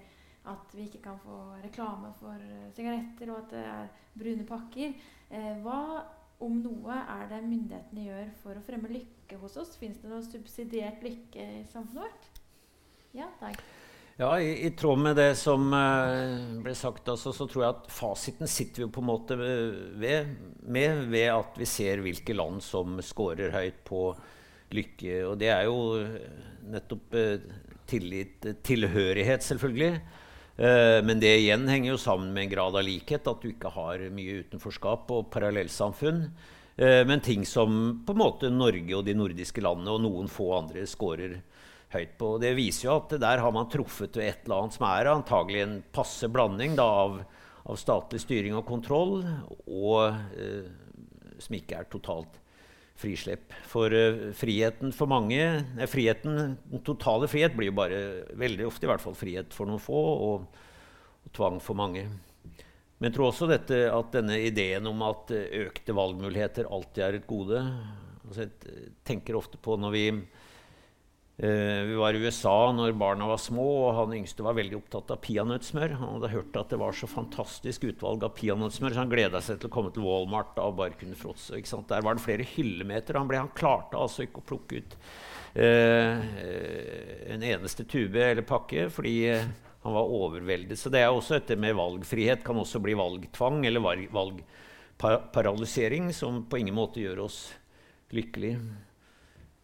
at 0.50 0.74
vi 0.74 0.88
ikke 0.88 1.04
kan 1.04 1.20
få 1.22 1.38
reklame 1.62 2.10
for 2.20 2.38
uh, 2.40 2.72
sigaretter, 2.76 3.30
og 3.30 3.44
at 3.44 3.54
det 3.54 3.66
er 3.74 3.92
brune 4.18 4.48
pakker. 4.48 4.96
Uh, 5.30 5.54
hva 5.66 5.82
om 6.42 6.58
noe 6.64 6.96
er 6.98 7.28
det 7.30 7.44
myndighetene 7.46 8.08
gjør 8.08 8.32
for 8.42 8.58
å 8.58 8.64
fremme 8.66 8.90
lykke 8.90 9.38
hos 9.44 9.60
oss? 9.62 9.76
Fins 9.78 10.02
det 10.02 10.10
noe 10.10 10.24
subsidiert 10.26 11.04
lykke 11.06 11.46
i 11.62 11.62
samfunnet 11.70 12.08
vårt? 12.08 12.42
Ja, 13.18 13.30
takk. 13.42 13.62
Ja, 14.22 14.36
i, 14.38 14.52
i, 14.68 14.70
tråd 14.78 15.00
med 15.02 15.16
det 15.18 15.32
som 15.40 15.72
uh, 15.74 16.60
ble 16.62 16.74
sagt, 16.78 17.08
altså, 17.10 17.32
så 17.34 17.48
tror 17.50 17.64
jeg 17.64 17.74
at 17.74 17.88
fasiten 17.94 18.50
sitter 18.50 18.86
vi 18.86 18.92
på 18.94 19.02
en 19.02 19.10
måte 19.10 19.38
ved, 19.40 20.36
med 20.62 21.06
ved 21.10 21.30
at 21.34 21.58
vi 21.58 21.70
ser 21.70 22.04
hvilke 22.06 22.36
land 22.36 22.62
som 22.66 23.00
scorer 23.06 23.54
høyt 23.56 23.80
på 23.88 24.04
lykke. 24.76 25.16
Og 25.30 25.40
det 25.42 25.50
er 25.54 25.66
jo 25.70 25.80
nettopp 26.70 27.18
uh, 27.18 27.56
tillit, 27.90 28.46
tilhørighet, 28.68 29.48
selvfølgelig. 29.48 29.96
Eh, 30.62 31.00
men 31.04 31.22
det 31.22 31.32
igjen 31.40 31.66
henger 31.72 31.96
jo 31.96 32.02
sammen 32.02 32.34
med 32.36 32.46
en 32.46 32.52
grad 32.52 32.76
av 32.78 32.86
likhet, 32.86 33.26
at 33.26 33.42
du 33.42 33.50
ikke 33.50 33.72
har 33.74 34.04
mye 34.14 34.42
utenforskap 34.44 35.10
og 35.16 35.32
parallellsamfunn. 35.34 36.26
Eh, 36.78 37.02
men 37.08 37.24
ting 37.26 37.48
som 37.50 38.04
på 38.06 38.14
en 38.14 38.22
måte 38.22 38.52
Norge 38.54 38.94
og 38.98 39.08
de 39.08 39.16
nordiske 39.18 39.64
landene 39.64 39.96
og 39.96 40.04
noen 40.06 40.30
få 40.30 40.52
andre 40.60 40.86
scorer 40.90 41.40
høyt 41.96 42.14
på. 42.20 42.36
Det 42.44 42.54
viser 42.56 42.88
jo 42.88 43.00
at 43.00 43.16
der 43.24 43.42
har 43.42 43.56
man 43.56 43.72
truffet 43.74 44.16
ved 44.20 44.28
et 44.28 44.46
eller 44.46 44.62
annet 44.62 44.78
som 44.78 44.88
er 44.92 45.12
antagelig 45.12 45.64
en 45.66 45.80
passe 45.98 46.30
blanding 46.32 46.78
da, 46.80 46.86
av, 47.08 47.18
av, 47.66 47.82
statlig 47.82 48.22
styring 48.24 48.56
og 48.60 48.68
kontroll, 48.70 49.18
og 49.66 50.14
eh, 50.38 50.70
som 51.42 51.58
ikke 51.58 51.82
er 51.82 51.90
totalt 51.90 52.38
frislipp. 53.02 53.54
For 53.70 53.94
uh, 53.94 54.28
friheten 54.38 54.94
for 54.96 55.10
mange 55.12 55.40
eh, 55.42 55.88
friheten, 55.90 56.58
Den 56.72 56.84
totale 56.88 57.30
frihet 57.32 57.56
blir 57.58 57.72
jo 57.72 57.78
bare 57.82 58.02
veldig 58.40 58.68
ofte 58.70 58.88
i 58.88 58.92
hvert 58.92 59.04
fall 59.04 59.18
frihet 59.18 59.56
for 59.56 59.70
noen 59.70 59.82
få 59.82 60.02
og, 60.12 60.62
og 61.26 61.34
tvang 61.36 61.60
for 61.64 61.78
mange. 61.78 62.06
Men 63.02 63.10
jeg 63.10 63.18
tror 63.18 63.32
også 63.32 63.50
dette, 63.50 63.78
at 63.90 64.14
denne 64.14 64.38
ideen 64.46 64.86
om 64.86 65.02
at 65.08 65.34
økte 65.34 65.96
valgmuligheter 65.98 66.70
alltid 66.70 67.04
er 67.08 67.18
et 67.18 67.30
gode 67.30 67.64
altså 68.32 68.46
Jeg 68.46 68.92
tenker 69.04 69.36
ofte 69.36 69.58
på 69.60 69.76
når 69.80 69.92
vi 69.96 70.06
vi 71.42 71.96
var 71.98 72.14
i 72.14 72.20
USA 72.22 72.70
når 72.76 72.92
barna 73.02 73.26
var 73.26 73.40
små, 73.42 73.64
og 73.88 73.96
han 73.98 74.12
yngste 74.14 74.44
var 74.46 74.54
veldig 74.54 74.76
opptatt 74.78 75.10
av 75.16 75.24
peanøttsmør. 75.24 75.96
Han 75.98 76.20
hadde 76.20 76.30
hørt 76.36 76.58
at 76.60 76.70
det 76.70 76.78
var 76.78 76.94
så 76.94 77.08
fantastisk 77.10 77.88
utvalg 77.90 78.22
av 78.28 78.36
peanøttsmør, 78.38 78.94
så 78.94 79.02
han 79.02 79.10
gleda 79.10 79.42
seg 79.42 79.58
til 79.58 79.72
å 79.72 79.74
komme 79.74 79.90
til 79.96 80.06
Walmart 80.06 80.60
og 80.62 80.78
bare 80.78 80.94
kunne 81.00 81.18
fråtse. 81.18 81.58
Der 81.90 82.06
var 82.06 82.20
det 82.20 82.26
flere 82.28 82.46
hyllemeter. 82.46 83.18
Han, 83.18 83.26
ble, 83.32 83.40
han 83.42 83.58
klarte 83.58 83.98
altså 83.98 84.28
ikke 84.28 84.44
å 84.44 84.50
plukke 84.52 84.84
ut 84.84 84.94
uh, 85.58 86.22
en 87.34 87.48
eneste 87.50 87.90
tube 87.90 88.22
eller 88.22 88.46
pakke 88.46 88.86
fordi 88.94 89.16
uh, 89.34 89.50
han 89.82 89.98
var 89.98 90.14
overveldet. 90.14 90.78
Så 90.78 90.94
det 90.94 91.02
er 91.02 91.10
også 91.10 91.40
dette 91.40 91.58
med 91.58 91.74
valgfrihet 91.80 92.46
kan 92.46 92.60
også 92.62 92.78
bli 92.86 92.94
valgtvang 92.98 93.66
eller 93.66 93.82
valgparalysering, 94.14 96.14
som 96.14 96.46
på 96.46 96.58
ingen 96.62 96.78
måte 96.78 97.02
gjør 97.02 97.26
oss 97.26 97.50
lykkelige. 98.14 98.62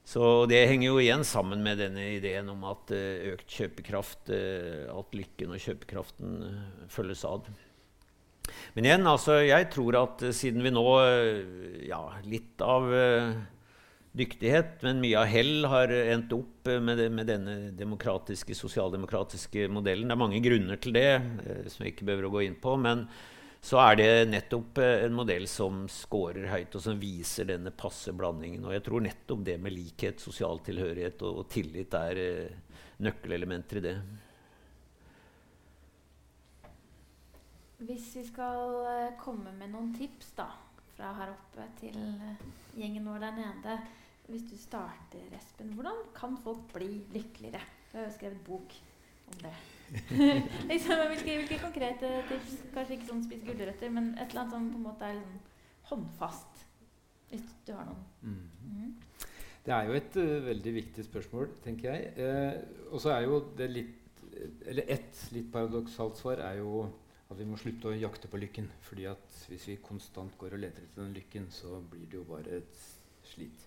Så 0.07 0.45
det 0.47 0.61
henger 0.69 0.87
jo 0.87 1.01
igjen 1.03 1.25
sammen 1.27 1.63
med 1.65 1.81
denne 1.81 2.05
ideen 2.15 2.47
om 2.53 2.63
at 2.69 2.93
uh, 2.95 3.33
økt 3.33 3.51
kjøpekraft 3.51 4.31
uh, 4.31 4.87
At 4.95 5.17
lykken 5.17 5.51
og 5.51 5.59
kjøpekraften 5.59 6.37
uh, 6.45 6.85
følges 6.91 7.25
ad. 7.27 7.49
Men 8.77 8.87
igjen, 8.87 9.03
altså, 9.09 9.41
jeg 9.43 9.67
tror 9.73 9.99
at 9.99 10.23
siden 10.31 10.63
vi 10.63 10.71
nå 10.71 10.87
Ja, 11.89 11.99
litt 12.23 12.61
av 12.63 12.87
dyktighet, 14.17 14.79
men 14.87 15.01
mye 15.03 15.19
av 15.19 15.27
hell 15.29 15.67
har 15.69 15.91
endt 15.91 16.31
opp 16.33 16.69
med, 16.71 16.95
det, 16.97 17.09
med 17.13 17.27
denne 17.27 17.55
demokratiske, 17.77 18.55
sosialdemokratiske 18.55 19.67
modellen. 19.69 20.07
Det 20.07 20.15
er 20.15 20.21
mange 20.23 20.39
grunner 20.41 20.79
til 20.81 20.95
det 20.95 21.11
som 21.69 21.83
jeg 21.83 21.93
ikke 21.93 22.07
behøver 22.07 22.29
å 22.29 22.31
gå 22.37 22.45
inn 22.47 22.55
på. 22.63 22.77
men 22.81 23.03
så 23.67 23.79
er 23.83 23.97
det 23.99 24.11
nettopp 24.29 24.79
eh, 24.79 25.01
en 25.03 25.15
modell 25.17 25.47
som 25.51 25.81
scorer 25.91 26.47
høyt, 26.47 26.75
og 26.77 26.83
som 26.85 26.99
viser 27.01 27.49
denne 27.49 27.73
passe 27.75 28.13
blandingen. 28.15 28.63
Og 28.63 28.71
jeg 28.77 28.85
tror 28.85 29.03
nettopp 29.03 29.43
det 29.49 29.57
med 29.59 29.75
likhet, 29.75 30.23
sosial 30.23 30.61
tilhørighet 30.63 31.25
og, 31.27 31.41
og 31.41 31.49
tillit 31.51 31.97
er 31.99 32.21
uh, 32.21 32.77
nøkkelelementer 33.03 33.81
i 33.81 33.83
det. 33.83 33.97
Hvis 37.89 38.07
vi 38.15 38.23
skal 38.29 38.79
uh, 38.87 39.19
komme 39.19 39.51
med 39.59 39.73
noen 39.75 39.91
tips 39.97 40.31
da, 40.39 40.47
fra 40.95 41.11
her 41.19 41.35
oppe 41.35 41.67
til 41.81 41.97
eh, 41.97 42.45
gjengen 42.79 43.11
vår 43.11 43.25
der 43.27 43.35
nede. 43.37 43.79
Hvis 44.27 44.47
du 44.47 44.55
starter, 44.59 45.27
Espen, 45.37 45.75
hvordan 45.75 46.07
kan 46.15 46.39
folk 46.43 46.71
bli 46.73 47.01
lykkeligere? 47.13 47.61
Du 47.91 47.99
har 47.99 48.07
jo 48.07 48.15
skrevet 48.15 48.47
bok 48.47 48.79
om 49.33 49.43
det. 49.43 49.53
liksom, 50.71 51.01
hvilke, 51.11 51.35
hvilke, 51.41 51.59
konkrete 51.61 52.09
tips? 52.27 52.57
Kanskje 52.73 52.97
ikke 52.97 53.09
sånn 53.11 53.23
spis 53.23 53.43
gulrøtter, 53.47 53.91
men 53.93 54.11
et 54.17 54.27
eller 54.29 54.43
annet 54.43 54.55
som 54.55 54.69
på 54.73 54.79
en 54.79 54.87
måte 54.89 55.07
er 55.07 55.19
liksom 55.19 55.43
håndfast. 55.91 56.63
Hvis 57.31 57.47
du 57.67 57.73
har 57.75 57.87
noen. 57.87 58.03
Mm. 58.23 58.43
Mm. 58.63 58.91
Det 59.67 59.73
er 59.75 59.89
jo 59.89 59.95
et 59.97 60.19
uh, 60.19 60.45
veldig 60.45 60.73
viktig 60.77 61.03
spørsmål, 61.03 61.49
tenker 61.63 61.91
jeg. 61.91 62.11
Eh, 62.23 62.85
og 62.87 63.01
så 63.03 63.11
er 63.17 63.25
jo 63.27 63.41
det 63.57 63.67
litt 63.73 63.95
Eller 64.69 64.85
ett 64.93 65.17
litt 65.33 65.47
paradoksalt 65.51 66.19
svar 66.19 66.39
er 66.45 66.59
jo 66.59 66.83
at 67.27 67.39
vi 67.39 67.47
må 67.49 67.57
slutte 67.59 67.89
å 67.89 67.95
jakte 67.97 68.29
på 68.31 68.37
lykken. 68.39 68.69
fordi 68.81 69.07
at 69.09 69.39
hvis 69.49 69.67
vi 69.67 69.79
konstant 69.83 70.37
går 70.37 70.53
og 70.53 70.61
leter 70.61 70.83
etter 70.83 71.01
den 71.01 71.15
lykken, 71.15 71.47
så 71.51 71.81
blir 71.81 72.05
det 72.05 72.19
jo 72.19 72.23
bare 72.23 72.59
et 72.61 72.83
slit. 73.25 73.65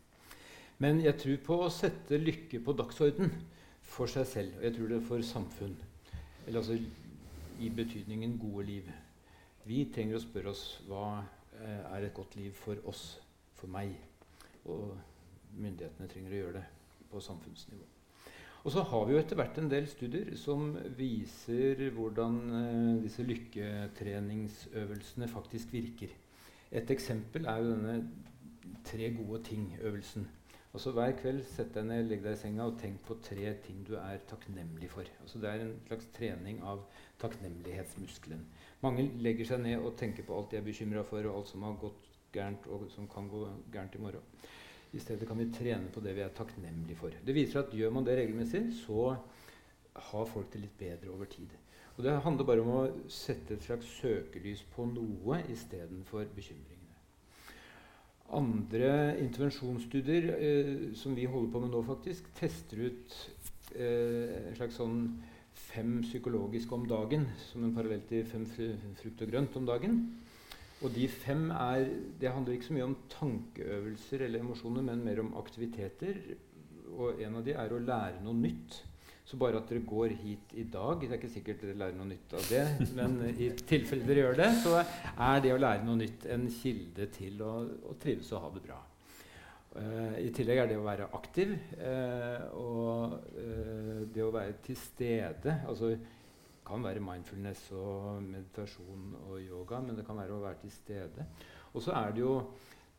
Men 0.78 1.02
jeg 1.02 1.18
tror 1.20 1.40
på 1.44 1.58
å 1.64 1.72
sette 1.74 2.16
lykke 2.16 2.62
på 2.64 2.72
dagsorden 2.72 3.34
for 3.82 4.08
seg 4.08 4.26
selv, 4.30 4.56
og 4.58 4.64
jeg 4.64 4.76
tror 4.76 4.88
det 4.88 4.96
er 4.96 5.08
for 5.10 5.26
samfunn. 5.26 5.76
Eller 6.46 6.58
altså 6.58 6.78
i 7.60 7.68
betydningen 7.68 8.38
gode 8.38 8.66
liv. 8.66 8.82
Vi 9.68 9.84
trenger 9.94 10.16
å 10.16 10.24
spørre 10.24 10.50
oss 10.54 10.64
hva 10.88 11.04
eh, 11.60 11.82
er 11.92 12.00
et 12.06 12.16
godt 12.16 12.36
liv 12.40 12.52
for 12.56 12.76
oss, 12.88 13.20
for 13.58 13.68
meg. 13.72 13.88
Og 14.64 14.96
myndighetene 15.60 16.08
trenger 16.10 16.32
å 16.32 16.40
gjøre 16.40 16.58
det 16.58 16.66
på 17.10 17.20
samfunnsnivå. 17.24 17.86
Og 18.60 18.68
så 18.72 18.80
har 18.84 19.06
vi 19.06 19.12
jo 19.14 19.20
etter 19.20 19.36
hvert 19.40 19.58
en 19.60 19.72
del 19.72 19.86
studier 19.88 20.28
som 20.36 20.76
viser 20.96 21.90
hvordan 21.96 22.34
eh, 22.56 23.02
disse 23.04 23.22
lykketreningsøvelsene 23.28 25.26
faktisk 25.30 25.72
virker. 25.72 26.10
Et 26.70 26.90
eksempel 26.92 27.46
er 27.50 27.56
jo 27.60 27.72
denne 27.72 27.94
tre 28.84 29.14
gode 29.16 29.42
ting-øvelsen. 29.48 30.24
Altså 30.70 30.92
Hver 30.94 31.16
kveld 31.18 31.40
sett 31.50 31.72
deg 31.74 31.86
ned, 31.88 32.04
legg 32.06 32.20
deg 32.22 32.36
i 32.36 32.38
senga 32.38 32.68
og 32.70 32.76
tenk 32.78 33.00
på 33.02 33.16
tre 33.26 33.56
ting 33.64 33.80
du 33.88 33.96
er 33.98 34.20
takknemlig 34.30 34.90
for. 34.92 35.08
Altså 35.24 35.40
Det 35.42 35.50
er 35.50 35.64
en 35.64 35.72
slags 35.88 36.06
trening 36.14 36.60
av 36.62 36.84
takknemlighetsmuskelen. 37.18 38.44
Mange 38.84 39.08
legger 39.18 39.48
seg 39.48 39.64
ned 39.64 39.82
og 39.82 39.96
tenker 39.98 40.28
på 40.28 40.36
alt 40.36 40.54
de 40.54 40.60
er 40.60 40.66
bekymra 40.68 41.02
for, 41.08 41.26
og 41.26 41.40
alt 41.40 41.50
som 41.50 41.66
har 41.66 41.74
gått 41.82 42.06
gærent, 42.36 42.70
og 42.70 42.86
som 42.94 43.10
kan 43.10 43.26
gå 43.28 43.42
gærent 43.74 43.98
i 43.98 44.02
morgen. 44.04 44.46
I 44.94 45.02
stedet 45.02 45.26
kan 45.26 45.38
vi 45.38 45.50
trene 45.54 45.90
på 45.90 46.02
det 46.06 46.14
vi 46.14 46.22
er 46.22 46.34
takknemlige 46.34 46.98
for. 46.98 47.18
Det 47.26 47.34
viser 47.34 47.64
at 47.64 47.74
gjør 47.74 47.92
man 47.94 48.06
det 48.06 48.18
regelmessig, 48.18 48.62
så 48.84 49.16
har 50.10 50.30
folk 50.30 50.52
det 50.54 50.62
litt 50.64 50.78
bedre 50.78 51.10
over 51.10 51.30
tid. 51.30 51.50
Og 51.96 52.04
Det 52.04 52.20
handler 52.22 52.46
bare 52.46 52.62
om 52.62 52.70
å 52.72 52.82
sette 53.10 53.54
et 53.54 53.66
slags 53.66 53.90
søkelys 53.98 54.62
på 54.74 54.86
noe 54.88 55.42
istedenfor 55.50 56.30
bekymringene. 56.34 56.79
Andre 58.36 59.16
intervensjonsstudier 59.18 60.28
eh, 60.36 60.72
som 60.94 61.16
vi 61.18 61.26
holder 61.26 61.50
på 61.50 61.62
med 61.64 61.72
nå, 61.74 61.82
faktisk, 61.82 62.28
tester 62.38 62.84
ut 62.86 63.16
eh, 63.74 64.50
en 64.50 64.58
slags 64.58 64.78
sånn 64.78 65.00
fem 65.70 65.98
psykologiske 66.04 66.74
om 66.74 66.86
dagen 66.88 67.26
som 67.48 67.64
en 67.66 67.74
parallell 67.74 68.04
til 68.08 68.26
fem 68.30 68.46
frukt 68.46 69.24
og 69.24 69.32
grønt 69.32 69.58
om 69.58 69.66
dagen. 69.66 69.98
Og 70.80 70.94
de 70.94 71.08
fem 71.12 71.50
er 71.52 71.90
Det 72.20 72.30
handler 72.32 72.54
ikke 72.56 72.70
så 72.70 72.76
mye 72.76 72.86
om 72.88 72.96
tankeøvelser 73.12 74.24
eller 74.24 74.40
emosjoner, 74.40 74.82
men 74.86 75.04
mer 75.04 75.20
om 75.20 75.34
aktiviteter. 75.36 76.22
Og 76.96 77.20
en 77.22 77.36
av 77.36 77.44
de 77.44 77.52
er 77.52 77.74
å 77.74 77.82
lære 77.82 78.22
noe 78.24 78.38
nytt. 78.38 78.80
Så 79.30 79.38
bare 79.38 79.60
at 79.60 79.68
dere 79.70 79.84
går 79.86 80.16
hit 80.24 80.54
i 80.58 80.64
dag 80.66 80.98
Det 80.98 81.12
er 81.12 81.20
ikke 81.20 81.28
sikkert 81.30 81.60
dere 81.62 81.78
lærer 81.78 81.94
noe 81.94 82.08
nytt 82.10 82.32
av 82.34 82.46
det, 82.50 82.64
men 82.98 83.12
i 83.30 83.52
tilfelle 83.62 84.06
dere 84.08 84.24
gjør 84.24 84.38
det, 84.40 84.48
så 84.64 84.80
er 84.82 85.42
det 85.44 85.52
å 85.54 85.60
lære 85.60 85.86
noe 85.86 86.00
nytt 86.00 86.26
en 86.34 86.48
kilde 86.50 87.06
til 87.14 87.44
å, 87.46 87.52
å 87.86 87.94
trives 88.02 88.32
og 88.34 88.42
ha 88.42 88.50
det 88.56 88.64
bra. 88.64 88.80
Uh, 89.70 90.16
I 90.18 90.32
tillegg 90.34 90.64
er 90.64 90.72
det 90.72 90.80
å 90.80 90.86
være 90.88 91.06
aktiv 91.14 91.52
uh, 91.78 92.48
og 92.58 93.14
uh, 93.38 94.00
det 94.10 94.24
å 94.26 94.32
være 94.34 94.56
til 94.66 94.80
stede. 94.80 95.60
altså 95.62 95.92
det 95.92 96.00
kan 96.66 96.82
være 96.82 97.02
mindfulness 97.02 97.68
og 97.78 98.18
meditasjon 98.26 99.14
og 99.28 99.38
yoga, 99.42 99.78
men 99.82 99.96
det 99.98 100.06
kan 100.06 100.18
være 100.18 100.34
å 100.34 100.42
være 100.42 100.58
til 100.64 100.74
stede. 100.74 101.30
Og 101.70 101.82
så 101.86 101.94
er 101.98 102.14
det 102.14 102.24
jo 102.24 102.34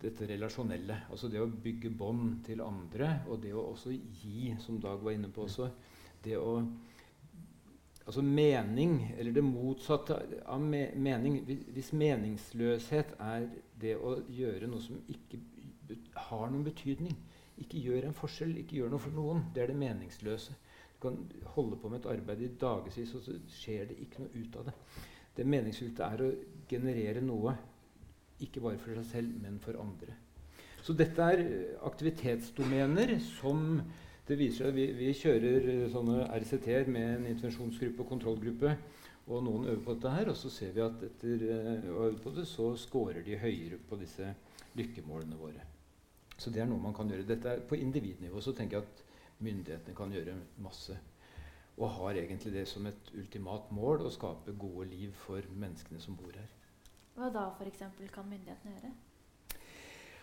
dette 0.01 0.27
relasjonelle. 0.32 1.03
Altså 1.11 1.27
det 1.32 1.43
å 1.43 1.51
bygge 1.51 1.91
bånd 1.91 2.39
til 2.47 2.63
andre, 2.63 3.17
og 3.27 3.43
det 3.43 3.51
å 3.51 3.67
også 3.73 3.91
gi, 3.91 4.53
som 4.63 4.79
Dag 4.79 5.03
var 5.03 5.15
inne 5.15 5.32
på 5.32 5.45
også. 5.45 5.69
Det 6.24 6.38
å 6.38 6.61
Altså 8.01 8.22
mening, 8.26 9.13
eller 9.17 9.32
det 9.32 9.43
motsatte 9.45 10.15
av 10.49 10.61
me 10.61 10.88
mening 10.97 11.38
Hvis 11.45 11.91
meningsløshet 11.93 13.13
er 13.22 13.45
det 13.80 13.93
å 13.95 14.15
gjøre 14.28 14.67
noe 14.67 14.82
som 14.84 14.97
ikke 15.07 15.39
har 16.30 16.49
noen 16.49 16.65
betydning, 16.65 17.13
ikke 17.61 17.80
gjør 17.84 18.07
en 18.07 18.17
forskjell, 18.17 18.55
ikke 18.57 18.80
gjør 18.80 18.93
noe 18.93 19.03
for 19.03 19.15
noen, 19.15 19.45
det 19.53 19.63
er 19.63 19.72
det 19.72 19.80
meningsløse 19.80 20.57
Du 20.95 20.99
kan 21.05 21.17
holde 21.55 21.78
på 21.82 21.91
med 21.91 22.01
et 22.01 22.09
arbeid 22.13 22.43
i 22.45 22.51
dagevis, 22.61 23.15
og 23.15 23.24
så 23.26 23.38
skjer 23.61 23.89
det 23.91 23.99
ikke 24.03 24.26
noe 24.26 24.43
ut 24.43 24.57
av 24.59 24.67
det. 24.69 24.76
Det 25.38 25.47
meningsfylte 25.47 26.07
er 26.07 26.26
å 26.26 26.32
generere 26.69 27.24
noe, 27.26 27.55
ikke 28.41 28.61
bare 28.63 28.82
for 28.82 28.97
seg 28.97 29.07
selv, 29.09 29.39
men 29.41 29.57
for 29.63 29.80
andre. 29.82 30.17
Så 30.82 30.93
dette 30.97 31.26
er 31.34 31.43
aktivitetsdomener 31.86 33.15
som 33.38 33.82
det 34.32 34.38
viser 34.39 34.69
seg, 34.69 34.75
vi, 34.77 34.86
vi 34.95 35.11
kjører 35.17 35.89
sånne 35.91 36.23
RCT-er 36.39 36.88
med 36.91 37.07
en 37.17 37.25
intervensjonsgruppe 37.34 38.05
og 38.05 38.11
kontrollgruppe. 38.13 38.75
Og 39.32 39.43
noen 39.45 39.67
øver 39.69 39.84
på 39.86 39.95
dette 39.97 40.13
her, 40.15 40.32
og 40.32 40.38
så 40.39 40.49
ser 40.51 40.71
vi 40.75 40.82
at 40.84 41.03
etter 41.05 41.43
å 41.91 41.97
å 41.99 42.05
øve 42.07 42.19
på 42.23 42.32
det, 42.36 42.47
så 42.49 42.71
scorer 42.79 43.21
de 43.25 43.38
høyere 43.39 43.77
på 43.89 43.99
disse 43.99 44.32
lykkemålene 44.79 45.38
våre. 45.39 45.67
Så 46.39 46.49
det 46.49 46.63
er 46.63 46.69
noe 46.71 46.82
man 46.82 46.95
kan 46.97 47.11
gjøre. 47.11 47.27
Dette 47.27 47.51
er 47.51 47.61
På 47.67 47.75
individnivå 47.75 48.41
så 48.41 48.55
tenker 48.55 48.79
jeg 48.79 48.88
at 48.88 49.03
myndighetene 49.43 49.95
kan 49.95 50.15
gjøre 50.15 50.38
masse. 50.63 50.97
Og 51.77 51.89
har 51.99 52.17
egentlig 52.23 52.53
det 52.55 52.65
som 52.67 52.88
et 52.88 53.13
ultimat 53.17 53.71
mål 53.71 54.07
å 54.07 54.15
skape 54.15 54.55
gode 54.59 54.88
liv 54.89 55.13
for 55.27 55.43
menneskene 55.53 56.01
som 56.01 56.17
bor 56.17 56.34
her. 56.36 56.49
Hva 57.15 57.29
da 57.36 57.49
f.eks. 57.59 57.84
kan 58.15 58.29
myndighetene 58.32 58.77
gjøre? 58.77 58.93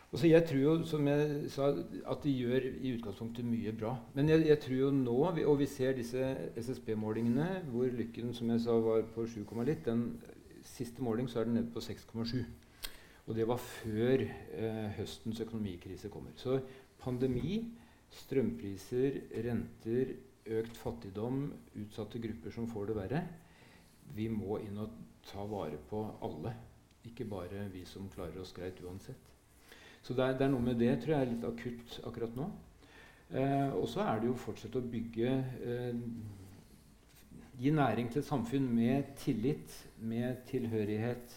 Altså 0.09 0.28
jeg 0.30 0.44
tror 0.48 0.61
jo, 0.62 0.74
som 0.88 1.09
jeg 1.11 1.50
sa, 1.52 1.66
at 2.09 2.22
de 2.24 2.32
gjør 2.32 2.64
i 2.80 2.94
utgangspunktet 2.96 3.44
mye 3.44 3.74
bra. 3.76 3.90
Men 4.16 4.30
jeg, 4.32 4.46
jeg 4.48 4.61
tror 4.64 4.78
jo 4.78 4.90
nå, 4.96 5.16
og 5.44 5.59
vi 5.61 5.66
ser 5.68 5.98
disse 5.98 6.30
SSB-målingene, 6.56 7.48
hvor 7.68 7.90
lykken 7.92 8.32
som 8.34 8.48
jeg 8.54 8.62
sa 8.64 8.78
var 8.80 9.04
på 9.12 9.26
7, 9.28 9.42
litt, 9.68 9.84
den 9.84 10.06
siste 10.64 11.04
måling 11.04 11.28
så 11.28 11.42
er 11.42 11.50
den 11.50 11.59
nede 11.59 11.72
på 11.74 11.84
6,7. 11.84 12.40
Og 13.28 13.36
det 13.36 13.44
var 13.48 13.61
før 13.61 14.24
eh, 14.24 14.88
høstens 14.96 15.42
økonomikrise 15.44 16.09
kommer. 16.09 16.32
Så 16.40 16.56
pandemi 17.02 17.61
strømpriser, 18.09 19.20
renter, 19.44 20.14
økt 20.48 20.80
fattigdom, 20.80 21.50
utsatte 21.82 22.20
grupper 22.24 22.54
som 22.54 22.68
får 22.72 22.88
det 22.88 22.96
verre. 22.96 23.24
Vi 24.16 24.30
må 24.32 24.62
inn 24.64 24.80
og 24.80 24.96
ta 25.28 25.44
vare 25.44 25.76
på 25.90 26.00
alle, 26.24 26.54
ikke 27.04 27.28
bare 27.28 27.68
vi 27.74 27.84
som 27.84 28.09
klarer 28.09 28.40
oss 28.40 28.56
greit 28.56 28.80
uansett. 28.80 29.28
Så 30.09 30.16
det 30.16 30.24
er, 30.24 30.36
det 30.40 30.46
er 30.46 30.52
noe 30.54 30.64
med 30.64 30.78
det 30.80 30.94
tror 31.02 31.14
jeg 31.14 31.26
er 31.26 31.30
litt 31.34 31.44
akutt 31.44 31.98
akkurat 32.09 32.36
nå. 32.38 32.46
Eh, 33.28 33.74
og 33.76 33.84
så 33.92 34.06
er 34.06 34.22
det 34.22 34.30
jo 34.30 34.38
fortsette 34.40 34.80
å 34.80 34.90
bygge 34.96 35.34
eh, 35.36 36.04
Gi 37.59 37.72
næring 37.74 38.06
til 38.06 38.20
et 38.20 38.26
samfunn 38.28 38.68
med 38.70 39.09
tillit, 39.18 39.72
med 39.98 40.44
tilhørighet, 40.46 41.32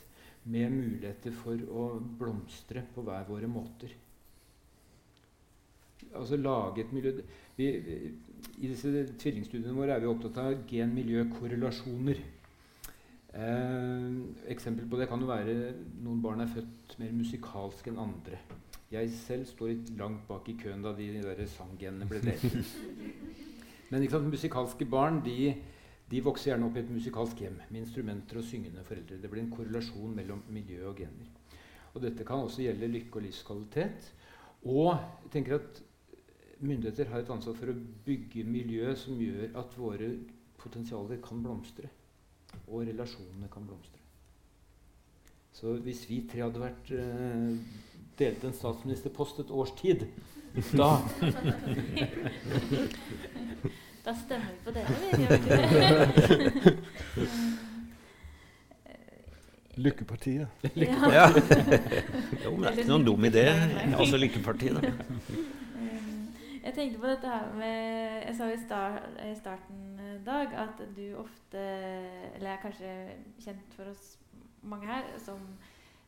med 0.53 0.69
muligheter 0.69 1.33
for 1.33 1.57
å 1.73 1.85
blomstre 2.19 2.83
på 2.93 3.01
hver 3.07 3.25
våre 3.25 3.49
måter 3.49 3.95
altså 6.17 6.37
lage 6.37 6.81
et 6.81 6.93
miljø 6.93 7.13
vi, 7.55 7.67
I 8.61 8.69
disse 8.69 8.91
tvillingstudiene 9.21 9.75
våre 9.75 9.95
er 9.95 10.03
vi 10.03 10.09
opptatt 10.09 10.37
av 10.41 10.53
gen-miljø-korrelasjoner. 10.69 12.21
Eh, 13.31 14.07
eksempel 14.51 14.89
på 14.91 14.97
det 14.99 15.07
kan 15.07 15.21
jo 15.23 15.29
være 15.29 15.53
noen 16.03 16.19
barn 16.23 16.43
er 16.43 16.49
født 16.51 16.97
mer 16.99 17.13
musikalske 17.15 17.91
enn 17.91 18.01
andre. 18.03 18.39
Jeg 18.91 19.11
selv 19.15 19.45
står 19.47 19.69
litt 19.69 19.91
langt 19.99 20.25
bak 20.27 20.49
i 20.51 20.57
køen 20.59 20.81
da 20.83 20.91
de, 20.97 21.07
de 21.15 21.21
der 21.23 21.47
sanggenene 21.47 22.07
ble 22.09 22.19
delt. 22.25 22.73
Men 23.91 24.03
sant, 24.11 24.27
musikalske 24.27 24.87
barn 24.87 25.21
de, 25.23 25.53
de, 26.11 26.23
vokser 26.23 26.51
gjerne 26.51 26.67
opp 26.67 26.75
i 26.75 26.83
et 26.83 26.91
musikalsk 26.91 27.39
hjem 27.43 27.55
med 27.69 27.79
instrumenter 27.85 28.41
og 28.41 28.47
syngende 28.47 28.83
foreldre. 28.87 29.19
Det 29.23 29.31
blir 29.31 29.45
en 29.45 29.53
korrelasjon 29.53 30.15
mellom 30.15 30.43
miljø 30.51 30.83
og 30.89 30.99
gener. 30.99 31.31
Og 31.93 32.03
dette 32.03 32.27
kan 32.27 32.43
også 32.43 32.65
gjelde 32.65 32.91
lykke 32.91 33.19
og 33.19 33.25
livskvalitet. 33.27 34.11
Og 34.67 34.91
jeg 34.91 35.31
tenker 35.37 35.57
at 35.59 35.81
myndigheter 36.59 37.11
har 37.11 37.23
et 37.23 37.31
ansvar 37.31 37.55
for 37.57 37.71
å 37.71 37.79
bygge 38.05 38.43
miljø 38.47 38.91
som 38.99 39.19
gjør 39.19 39.55
at 39.59 39.79
våre 39.79 40.13
potensialer 40.59 41.23
kan 41.23 41.39
blomstre. 41.43 41.87
Og 42.67 42.85
relasjonene 42.87 43.47
kan 43.51 43.65
blomstre. 43.67 43.99
Så 45.53 45.73
hvis 45.83 46.09
vi 46.09 46.21
tre 46.31 46.41
hadde 46.45 46.61
vært 46.61 46.91
eh, 46.95 47.49
delt 48.19 48.43
en 48.47 48.55
statsministerpost 48.55 49.39
et 49.43 49.51
års 49.51 49.73
tid, 49.79 50.07
da 50.75 50.91
Da 54.01 54.13
stemmer 54.17 54.49
vi 54.49 54.57
på 54.65 54.71
dere, 54.73 54.93
vi. 54.97 55.25
Lykkepartiet. 59.75 60.47
Ja. 60.75 61.29
jo, 62.45 62.55
men 62.55 62.63
det 62.63 62.71
er 62.71 62.77
ikke 62.77 62.89
noen 62.89 63.05
dum 63.05 63.25
idé. 63.25 63.45
Altså 63.95 64.17
Lykkepartiet. 64.19 64.73
Da. 64.81 64.89
Um, 65.77 66.33
jeg 66.63 66.73
tenkte 66.75 66.99
på 66.99 67.07
dette 67.07 67.27
her 67.27 67.53
med 67.55 67.77
Jeg 68.27 68.35
sa 68.37 68.43
i, 68.51 68.57
i 69.31 69.35
starten 69.39 69.77
i 69.95 70.00
dag 70.25 70.53
at 70.53 70.81
du 70.95 71.03
ofte 71.19 71.61
Eller 72.35 72.53
er 72.53 72.63
kanskje 72.63 72.91
kjent 73.41 73.77
for 73.77 73.91
oss 73.91 74.17
mange 74.61 74.85
her 74.89 75.07
som 75.21 75.41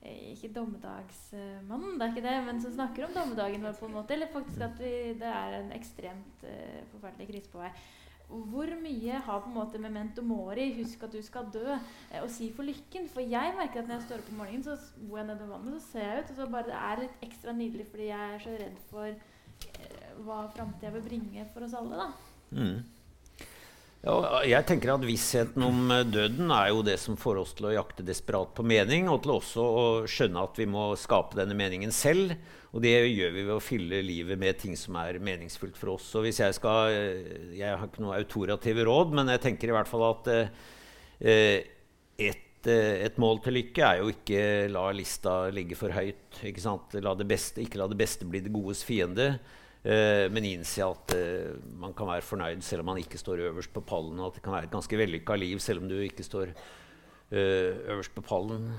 eh, 0.01 0.33
ikke 0.33 0.51
dommedagsmannen, 0.53 1.97
det 1.97 2.05
er 2.05 2.13
ikke 2.13 2.27
det, 2.27 2.35
men 2.45 2.61
som 2.61 2.75
snakker 2.75 3.07
om 3.07 3.15
dommedagen 3.15 3.65
vår 3.65 3.79
på 3.79 3.89
en 3.89 3.97
måte. 3.97 4.13
Eller 4.13 4.31
faktisk 4.33 4.61
at 4.61 4.77
vi, 4.77 4.93
det 5.17 5.29
er 5.29 5.57
en 5.57 5.73
ekstremt 5.73 6.45
uh, 6.45 6.79
forferdelig 6.91 7.31
krise 7.31 7.49
på 7.49 7.63
vei. 7.63 7.71
Hvor 8.29 8.69
mye 8.81 9.17
har 9.25 9.41
på 9.41 9.49
en 9.49 9.57
måte 9.57 9.81
memento 9.81 10.21
mori, 10.25 10.69
husk 10.77 11.01
at 11.05 11.17
du 11.17 11.21
skal 11.25 11.49
dø, 11.53 11.65
eh, 12.11 12.21
å 12.21 12.29
si 12.31 12.51
for 12.53 12.65
lykken? 12.69 13.09
For 13.09 13.25
jeg 13.25 13.57
merker 13.57 13.81
at 13.81 13.89
når 13.89 13.99
jeg 13.99 14.07
står 14.07 14.23
opp 14.23 14.31
om 14.35 14.41
morgenen, 14.43 14.65
så 14.65 14.77
bor 15.01 15.19
jeg 15.21 15.29
nede 15.31 15.41
ved 15.41 15.53
vannet, 15.55 15.81
så 15.81 15.95
ser 15.95 16.07
jeg 16.07 16.23
ut, 16.23 16.33
og 16.33 16.39
så 16.39 16.49
bare 16.55 16.69
det 16.69 16.79
er 16.79 17.03
litt 17.03 17.29
ekstra 17.29 17.57
nydelig 17.57 17.89
fordi 17.89 18.09
jeg 18.09 18.37
er 18.37 18.45
så 18.45 18.57
redd 18.61 18.81
for 18.89 19.29
hva 20.23 20.43
framtida 20.53 20.91
vil 20.93 21.05
bringe 21.05 21.45
for 21.53 21.65
oss 21.65 21.75
alle, 21.77 21.99
da. 21.99 22.07
Mm. 22.53 22.83
Ja, 24.03 24.41
jeg 24.43 24.67
tenker 24.67 24.91
at 24.97 25.05
Vissheten 25.07 25.63
om 25.63 25.87
eh, 25.95 26.01
døden 26.03 26.49
er 26.51 26.73
jo 26.73 26.81
det 26.83 26.97
som 26.99 27.15
får 27.15 27.37
oss 27.39 27.53
til 27.55 27.69
å 27.69 27.77
jakte 27.77 28.03
desperat 28.03 28.49
på 28.51 28.65
mening, 28.67 29.07
og 29.07 29.21
til 29.23 29.31
også 29.37 29.63
å 29.63 29.85
skjønne 30.11 30.43
at 30.43 30.59
vi 30.59 30.67
må 30.67 30.89
skape 30.99 31.39
denne 31.39 31.55
meningen 31.55 31.93
selv. 31.95 32.33
Og 32.75 32.83
det 32.83 32.91
gjør 32.91 33.31
vi 33.31 33.45
ved 33.45 33.53
å 33.55 33.63
fylle 33.63 34.01
livet 34.03 34.41
med 34.41 34.59
ting 34.59 34.75
som 34.75 34.97
er 34.99 35.21
meningsfullt 35.23 35.79
for 35.79 35.93
oss. 35.93 36.09
Og 36.19 36.27
hvis 36.27 36.41
Jeg 36.43 36.57
skal, 36.59 36.91
eh, 36.91 37.55
jeg 37.55 37.79
har 37.79 37.87
ikke 37.87 38.03
noe 38.03 38.19
autorative 38.19 38.83
råd, 38.91 39.15
men 39.15 39.31
jeg 39.31 39.43
tenker 39.47 39.71
i 39.71 39.77
hvert 39.77 39.87
fall 39.87 40.03
at 40.09 40.31
eh, 40.35 41.63
et, 42.27 42.67
et, 42.67 43.23
mål 43.23 43.39
til 43.45 43.55
lykke 43.55 43.87
er 43.87 44.03
jo 44.03 44.11
ikke 44.11 44.43
la 44.73 44.89
lista 44.91 45.47
ligge 45.47 45.79
for 45.79 45.95
høyt. 45.95 46.43
Ikke, 46.43 46.99
la 46.99 47.15
beste, 47.23 47.63
ikke 47.63 47.79
la 47.79 47.87
det 47.87 48.03
beste 48.03 48.27
bli 48.27 48.43
det 48.43 48.51
godes 48.51 48.83
fiende. 48.83 49.37
Uh, 49.83 50.29
men 50.31 50.45
innse 50.47 50.79
at 50.85 51.11
eh, 51.11 51.57
man 51.75 51.91
kan 51.91 52.07
være 52.07 52.23
fornøyd 52.23 52.61
selv 52.63 52.85
om 52.85 52.93
man 52.93 53.01
ikke 53.01 53.19
står 53.19 53.41
øverst 53.49 53.73
på 53.75 53.83
pallen. 53.83 54.15
Og 54.21 54.29
at 54.29 54.39
det 54.39 54.45
kan 54.45 54.55
være 54.55 54.69
et 54.69 54.75
ganske 54.77 54.99
vellykka 54.99 55.35
liv 55.35 55.59
selv 55.59 55.83
om 55.83 55.89
du 55.91 55.97
ikke 55.99 56.23
står 56.23 56.53
eh, 56.53 57.83
øverst 57.91 58.15
på 58.15 58.23
pallen. 58.23 58.69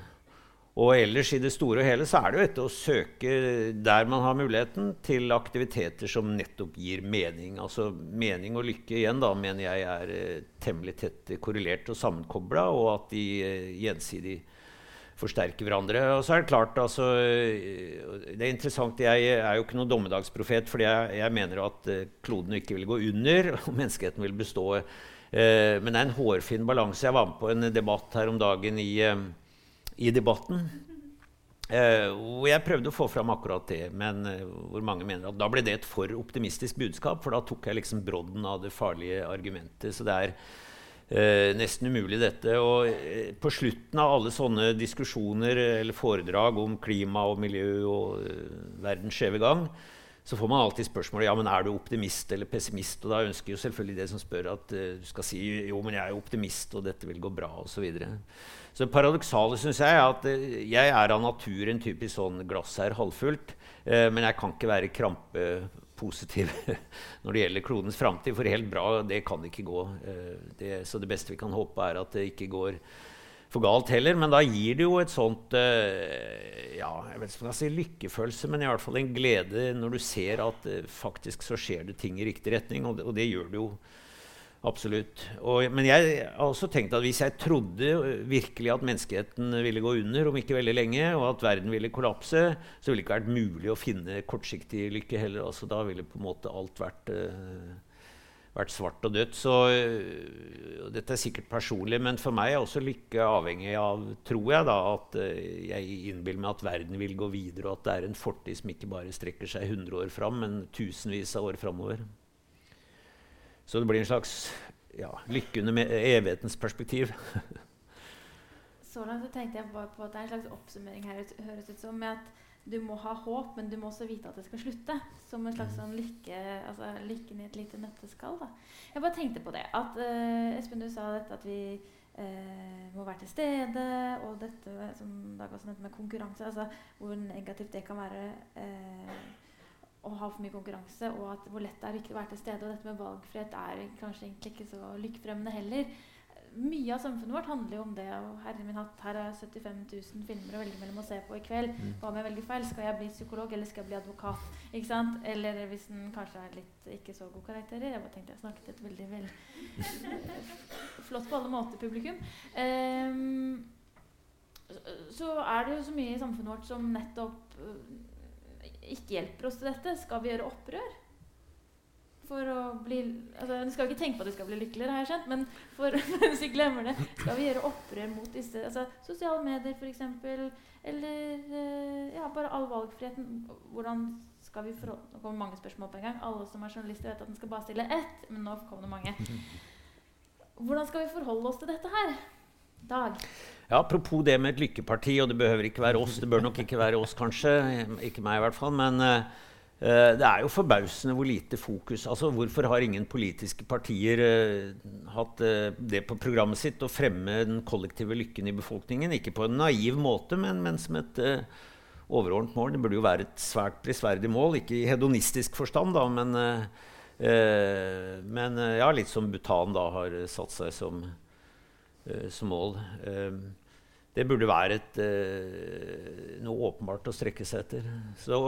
Og 0.80 0.96
ellers 0.96 1.28
i 1.36 1.38
det 1.38 1.52
store 1.54 1.84
og 1.84 1.86
hele 1.86 2.06
så 2.08 2.18
er 2.24 2.32
det 2.32 2.38
jo 2.38 2.46
etter 2.48 2.64
å 2.64 2.72
søke 2.72 3.34
der 3.84 4.08
man 4.10 4.24
har 4.24 4.34
muligheten, 4.34 4.88
til 5.06 5.30
aktiviteter 5.36 6.10
som 6.10 6.32
nettopp 6.34 6.80
gir 6.80 7.04
mening. 7.04 7.60
Altså 7.62 7.90
mening 7.92 8.56
og 8.58 8.66
lykke 8.66 8.96
igjen 8.96 9.20
da, 9.22 9.30
mener 9.38 9.68
jeg 9.68 9.84
er 9.92 10.48
temmelig 10.64 10.96
tett 11.04 11.36
korrelert 11.44 11.92
og 11.92 12.00
sammenkobla, 12.00 12.64
og 12.74 12.88
at 12.96 13.12
de 13.12 13.22
gjensidig 13.84 14.40
forsterker 15.18 15.66
hverandre. 15.66 16.02
Og 16.16 16.22
så 16.26 16.36
er 16.36 16.42
det 16.42 16.50
klart, 16.50 16.78
altså, 16.80 17.08
det 17.14 18.40
er 18.40 18.50
interessant, 18.50 19.00
Jeg 19.00 19.26
er 19.38 19.56
jo 19.56 19.64
ikke 19.64 19.78
noen 19.78 19.90
dommedagsprofet, 19.90 20.70
fordi 20.70 20.86
jeg, 20.86 21.18
jeg 21.20 21.34
mener 21.34 21.64
at 21.64 21.90
uh, 21.90 22.06
kloden 22.24 22.58
ikke 22.58 22.78
vil 22.78 22.88
gå 22.90 23.00
under, 23.10 23.52
og 23.58 23.68
menneskeheten 23.74 24.24
vil 24.26 24.34
bestå. 24.38 24.66
Uh, 25.34 25.76
men 25.82 25.92
det 25.92 26.00
er 26.00 26.08
en 26.08 26.18
hårfin 26.18 26.66
balanse. 26.66 27.06
Jeg 27.06 27.14
var 27.14 27.30
med 27.30 27.38
på 27.40 27.52
en 27.52 27.70
debatt 27.74 28.18
her 28.18 28.32
om 28.32 28.40
dagen 28.40 28.80
i, 28.82 28.90
i 29.96 30.10
Debatten. 30.14 30.66
hvor 31.64 32.44
jeg 32.46 32.60
prøvde 32.60 32.90
å 32.90 32.94
få 32.94 33.06
fram 33.08 33.30
akkurat 33.32 33.64
det, 33.70 33.86
men 33.96 34.20
hvor 34.70 34.82
mange 34.84 35.06
mener 35.08 35.30
at 35.30 35.38
da 35.40 35.48
ble 35.48 35.62
det 35.64 35.78
et 35.78 35.86
for 35.88 36.10
optimistisk 36.12 36.76
budskap. 36.76 37.22
For 37.24 37.32
da 37.32 37.40
tok 37.40 37.66
jeg 37.66 37.80
liksom 37.80 38.04
brodden 38.04 38.44
av 38.44 38.60
det 38.62 38.74
farlige 38.74 39.24
argumentet. 39.26 39.94
Så 39.96 40.04
det 40.04 40.18
er 40.26 40.36
Eh, 40.36 40.63
nesten 41.54 41.90
umulig, 41.90 42.18
dette. 42.18 42.56
Og 42.58 42.88
eh, 42.90 43.32
på 43.38 43.52
slutten 43.52 44.00
av 44.02 44.16
alle 44.16 44.32
sånne 44.34 44.72
diskusjoner 44.78 45.60
eller 45.80 45.96
foredrag 45.96 46.58
om 46.58 46.78
klima 46.82 47.26
og 47.30 47.42
miljø 47.42 47.84
og 47.86 48.24
eh, 48.26 48.56
verdens 48.82 49.14
skjeve 49.14 49.38
gang, 49.42 49.68
så 50.24 50.38
får 50.40 50.48
man 50.48 50.62
alltid 50.64 50.88
spørsmålet 50.88 51.28
ja, 51.28 51.34
men 51.36 51.48
er 51.52 51.66
du 51.66 51.74
optimist 51.74 52.32
eller 52.32 52.48
pessimist. 52.48 53.04
Og 53.04 53.12
da 53.12 53.22
ønsker 53.26 53.52
jo 53.52 53.60
selvfølgelig 53.60 53.98
det 53.98 54.08
som 54.10 54.22
spør, 54.22 54.54
at 54.54 54.72
uh, 54.72 54.84
du 54.96 55.04
skal 55.04 55.26
si 55.28 55.40
jo, 55.68 55.82
men 55.84 55.98
jeg 55.98 56.00
er 56.00 56.16
optimist, 56.16 56.72
og 56.78 56.86
dette 56.86 57.04
vil 57.04 57.20
gå 57.20 57.28
bra, 57.28 57.50
osv. 57.60 57.74
Så, 57.74 57.82
videre. 57.84 58.08
så 58.72 58.88
paradoksale 58.88 59.58
syns 59.60 59.82
jeg 59.84 59.98
er 59.98 60.00
at 60.00 60.24
uh, 60.24 60.46
jeg 60.64 60.94
er 60.96 61.12
av 61.12 61.20
natur 61.20 61.68
en 61.68 61.82
typisk 61.84 62.16
sånn 62.16 62.40
glass 62.48 62.78
er 62.80 62.96
halvfullt, 62.96 63.52
uh, 63.84 64.08
men 64.16 64.24
jeg 64.24 64.38
kan 64.40 64.56
ikke 64.56 64.72
være 64.72 64.92
krampe 64.96 65.44
positiv 65.96 66.50
når 67.24 67.32
det 67.32 67.42
gjelder 67.44 67.66
klodens 67.66 67.98
framtid. 67.98 68.36
For 68.36 68.50
helt 68.50 68.70
bra, 68.70 68.86
det 69.06 69.24
kan 69.26 69.44
ikke 69.46 69.66
gå. 69.66 69.88
Eh, 70.04 70.36
det, 70.60 70.76
så 70.88 71.00
det 71.02 71.10
beste 71.10 71.34
vi 71.34 71.40
kan 71.40 71.54
håpe, 71.54 71.82
er 71.82 72.00
at 72.02 72.16
det 72.16 72.30
ikke 72.32 72.50
går 72.52 72.78
for 73.54 73.62
galt 73.64 73.92
heller. 73.94 74.18
Men 74.18 74.32
da 74.34 74.42
gir 74.42 74.78
det 74.78 74.86
jo 74.86 74.98
et 75.02 75.12
sånt 75.12 75.54
eh, 75.58 76.78
ja, 76.78 76.92
jeg 77.12 77.20
vet 77.20 77.34
ikke 77.34 77.46
om 77.46 77.50
jeg 77.52 77.60
si 77.60 77.72
lykkefølelse, 77.72 78.50
men 78.50 78.64
i 78.64 78.70
hvert 78.70 78.82
fall 78.82 79.00
en 79.00 79.12
glede 79.14 79.68
når 79.78 79.94
du 79.94 80.00
ser 80.02 80.42
at 80.44 80.70
eh, 80.70 80.88
faktisk 80.90 81.46
så 81.46 81.58
skjer 81.60 81.86
det 81.90 81.98
ting 82.00 82.18
i 82.18 82.26
riktig 82.28 82.56
retning. 82.56 82.88
Og 82.88 82.98
det, 82.98 83.06
og 83.06 83.16
det 83.16 83.28
gjør 83.30 83.52
det 83.52 83.60
jo 83.60 83.68
Absolutt. 84.64 85.20
Og, 85.44 85.66
men 85.76 85.84
jeg 85.84 86.12
har 86.24 86.40
også 86.40 86.70
tenkt 86.72 86.94
at 86.96 87.04
hvis 87.04 87.20
jeg 87.20 87.36
trodde 87.40 87.88
virkelig 88.30 88.70
at 88.72 88.84
menneskeheten 88.88 89.52
ville 89.60 89.82
gå 89.84 89.92
under 90.00 90.30
om 90.30 90.38
ikke 90.40 90.56
veldig 90.56 90.74
lenge, 90.74 91.10
og 91.18 91.26
at 91.34 91.44
verden 91.44 91.74
ville 91.74 91.92
kollapse, 91.92 92.44
så 92.80 92.90
ville 92.90 93.02
det 93.02 93.04
ikke 93.04 93.18
vært 93.18 93.34
mulig 93.34 93.72
å 93.72 93.76
finne 93.76 94.22
kortsiktig 94.24 94.86
lykke 94.94 95.20
heller. 95.20 95.50
Altså, 95.50 95.68
da 95.68 95.82
ville 95.84 96.06
på 96.08 96.16
en 96.16 96.24
måte 96.30 96.48
alt 96.48 96.80
vært, 96.80 97.12
uh, 97.12 98.00
vært 98.56 98.72
svart 98.72 99.04
og 99.04 99.12
dødt. 99.18 99.36
Så 99.36 99.54
uh, 99.68 100.88
dette 100.96 101.12
er 101.12 101.24
sikkert 101.26 101.52
personlig, 101.52 102.00
men 102.08 102.16
for 102.24 102.32
meg 102.32 102.54
er 102.54 102.64
også 102.64 102.80
lykke 102.80 103.20
avhengig 103.20 103.76
av, 103.76 104.08
tror 104.24 104.48
jeg, 104.56 104.70
da, 104.72 104.80
at 104.94 105.20
uh, 105.20 105.46
jeg 105.74 106.02
innbiller 106.14 106.40
meg 106.40 106.54
at 106.56 106.68
verden 106.72 107.04
vil 107.04 107.16
gå 107.20 107.34
videre, 107.36 107.68
og 107.68 107.82
at 107.82 107.88
det 107.90 108.00
er 108.00 108.08
en 108.08 108.20
fortid 108.24 108.64
som 108.64 108.72
ikke 108.72 108.94
bare 108.96 109.12
strekker 109.12 109.58
seg 109.58 109.68
100 109.68 110.04
år 110.06 110.20
fram, 110.20 110.40
men 110.40 110.62
tusenvis 110.72 111.36
av 111.36 111.52
år 111.52 111.60
framover. 111.60 112.06
Så 113.66 113.80
det 113.80 113.88
blir 113.88 114.00
en 114.00 114.06
slags 114.06 114.52
ja, 114.98 115.10
lykke 115.26 115.60
under 115.60 115.86
evighetens 115.88 116.56
perspektiv. 116.56 117.12
så 118.92 119.04
langt 119.04 119.24
så 119.24 119.32
tenkte 119.32 119.58
jeg 119.58 119.72
bare 119.72 119.90
på 119.96 120.06
at 120.06 120.12
det 120.12 120.20
er 120.20 120.28
en 120.28 120.32
slags 120.34 120.52
oppsummering 120.54 121.06
her 121.08 121.22
høres 121.42 121.70
ut 121.70 121.80
som 121.80 121.94
med 121.98 122.14
at 122.14 122.32
du 122.64 122.78
må 122.80 122.96
ha 122.96 123.12
håp, 123.12 123.56
men 123.58 123.68
du 123.68 123.76
må 123.76 123.90
også 123.90 124.06
vite 124.08 124.30
at 124.30 124.38
det 124.38 124.46
skal 124.46 124.62
slutte. 124.62 124.96
Som 125.28 125.44
en 125.46 125.56
slags 125.56 125.74
sånn 125.76 125.92
lykke, 125.96 126.38
altså 126.70 126.94
lykken 127.04 127.42
i 127.42 127.48
et 127.48 127.58
lite 127.58 127.80
nøtteskall. 127.80 128.38
Da. 128.40 128.48
Jeg 128.94 129.04
bare 129.04 129.16
tenkte 129.18 129.42
på 129.44 129.52
det. 129.52 129.66
At 129.76 129.98
uh, 130.00 130.56
Espen, 130.56 130.80
du 130.80 130.88
sa 130.92 131.10
dette 131.12 131.36
at 131.36 131.44
vi 131.44 131.58
uh, 132.16 132.86
må 132.94 133.04
være 133.04 133.20
til 133.24 133.32
stede, 133.34 133.84
og 134.24 134.38
dette 134.40 134.88
som 134.96 135.12
Dag 135.36 135.52
også 135.52 135.68
nevnte 135.68 135.84
med 135.84 135.96
konkurranse, 135.96 136.46
altså 136.48 136.64
hvor 137.02 137.12
negativt 137.20 137.74
det 137.74 137.84
kan 137.84 138.00
være. 138.00 138.30
Uh, 138.56 139.43
å 140.04 140.14
ha 140.20 140.30
for 140.30 140.44
mye 140.44 140.54
konkurranse, 140.54 141.10
og 141.18 141.30
at 141.34 141.46
hvor 141.50 141.62
lett 141.64 141.78
det 141.80 141.88
er 141.88 141.98
å 141.98 142.02
ikke 142.02 142.16
være 142.16 142.32
til 142.32 142.42
stede. 142.42 142.64
Og 142.64 142.72
dette 142.72 142.90
med 142.90 143.00
valgfrihet 143.00 143.54
er 143.60 143.86
kanskje 144.00 144.28
egentlig 144.28 144.52
ikke 144.54 144.68
så 144.74 144.90
lykkefremmende 145.00 145.54
heller. 145.54 145.94
Mye 146.54 146.94
av 146.94 147.00
samfunnet 147.02 147.34
vårt 147.34 147.48
handler 147.50 147.76
jo 147.76 147.82
om 147.82 147.94
det. 147.96 148.06
og 148.14 148.42
herre 148.44 148.64
min 148.64 148.76
hatt, 148.78 149.00
Her 149.02 149.16
er 149.18 149.32
75 149.34 149.80
000 149.92 150.26
filmer 150.28 150.54
å 150.54 150.60
velge 150.62 150.78
mellom 150.78 151.00
å 151.02 151.06
se 151.06 151.18
på 151.26 151.34
i 151.34 151.42
kveld. 151.42 151.72
Mm. 151.74 151.94
Hva 151.98 152.10
om 152.10 152.18
jeg 152.20 152.26
velger 152.28 152.46
feil? 152.50 152.66
Skal 152.68 152.86
jeg 152.86 152.98
bli 153.00 153.08
psykolog, 153.10 153.52
eller 153.52 153.66
skal 153.66 153.82
jeg 153.82 153.90
bli 153.90 153.98
advokat? 153.98 154.44
Ikke 154.70 154.86
sant? 154.86 155.18
Eller 155.26 155.64
hvis 155.72 155.88
den 155.90 156.12
kanskje 156.14 156.44
er 156.44 156.54
litt 156.60 156.88
ikke 157.00 157.16
så 157.16 157.26
god 157.34 157.46
karakterer. 157.48 157.90
Jeg 157.90 158.04
bare 158.04 158.14
tenkte 158.14 158.36
jeg 158.36 158.42
snakket 158.44 158.70
et 158.70 158.84
veldig 158.84 159.08
vel 159.10 159.28
Flott 161.08 161.26
på 161.28 161.40
alle 161.40 161.50
måter, 161.50 161.80
publikum. 161.80 162.22
Um, 162.54 163.64
så 165.10 165.34
er 165.42 165.66
det 165.66 165.76
jo 165.76 165.82
så 165.88 165.94
mye 165.98 166.14
i 166.14 166.22
samfunnet 166.22 166.52
vårt 166.54 166.70
som 166.70 166.86
nettopp 166.94 167.58
ikke 168.92 169.16
hjelper 169.18 169.48
oss 169.48 169.56
til 169.60 169.70
dette, 169.70 169.96
skal 170.00 170.22
vi 170.22 170.32
gjøre 170.32 170.50
opprør? 170.50 170.92
For 172.24 172.48
å 172.48 172.60
bli 172.80 172.98
altså, 173.36 173.58
Du 173.66 173.72
skal 173.74 173.90
ikke 173.90 174.00
tenke 174.00 174.16
på 174.16 174.24
at 174.24 174.30
du 174.30 174.36
skal 174.36 174.46
bli 174.48 174.58
lykkeligere, 174.62 174.94
har 174.96 175.04
jeg 175.04 175.10
skjønt, 175.12 175.26
men 175.32 175.42
for, 175.76 175.96
hvis 176.24 176.44
vi 176.46 176.52
glemmer 176.54 176.88
det, 176.88 176.94
skal 177.20 177.36
vi 177.38 177.48
gjøre 177.48 177.66
opprør 177.68 178.14
mot 178.14 178.30
disse 178.36 178.62
altså, 178.68 178.86
sosiale 179.06 179.42
medier 179.44 179.76
f.eks., 179.76 180.00
eller 180.84 181.44
eh, 181.48 182.08
ja, 182.12 182.26
bare 182.28 182.50
all 182.52 182.66
valgfriheten. 182.68 183.46
Hvordan 183.72 184.02
skal 184.44 184.66
vi 184.66 184.74
forholde 184.76 185.14
Nå 185.14 185.20
kommer 185.22 185.38
mange 185.46 185.56
spørsmål 185.56 185.88
på 185.88 185.96
en 185.96 186.04
gang. 186.04 186.18
Alle 186.20 186.44
som 186.50 186.62
er 186.62 186.74
journalister, 186.74 187.08
vet 187.08 187.22
at 187.24 187.30
en 187.30 187.38
skal 187.38 187.48
bare 187.48 187.64
stille 187.64 187.86
ett, 187.88 188.26
men 188.28 188.44
nå 188.44 188.58
kommer 188.68 188.84
det 188.84 188.90
mange. 188.92 189.14
Hvordan 190.66 190.86
skal 190.86 191.06
vi 191.06 191.14
forholde 191.14 191.48
oss 191.48 191.62
til 191.62 191.72
dette 191.72 191.88
her? 191.88 192.12
Dag? 192.88 193.16
Ja, 193.70 193.78
Apropos 193.80 194.24
det 194.26 194.36
med 194.40 194.54
et 194.54 194.60
lykkeparti, 194.60 195.16
og 195.22 195.30
det 195.30 195.38
behøver 195.40 195.70
ikke 195.70 195.82
være 195.84 196.00
oss. 196.00 196.18
Det 196.20 196.28
bør 196.28 196.42
nok 196.44 196.58
ikke 196.60 196.76
være 196.76 196.98
oss, 197.00 197.14
kanskje. 197.16 197.52
Ikke 198.04 198.24
meg, 198.24 198.38
i 198.38 198.44
hvert 198.44 198.56
fall. 198.56 198.74
Men 198.76 199.00
uh, 199.00 199.24
det 199.80 200.26
er 200.28 200.42
jo 200.44 200.52
forbausende 200.52 201.16
hvor 201.16 201.26
lite 201.28 201.58
fokus 201.60 202.06
altså 202.06 202.30
Hvorfor 202.32 202.68
har 202.70 202.84
ingen 202.84 203.04
politiske 203.10 203.66
partier 203.68 204.20
uh, 204.20 204.92
hatt 205.16 205.40
uh, 205.40 205.72
det 205.80 206.04
på 206.08 206.18
programmet 206.20 206.60
sitt 206.60 206.84
å 206.84 206.92
fremme 206.92 207.40
den 207.48 207.64
kollektive 207.64 208.16
lykken 208.20 208.52
i 208.52 208.56
befolkningen? 208.56 209.16
Ikke 209.16 209.32
på 209.34 209.48
en 209.48 209.56
naiv 209.62 209.96
måte, 209.96 210.36
men, 210.36 210.60
men 210.64 210.80
som 210.80 211.00
et 211.00 211.24
overordnet 212.04 212.52
mål. 212.52 212.76
Det 212.76 212.84
burde 212.84 213.00
jo 213.00 213.08
være 213.08 213.24
et 213.30 213.40
svært 213.40 213.80
prisverdig 213.86 214.28
mål. 214.28 214.60
Ikke 214.60 214.76
i 214.76 214.86
hedonistisk 214.92 215.56
forstand, 215.56 215.96
da, 215.96 216.04
men, 216.12 216.36
men 218.28 218.64
ja, 218.76 218.92
litt 218.92 219.08
som 219.08 219.32
Bhutan 219.32 219.72
da 219.72 219.88
har 219.96 220.18
satt 220.28 220.52
seg 220.52 220.74
som 220.76 221.00
som 222.30 222.50
mål. 222.52 222.78
Eh, 223.06 223.36
det 224.14 224.28
burde 224.30 224.46
være 224.46 224.78
et, 224.78 224.98
uh, 225.02 226.38
noe 226.44 226.68
åpenbart 226.70 227.10
å 227.10 227.14
strekke 227.14 227.42
seg 227.48 227.64
etter. 227.64 227.86
Så, 228.22 228.38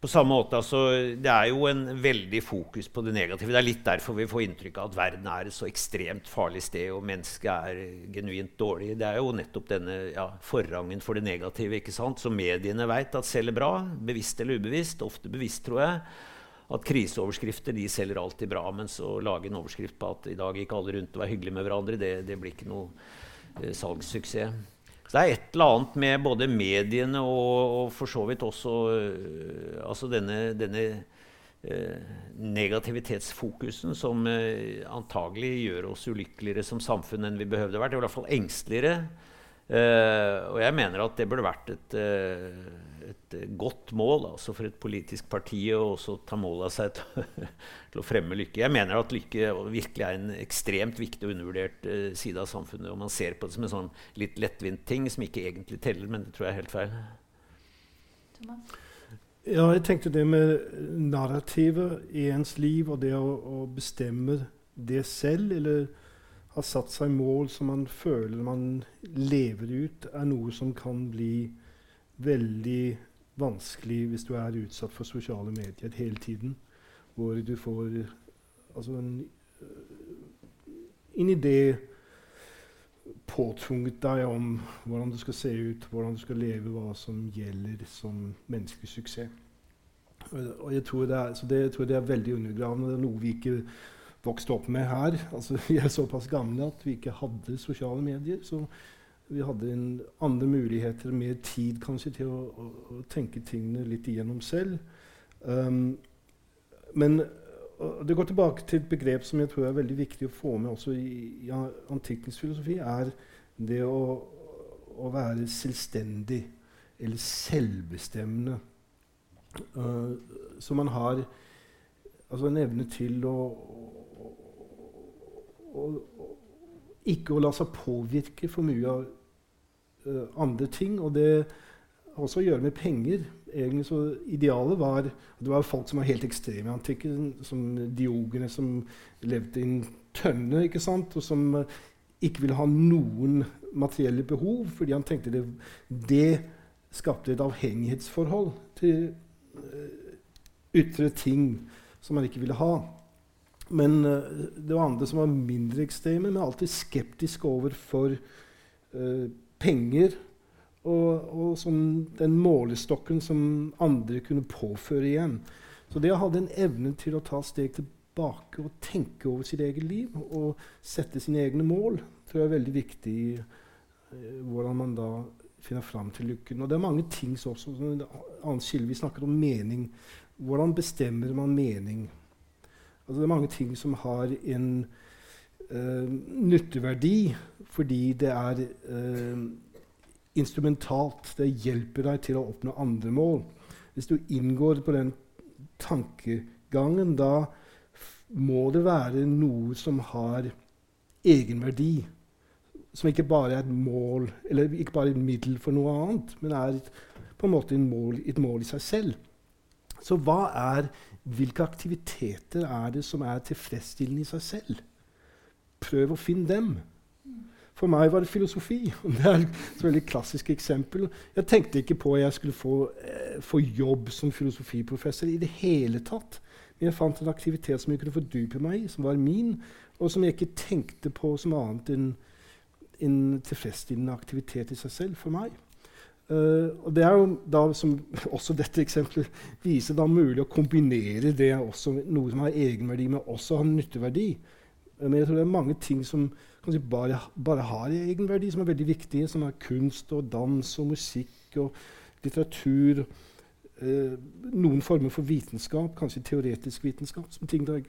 på 0.00 0.08
samme 0.08 0.34
måte, 0.34 0.58
altså, 0.58 0.82
Det 1.16 1.30
er 1.32 1.46
jo 1.48 1.64
en 1.68 1.96
veldig 1.96 2.42
fokus 2.44 2.88
på 2.88 3.02
det 3.06 3.14
negative. 3.16 3.52
Det 3.52 3.60
er 3.60 3.64
litt 3.64 3.84
derfor 3.84 4.18
vi 4.18 4.28
får 4.28 4.42
inntrykk 4.44 4.78
av 4.78 4.90
at 4.90 4.98
verden 4.98 5.26
er 5.32 5.48
et 5.48 5.56
så 5.56 5.64
ekstremt 5.68 6.28
farlig 6.28 6.62
sted, 6.64 6.90
og 6.92 7.04
mennesket 7.08 7.50
er 7.50 7.80
genuint 8.12 8.52
dårlig. 8.60 8.98
Det 9.00 9.08
er 9.08 9.16
jo 9.16 9.32
nettopp 9.32 9.68
denne 9.72 9.96
ja, 10.12 10.26
forrangen 10.44 11.00
for 11.00 11.16
det 11.16 11.24
negative 11.24 11.80
ikke 11.80 11.96
sant? 11.96 12.20
som 12.20 12.36
mediene 12.36 12.88
vet 12.88 13.16
at 13.16 13.28
selger 13.28 13.56
bra. 13.56 13.72
Bevisst 13.96 14.40
eller 14.40 14.60
ubevisst. 14.60 15.04
Ofte 15.08 15.32
bevisst, 15.32 15.64
tror 15.64 15.84
jeg. 15.86 16.00
At 16.70 16.84
kriseoverskrifter 16.86 17.74
de 17.74 17.88
selger 17.90 18.20
alltid 18.20 18.50
bra. 18.52 18.62
Mens 18.74 19.00
å 19.02 19.16
lage 19.24 19.50
en 19.50 19.58
overskrift 19.58 19.98
på 19.98 20.12
at 20.14 20.28
i 20.30 20.36
dag 20.38 20.58
gikk 20.58 20.74
alle 20.76 20.98
rundt 20.98 21.16
og 21.16 21.24
var 21.24 21.32
hyggelige 21.32 21.56
med 21.56 21.66
hverandre, 21.66 21.98
det, 21.98 22.12
det 22.28 22.36
blir 22.38 22.54
ikke 22.54 22.70
noe 22.70 22.90
eh, 23.62 23.72
salgssuksess. 23.74 24.60
Så 25.10 25.16
det 25.16 25.22
er 25.24 25.32
et 25.34 25.56
eller 25.56 25.72
annet 25.74 25.96
med 25.98 26.20
både 26.22 26.46
mediene 26.46 27.20
og, 27.26 27.72
og 27.80 27.88
for 27.90 28.10
så 28.10 28.22
vidt 28.28 28.44
også 28.46 28.74
øh, 28.94 29.80
altså 29.82 30.06
denne, 30.06 30.36
denne 30.54 30.84
uh, 31.66 32.12
negativitetsfokusen 32.38 33.96
som 33.98 34.22
uh, 34.30 34.86
antagelig 34.94 35.50
gjør 35.64 35.88
oss 35.90 36.06
ulykkeligere 36.06 36.62
som 36.62 36.78
samfunn 36.78 37.26
enn 37.26 37.42
vi 37.42 37.50
behøvde 37.50 37.82
vært. 37.82 37.98
I 37.98 38.04
hvert 38.04 38.14
fall 38.14 38.30
engsteligere. 38.38 39.02
og 39.70 40.58
jeg 40.62 40.74
mener 40.74 41.02
at 41.02 41.18
det 41.18 41.26
burde 41.30 41.46
vært 41.46 41.74
et, 41.74 41.98
et 43.06 43.36
godt 43.58 43.92
mål 43.96 44.26
altså 44.32 44.54
for 44.56 44.68
et 44.68 44.76
politisk 44.82 45.28
parti 45.32 45.62
å 45.74 45.94
også 45.94 46.18
ta 46.28 46.38
mål 46.40 46.66
av 46.66 46.74
seg 46.74 46.92
til, 46.98 47.24
til, 47.92 48.02
å 48.02 48.06
fremme 48.06 48.38
lykke. 48.38 48.62
Jeg 48.62 48.74
mener 48.74 48.98
at 48.98 49.14
lykke 49.14 49.54
virkelig 49.70 50.06
er 50.06 50.18
en 50.18 50.34
ekstremt 50.36 51.00
viktig 51.00 51.26
og 51.26 51.34
undervurdert 51.34 51.88
uh, 51.88 52.10
side 52.18 52.42
av 52.42 52.50
samfunnet. 52.50 52.90
Og 52.92 53.00
man 53.00 53.12
ser 53.12 53.38
på 53.40 53.48
det 53.48 53.56
som 53.56 53.66
en 53.66 53.74
sånn 53.74 53.90
litt 54.20 54.38
lettvint 54.42 54.84
ting 54.88 55.08
som 55.10 55.26
ikke 55.26 55.46
egentlig 55.48 55.80
teller, 55.84 56.10
men 56.10 56.28
det 56.28 56.36
tror 56.36 56.48
jeg 56.48 56.54
er 56.54 56.60
helt 56.62 56.76
feil. 56.76 56.94
Thomas? 58.38 58.78
Ja, 59.48 59.70
jeg 59.72 59.86
tenkte 59.88 60.12
det 60.12 60.26
med 60.28 60.58
narrativet 61.00 62.10
i 62.12 62.26
ens 62.28 62.58
liv 62.60 62.90
og 62.92 63.00
det 63.00 63.14
å, 63.16 63.24
å 63.24 63.62
bestemme 63.72 64.36
det 64.76 65.00
selv, 65.08 65.54
eller 65.56 65.86
har 66.54 66.66
satt 66.66 66.92
seg 66.92 67.12
mål 67.14 67.48
som 67.52 67.70
man 67.70 67.86
føler 67.88 68.42
man 68.44 68.82
lever 69.02 69.72
ut, 69.86 70.08
er 70.12 70.26
noe 70.28 70.52
som 70.52 70.74
kan 70.76 71.06
bli 71.12 71.50
veldig 72.24 72.98
vanskelig 73.40 74.00
hvis 74.10 74.24
du 74.28 74.34
er 74.36 74.58
utsatt 74.62 74.92
for 74.92 75.08
sosiale 75.08 75.52
medier 75.54 75.94
hele 75.96 76.16
tiden. 76.16 76.56
Hvor 77.14 77.34
du 77.34 77.56
får 77.56 77.88
altså 78.76 78.92
en, 79.00 79.28
en 81.16 81.28
idé 81.28 81.76
påtvunget 83.30 84.02
deg 84.02 84.24
om 84.26 84.58
hvordan 84.84 85.10
du 85.10 85.18
skal 85.18 85.34
se 85.34 85.52
ut, 85.70 85.86
hvordan 85.90 86.14
du 86.14 86.20
skal 86.22 86.40
leve, 86.40 86.70
hva 86.70 86.94
som 86.94 87.22
gjelder 87.34 87.84
som 87.86 88.34
menneskelig 88.46 88.88
suksess. 88.88 89.30
Og 90.32 90.74
jeg 90.74 90.84
tror 90.84 91.06
det 91.08 91.16
er, 91.16 91.34
så 91.34 91.46
det, 91.46 91.60
jeg 91.60 91.72
tror 91.72 91.84
det 91.84 91.96
er 91.96 92.06
veldig 92.06 92.34
undergravende. 92.34 92.88
Det 92.90 92.98
er 92.98 93.02
noe 93.02 93.20
vi 93.20 93.34
ikke 93.34 93.54
vokste 94.24 94.54
opp 94.54 94.68
med 94.68 94.86
her. 94.86 95.16
Altså, 95.32 95.58
vi 95.68 95.78
er 95.80 95.88
såpass 95.88 96.28
gamle 96.30 96.68
at 96.70 96.86
vi 96.86 96.96
ikke 96.98 97.14
hadde 97.20 97.58
sosiale 97.58 98.02
medier. 98.02 98.42
Så 98.42 98.64
vi 99.30 99.42
hadde 99.46 99.72
en 99.72 100.00
andre 100.20 100.46
muligheter, 100.46 101.12
mer 101.12 101.34
tid 101.42 101.80
kanskje, 101.82 102.10
til 102.10 102.30
å, 102.30 102.38
å, 102.50 102.68
å 102.96 103.02
tenke 103.10 103.42
tingene 103.46 103.86
litt 103.86 104.08
igjennom 104.10 104.40
selv. 104.42 104.78
Um, 105.40 105.98
men 106.94 107.20
det 108.08 108.16
går 108.16 108.24
tilbake 108.24 108.66
til 108.68 108.80
et 108.80 108.88
begrep 108.90 109.24
som 109.24 109.40
jeg 109.40 109.48
tror 109.48 109.66
er 109.66 109.76
veldig 109.78 109.96
viktig 109.96 110.26
å 110.28 110.34
få 110.34 110.56
med 110.58 110.70
også 110.74 110.92
i, 110.92 111.46
i 111.46 111.52
antikkens 111.90 112.40
filosofi, 112.40 112.76
er 112.76 113.12
det 113.56 113.84
å, 113.86 114.00
å 114.98 115.12
være 115.14 115.46
selvstendig 115.48 116.42
eller 117.00 117.22
selvbestemmende. 117.22 118.58
Uh, 119.76 120.12
så 120.58 120.74
man 120.74 120.88
har 120.88 121.22
altså 122.30 122.46
en 122.46 122.60
evne 122.60 122.84
til 122.90 123.24
å, 123.26 123.36
å, 125.74 125.86
ikke 127.10 127.34
å 127.34 127.42
la 127.42 127.54
seg 127.56 127.72
påvirke 127.74 128.50
for 128.50 128.66
mye 128.66 128.92
av 128.92 129.08
uh, 130.06 130.26
andre 130.40 130.66
ting. 130.66 131.00
Og 131.00 131.14
det 131.14 131.44
har 132.14 132.24
også 132.24 132.40
å 132.42 132.46
gjøre 132.46 132.64
med 132.64 132.76
penger. 132.76 133.24
Egentlig 133.50 133.86
så 133.88 134.00
Idealet 134.30 134.78
var 134.78 135.02
Det 135.02 135.50
var 135.50 135.66
folk 135.66 135.88
som 135.88 135.98
var 135.98 136.08
helt 136.10 136.24
ekstreme 136.24 136.70
i 136.70 136.74
antikken, 136.74 137.34
som 137.42 137.62
diogene 137.96 138.48
som 138.48 138.84
levde 139.22 139.60
i 139.60 139.64
en 139.64 139.80
tønne, 140.14 140.66
ikke 140.66 140.82
sant? 140.82 141.16
og 141.16 141.24
som 141.24 141.54
uh, 141.54 141.80
ikke 142.20 142.44
ville 142.44 142.58
ha 142.58 142.66
noen 142.68 143.44
materielle 143.72 144.22
behov, 144.26 144.66
fordi 144.76 144.92
han 144.92 145.06
tenkte 145.06 145.32
det, 145.32 145.44
det 145.88 146.40
skapte 146.92 147.32
et 147.32 147.40
avhengighetsforhold 147.40 148.50
til 148.80 149.12
uh, 149.56 150.16
ytre 150.74 151.08
ting 151.14 151.70
som 152.00 152.18
man 152.18 152.26
ikke 152.26 152.42
ville 152.42 152.58
ha. 152.58 152.74
Men 153.70 154.02
det 154.02 154.74
var 154.74 154.88
andre 154.88 155.06
som 155.06 155.20
var 155.20 155.30
mindre 155.30 155.84
ekstreme, 155.84 156.26
men 156.26 156.42
alltid 156.42 156.72
skeptiske 156.72 157.46
overfor 157.46 158.16
uh, 158.16 159.26
penger 159.60 160.16
og, 160.88 161.30
og 161.30 161.56
sånn 161.60 161.82
den 162.18 162.36
målestokken 162.40 163.20
som 163.24 163.40
andre 163.82 164.22
kunne 164.24 164.46
påføre 164.48 165.10
igjen. 165.10 165.40
Så 165.90 166.00
det 166.00 166.12
å 166.14 166.20
ha 166.22 166.28
den 166.32 166.48
evnen 166.56 166.94
til 166.98 167.18
å 167.18 167.24
ta 167.24 167.42
steg 167.44 167.74
tilbake 167.76 168.62
og 168.62 168.78
tenke 168.84 169.28
over 169.28 169.46
sitt 169.46 169.60
eget 169.64 169.84
liv 169.84 170.14
og 170.20 170.60
sette 170.82 171.20
sine 171.20 171.42
egne 171.44 171.66
mål, 171.66 172.00
tror 172.28 172.42
jeg 172.42 172.48
er 172.48 172.56
veldig 172.56 172.74
viktig 172.74 173.14
i 173.18 173.28
eh, 173.36 174.40
hvordan 174.46 174.80
man 174.80 174.96
da 174.96 175.10
finner 175.60 175.84
fram 175.84 176.08
til 176.14 176.30
lykken. 176.32 176.62
Og 176.62 176.70
det 176.70 176.78
er 176.78 176.86
mange 176.86 177.04
ting 177.12 177.34
også, 177.36 177.74
som 177.76 177.90
annet 177.90 178.64
skille. 178.64 178.88
Vi 178.88 178.96
snakker 178.96 179.26
om 179.26 179.34
mening. 179.36 179.90
Hvordan 180.40 180.72
bestemmer 180.74 181.34
man 181.36 181.52
mening? 181.52 182.06
Altså, 183.04 183.18
det 183.18 183.26
er 183.26 183.34
mange 183.34 183.50
ting 183.52 183.74
som 183.76 183.98
har 184.00 184.32
en 184.54 184.70
nytteverdi 185.70 187.30
fordi 187.70 188.12
det 188.18 188.30
er 188.34 188.62
uh, 188.90 189.42
instrumentalt. 190.34 191.34
Det 191.38 191.46
hjelper 191.64 192.08
deg 192.10 192.22
til 192.26 192.38
å 192.40 192.46
oppnå 192.50 192.74
andre 192.82 193.12
mål. 193.14 193.42
Hvis 193.94 194.10
du 194.10 194.16
inngår 194.32 194.82
på 194.86 194.94
den 194.96 195.12
tankegangen, 195.80 197.16
da 197.18 197.46
må 198.38 198.68
det 198.74 198.84
være 198.86 199.26
noe 199.26 199.74
som 199.78 200.00
har 200.12 200.50
egenverdi. 201.26 202.00
Som 202.94 203.10
ikke 203.10 203.26
bare 203.30 203.58
er 203.58 203.64
et 203.64 203.70
mål, 203.70 204.28
eller 204.50 204.74
ikke 204.74 204.94
bare 204.98 205.14
et 205.14 205.18
middel 205.18 205.58
for 205.62 205.74
noe 205.74 205.94
annet, 206.04 206.34
men 206.42 206.54
er 206.58 206.78
et, 206.78 206.92
på 207.38 207.46
en 207.46 207.54
måte 207.54 207.78
mål, 207.78 208.20
et 208.26 208.38
mål 208.42 208.64
i 208.64 208.70
seg 208.70 208.82
selv. 208.82 209.18
Så 210.00 210.16
hva 210.16 210.50
er, 210.56 210.88
hvilke 211.22 211.62
aktiviteter 211.62 212.64
er 212.64 212.94
det 212.94 213.04
som 213.06 213.22
er 213.22 213.42
tilfredsstillende 213.44 214.24
i 214.24 214.30
seg 214.30 214.42
selv? 214.42 214.80
Prøv 215.90 216.14
å 216.14 216.18
finne 216.18 216.46
dem. 216.48 216.70
For 217.80 217.88
meg 217.88 218.10
var 218.12 218.20
det 218.22 218.28
filosofi. 218.28 218.92
Det 219.16 219.24
er 219.24 219.42
et 219.42 219.84
veldig 219.84 220.04
klassisk 220.06 220.50
eksempel. 220.52 221.08
Jeg 221.36 221.46
tenkte 221.48 221.80
ikke 221.80 221.98
på 222.02 222.14
at 222.14 222.26
jeg 222.26 222.36
skulle 222.38 222.56
få, 222.56 222.76
eh, 223.02 223.38
få, 223.40 223.58
jobb 223.58 224.10
som 224.14 224.32
filosofiprofessor 224.32 225.28
i 225.28 225.38
det 225.40 225.48
hele 225.62 226.02
tatt. 226.04 226.40
Men 226.78 226.90
jeg 226.90 226.96
fant 226.98 227.22
en 227.22 227.32
aktivitet 227.32 227.80
som 227.80 227.92
jeg 227.92 228.00
kunne 228.00 228.18
fordype 228.18 228.60
meg 228.60 228.84
i, 228.84 228.88
som 228.88 229.04
var 229.04 229.16
min, 229.16 229.56
og 229.98 230.10
som 230.10 230.24
jeg 230.24 230.36
ikke 230.36 230.54
tenkte 230.56 231.10
på 231.10 231.34
som 231.40 231.56
annet 231.56 231.90
enn 231.94 232.12
en 233.00 233.40
tilfredsstillende 233.40 234.12
aktivitet 234.12 234.72
i 234.72 234.76
seg 234.76 234.92
selv 234.92 235.16
for 235.16 235.32
meg. 235.32 235.52
Uh, 236.30 236.76
og 236.86 236.92
det 236.94 237.02
er 237.02 237.16
jo 237.16 237.24
da, 237.50 237.62
som 237.74 237.96
også 238.36 238.54
dette 238.54 238.84
eksempelet 238.84 239.28
viser, 239.64 239.96
da 239.96 240.06
mulig 240.06 240.44
å 240.44 240.50
kombinere 240.52 241.32
det 241.36 241.54
også 241.56 241.96
noe 242.04 242.30
som 242.30 242.44
har 242.44 242.54
egenverdi, 242.54 243.08
men 243.10 243.24
også 243.24 243.62
har 243.62 243.68
nytteverdi. 243.68 244.28
Men 245.02 245.18
jeg 245.18 245.26
tror 245.26 245.38
det 245.38 245.44
er 245.46 245.56
mange 245.56 245.74
ting 245.80 246.04
som 246.06 246.28
kanskje 246.64 246.82
bare, 246.90 247.18
bare 247.44 247.62
har 247.62 247.88
egenverdi, 247.94 248.50
som 248.50 248.60
er 248.60 248.70
veldig 248.72 248.86
viktige, 248.86 249.28
som 249.28 249.42
er 249.42 249.56
kunst 249.60 250.12
og 250.12 250.32
dans 250.32 250.78
og 250.78 250.86
musikk 250.86 251.56
og 251.56 251.74
litteratur. 252.24 253.04
Eh, 253.80 254.16
noen 254.52 254.82
former 254.84 255.12
for 255.12 255.24
vitenskap, 255.24 255.94
kanskje 255.96 256.22
teoretisk 256.22 256.84
vitenskap. 256.84 257.24
Der, 257.50 257.80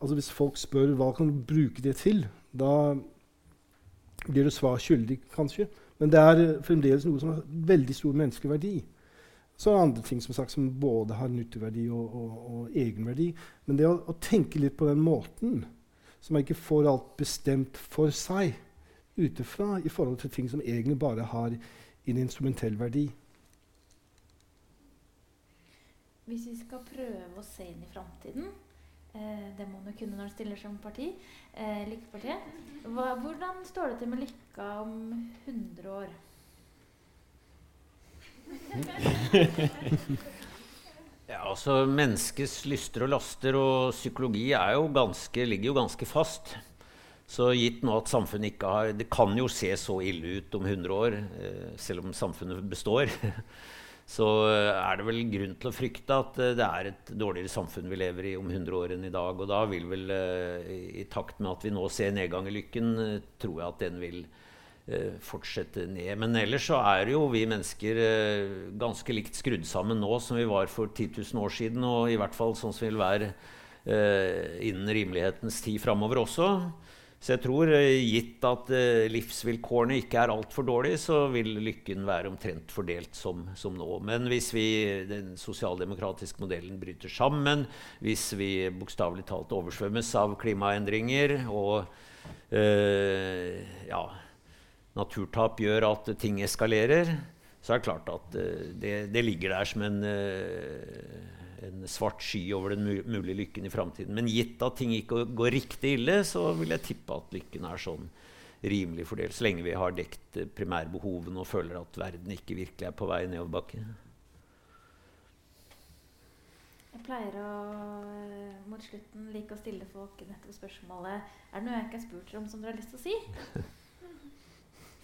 altså 0.00 0.14
hvis 0.14 0.30
folk 0.32 0.56
spør 0.56 0.94
hva 0.96 1.12
kan 1.12 1.28
du 1.28 1.44
bruke 1.44 1.82
det 1.84 1.96
til, 2.00 2.26
da 2.52 2.96
blir 4.26 4.44
du 4.44 4.50
svar 4.50 4.80
skyldig, 4.80 5.20
kanskje. 5.34 5.68
Men 5.98 6.12
det 6.12 6.20
er 6.20 6.60
fremdeles 6.64 7.04
noe 7.06 7.20
som 7.20 7.34
har 7.34 7.44
veldig 7.46 7.94
stor 7.94 8.16
menneskelig 8.16 8.50
verdi. 8.50 8.76
Så 9.56 9.70
er 9.70 9.76
det 9.76 9.82
andre 9.82 10.02
ting 10.04 10.20
som, 10.22 10.34
sagt, 10.36 10.52
som 10.52 10.68
både 10.80 11.16
har 11.16 11.28
nytteverdi 11.32 11.86
og, 11.88 12.16
og, 12.16 12.32
og 12.56 12.76
egenverdi. 12.76 13.30
Men 13.66 13.78
det 13.78 13.86
å, 13.88 13.94
å 14.08 14.16
tenke 14.20 14.60
litt 14.60 14.76
på 14.76 14.88
den 14.88 15.00
måten 15.00 15.64
så 16.26 16.34
man 16.34 16.42
ikke 16.42 16.58
får 16.58 16.88
alt 16.90 17.12
bestemt 17.20 17.78
for 17.78 18.10
seg 18.10 18.56
utefra 19.16 19.76
i 19.78 19.92
forhold 19.92 20.18
til 20.18 20.32
ting 20.34 20.50
som 20.50 20.64
egentlig 20.64 20.98
bare 20.98 21.22
har 21.22 21.54
en 21.54 22.18
instrumentell 22.18 22.74
verdi. 22.80 23.04
Hvis 26.26 26.48
vi 26.50 26.56
skal 26.58 26.82
prøve 26.82 27.38
å 27.38 27.46
se 27.46 27.68
inn 27.70 27.84
i 27.86 27.92
framtiden, 27.92 28.50
Eh, 29.16 29.58
det 29.58 29.68
må 29.68 29.78
man 29.78 29.92
jo 29.92 29.98
kunne 29.98 30.16
når 30.16 30.26
man 30.26 30.30
stiller 30.30 30.56
som 30.60 30.78
parti. 30.82 31.06
Eh, 31.54 31.88
Lykkepartiet. 31.88 32.38
Hva, 32.84 33.14
hvordan 33.22 33.64
står 33.64 33.86
det 33.88 33.98
til 33.98 34.08
med 34.12 34.18
Lykka 34.24 34.66
om 34.82 34.92
100 35.46 35.90
år? 35.90 36.06
Ja, 41.26 41.40
altså 41.42 41.80
Menneskets 41.90 42.60
lyster 42.70 43.02
og 43.02 43.10
laster 43.10 43.56
og 43.58 43.90
psykologi 43.90 44.52
jo 44.52 44.84
ganske, 44.94 45.46
ligger 45.48 45.72
jo 45.72 45.78
ganske 45.80 46.06
fast. 46.06 46.52
Så 47.26 47.48
gitt 47.58 47.80
nå 47.82 47.96
at 47.98 48.12
samfunnet 48.12 48.52
ikke 48.52 48.70
har 48.70 48.92
Det 48.94 49.08
kan 49.10 49.32
jo 49.34 49.48
se 49.50 49.72
så 49.74 49.96
ille 50.06 50.36
ut 50.38 50.54
om 50.54 50.68
100 50.70 50.94
år, 50.94 51.16
eh, 51.18 51.72
selv 51.82 52.04
om 52.04 52.14
samfunnet 52.14 52.62
består. 52.70 53.10
Så 54.06 54.22
eh, 54.46 54.70
er 54.70 55.00
det 55.00 55.06
vel 55.08 55.24
grunn 55.32 55.56
til 55.58 55.72
å 55.72 55.74
frykte 55.74 56.20
at 56.22 56.38
eh, 56.38 56.54
det 56.54 56.62
er 56.62 56.92
et 56.92 57.10
dårligere 57.10 57.50
samfunn 57.50 57.90
vi 57.90 57.98
lever 57.98 58.28
i 58.30 58.36
om 58.38 58.46
100 58.46 58.76
år 58.78 58.94
enn 58.94 59.08
i 59.08 59.10
dag. 59.10 59.34
Og 59.34 59.50
da 59.50 59.64
vil 59.66 59.90
vel, 59.90 60.06
i 60.70 61.08
takt 61.10 61.42
med 61.42 61.56
at 61.56 61.66
vi 61.66 61.74
nå 61.74 61.88
ser 61.90 62.14
nedgang 62.14 62.46
i 62.46 62.54
lykken, 62.54 62.94
tror 63.42 63.58
jeg 63.58 63.66
at 63.72 63.82
den 63.82 63.98
vil 63.98 64.22
fortsette 65.18 65.82
ned. 65.90 66.12
Men 66.22 66.36
ellers 66.38 66.68
så 66.68 66.76
er 66.78 67.10
jo 67.10 67.24
vi 67.32 67.40
mennesker 67.50 67.98
ganske 68.78 69.16
likt 69.16 69.34
skrudd 69.34 69.64
sammen 69.66 69.98
nå 69.98 70.20
som 70.22 70.38
vi 70.38 70.44
var 70.46 70.70
for 70.70 70.92
10 70.92 71.24
000 71.24 71.42
år 71.42 71.54
siden, 71.56 71.82
og 71.82 72.12
i 72.12 72.18
hvert 72.20 72.36
fall 72.36 72.54
sånn 72.54 72.74
som 72.76 72.86
vi 72.86 72.92
vil 72.92 73.02
være 73.02 73.32
innen 74.62 74.86
rimelighetens 74.94 75.58
tid 75.62 75.82
framover 75.82 76.22
også. 76.22 76.46
Så 77.16 77.32
jeg 77.32 77.42
tror, 77.46 77.70
eh, 77.72 78.04
gitt 78.04 78.44
at 78.44 78.68
livsvilkårene 79.10 79.96
ikke 80.02 80.20
er 80.20 80.32
altfor 80.34 80.66
dårlige, 80.68 81.00
så 81.00 81.24
vil 81.32 81.56
lykken 81.64 82.04
være 82.06 82.28
omtrent 82.30 82.70
fordelt 82.70 83.16
som, 83.16 83.48
som 83.56 83.74
nå. 83.74 83.98
Men 84.04 84.28
hvis 84.30 84.52
vi, 84.54 84.66
den 85.08 85.32
sosialdemokratiske 85.40 86.42
modellen 86.44 86.76
bryter 86.78 87.10
sammen, 87.10 87.64
hvis 88.04 88.28
vi 88.36 88.68
bokstavelig 88.70 89.24
talt 89.26 89.54
oversvømmes 89.56 90.12
av 90.20 90.36
klimaendringer 90.38 91.48
og 91.48 91.88
øh, 92.52 93.64
ja, 93.88 94.04
naturtap 94.96 95.60
gjør 95.60 95.90
at 95.92 96.12
ting 96.20 96.42
eskalerer, 96.44 97.14
så 97.60 97.74
er 97.74 97.80
det 97.80 97.88
klart 97.88 98.12
at 98.12 98.38
uh, 98.38 98.68
det, 98.80 98.94
det, 99.14 99.24
ligger 99.24 99.56
der 99.56 99.68
som 99.68 99.84
en 99.86 99.98
en 101.66 101.86
svart 101.88 102.22
sky 102.22 102.42
over 102.54 102.74
den 102.74 102.84
mulige 103.06 103.36
lykken 103.40 103.66
i 103.66 103.72
framtiden. 103.72 104.14
Men 104.14 104.30
gitt 104.30 104.62
at 104.62 104.78
ting 104.78 104.92
ikke 104.94 105.24
går 105.36 105.54
riktig 105.54 105.96
ille, 105.98 106.20
så 106.24 106.50
vil 106.58 106.74
jeg 106.74 106.84
tippe 106.90 107.16
at 107.16 107.36
lykken 107.36 107.68
er 107.68 107.80
sånn 107.80 108.08
rimelig 108.66 109.06
fordelt. 109.08 109.36
Så 109.36 109.46
lenge 109.46 109.64
vi 109.66 109.76
har 109.76 109.94
dekt 109.96 110.40
primærbehovene 110.56 111.42
og 111.42 111.48
føler 111.48 111.80
at 111.80 112.00
verden 112.00 112.34
ikke 112.34 112.58
virkelig 112.58 112.88
er 112.88 112.96
på 112.96 113.08
vei 113.10 113.24
nedoverbakke. 113.30 113.84
Jeg 116.96 117.04
pleier 117.04 117.34
å 117.38 117.50
mot 118.70 118.82
slutten 118.82 119.28
like 119.34 119.52
å 119.52 119.60
stille 119.60 119.86
folk 119.92 120.22
nettopp 120.24 120.54
spørsmålet 120.56 121.18
Er 121.52 121.60
det 121.60 121.66
noe 121.66 121.74
jeg 121.76 121.84
ikke 121.84 121.98
har 121.98 122.06
spurt 122.06 122.32
om 122.40 122.46
som 122.48 122.62
dere 122.64 122.72
har 122.72 122.80
lyst 122.80 122.94
til 122.94 122.98
å 122.98 123.04
si? 123.04 123.16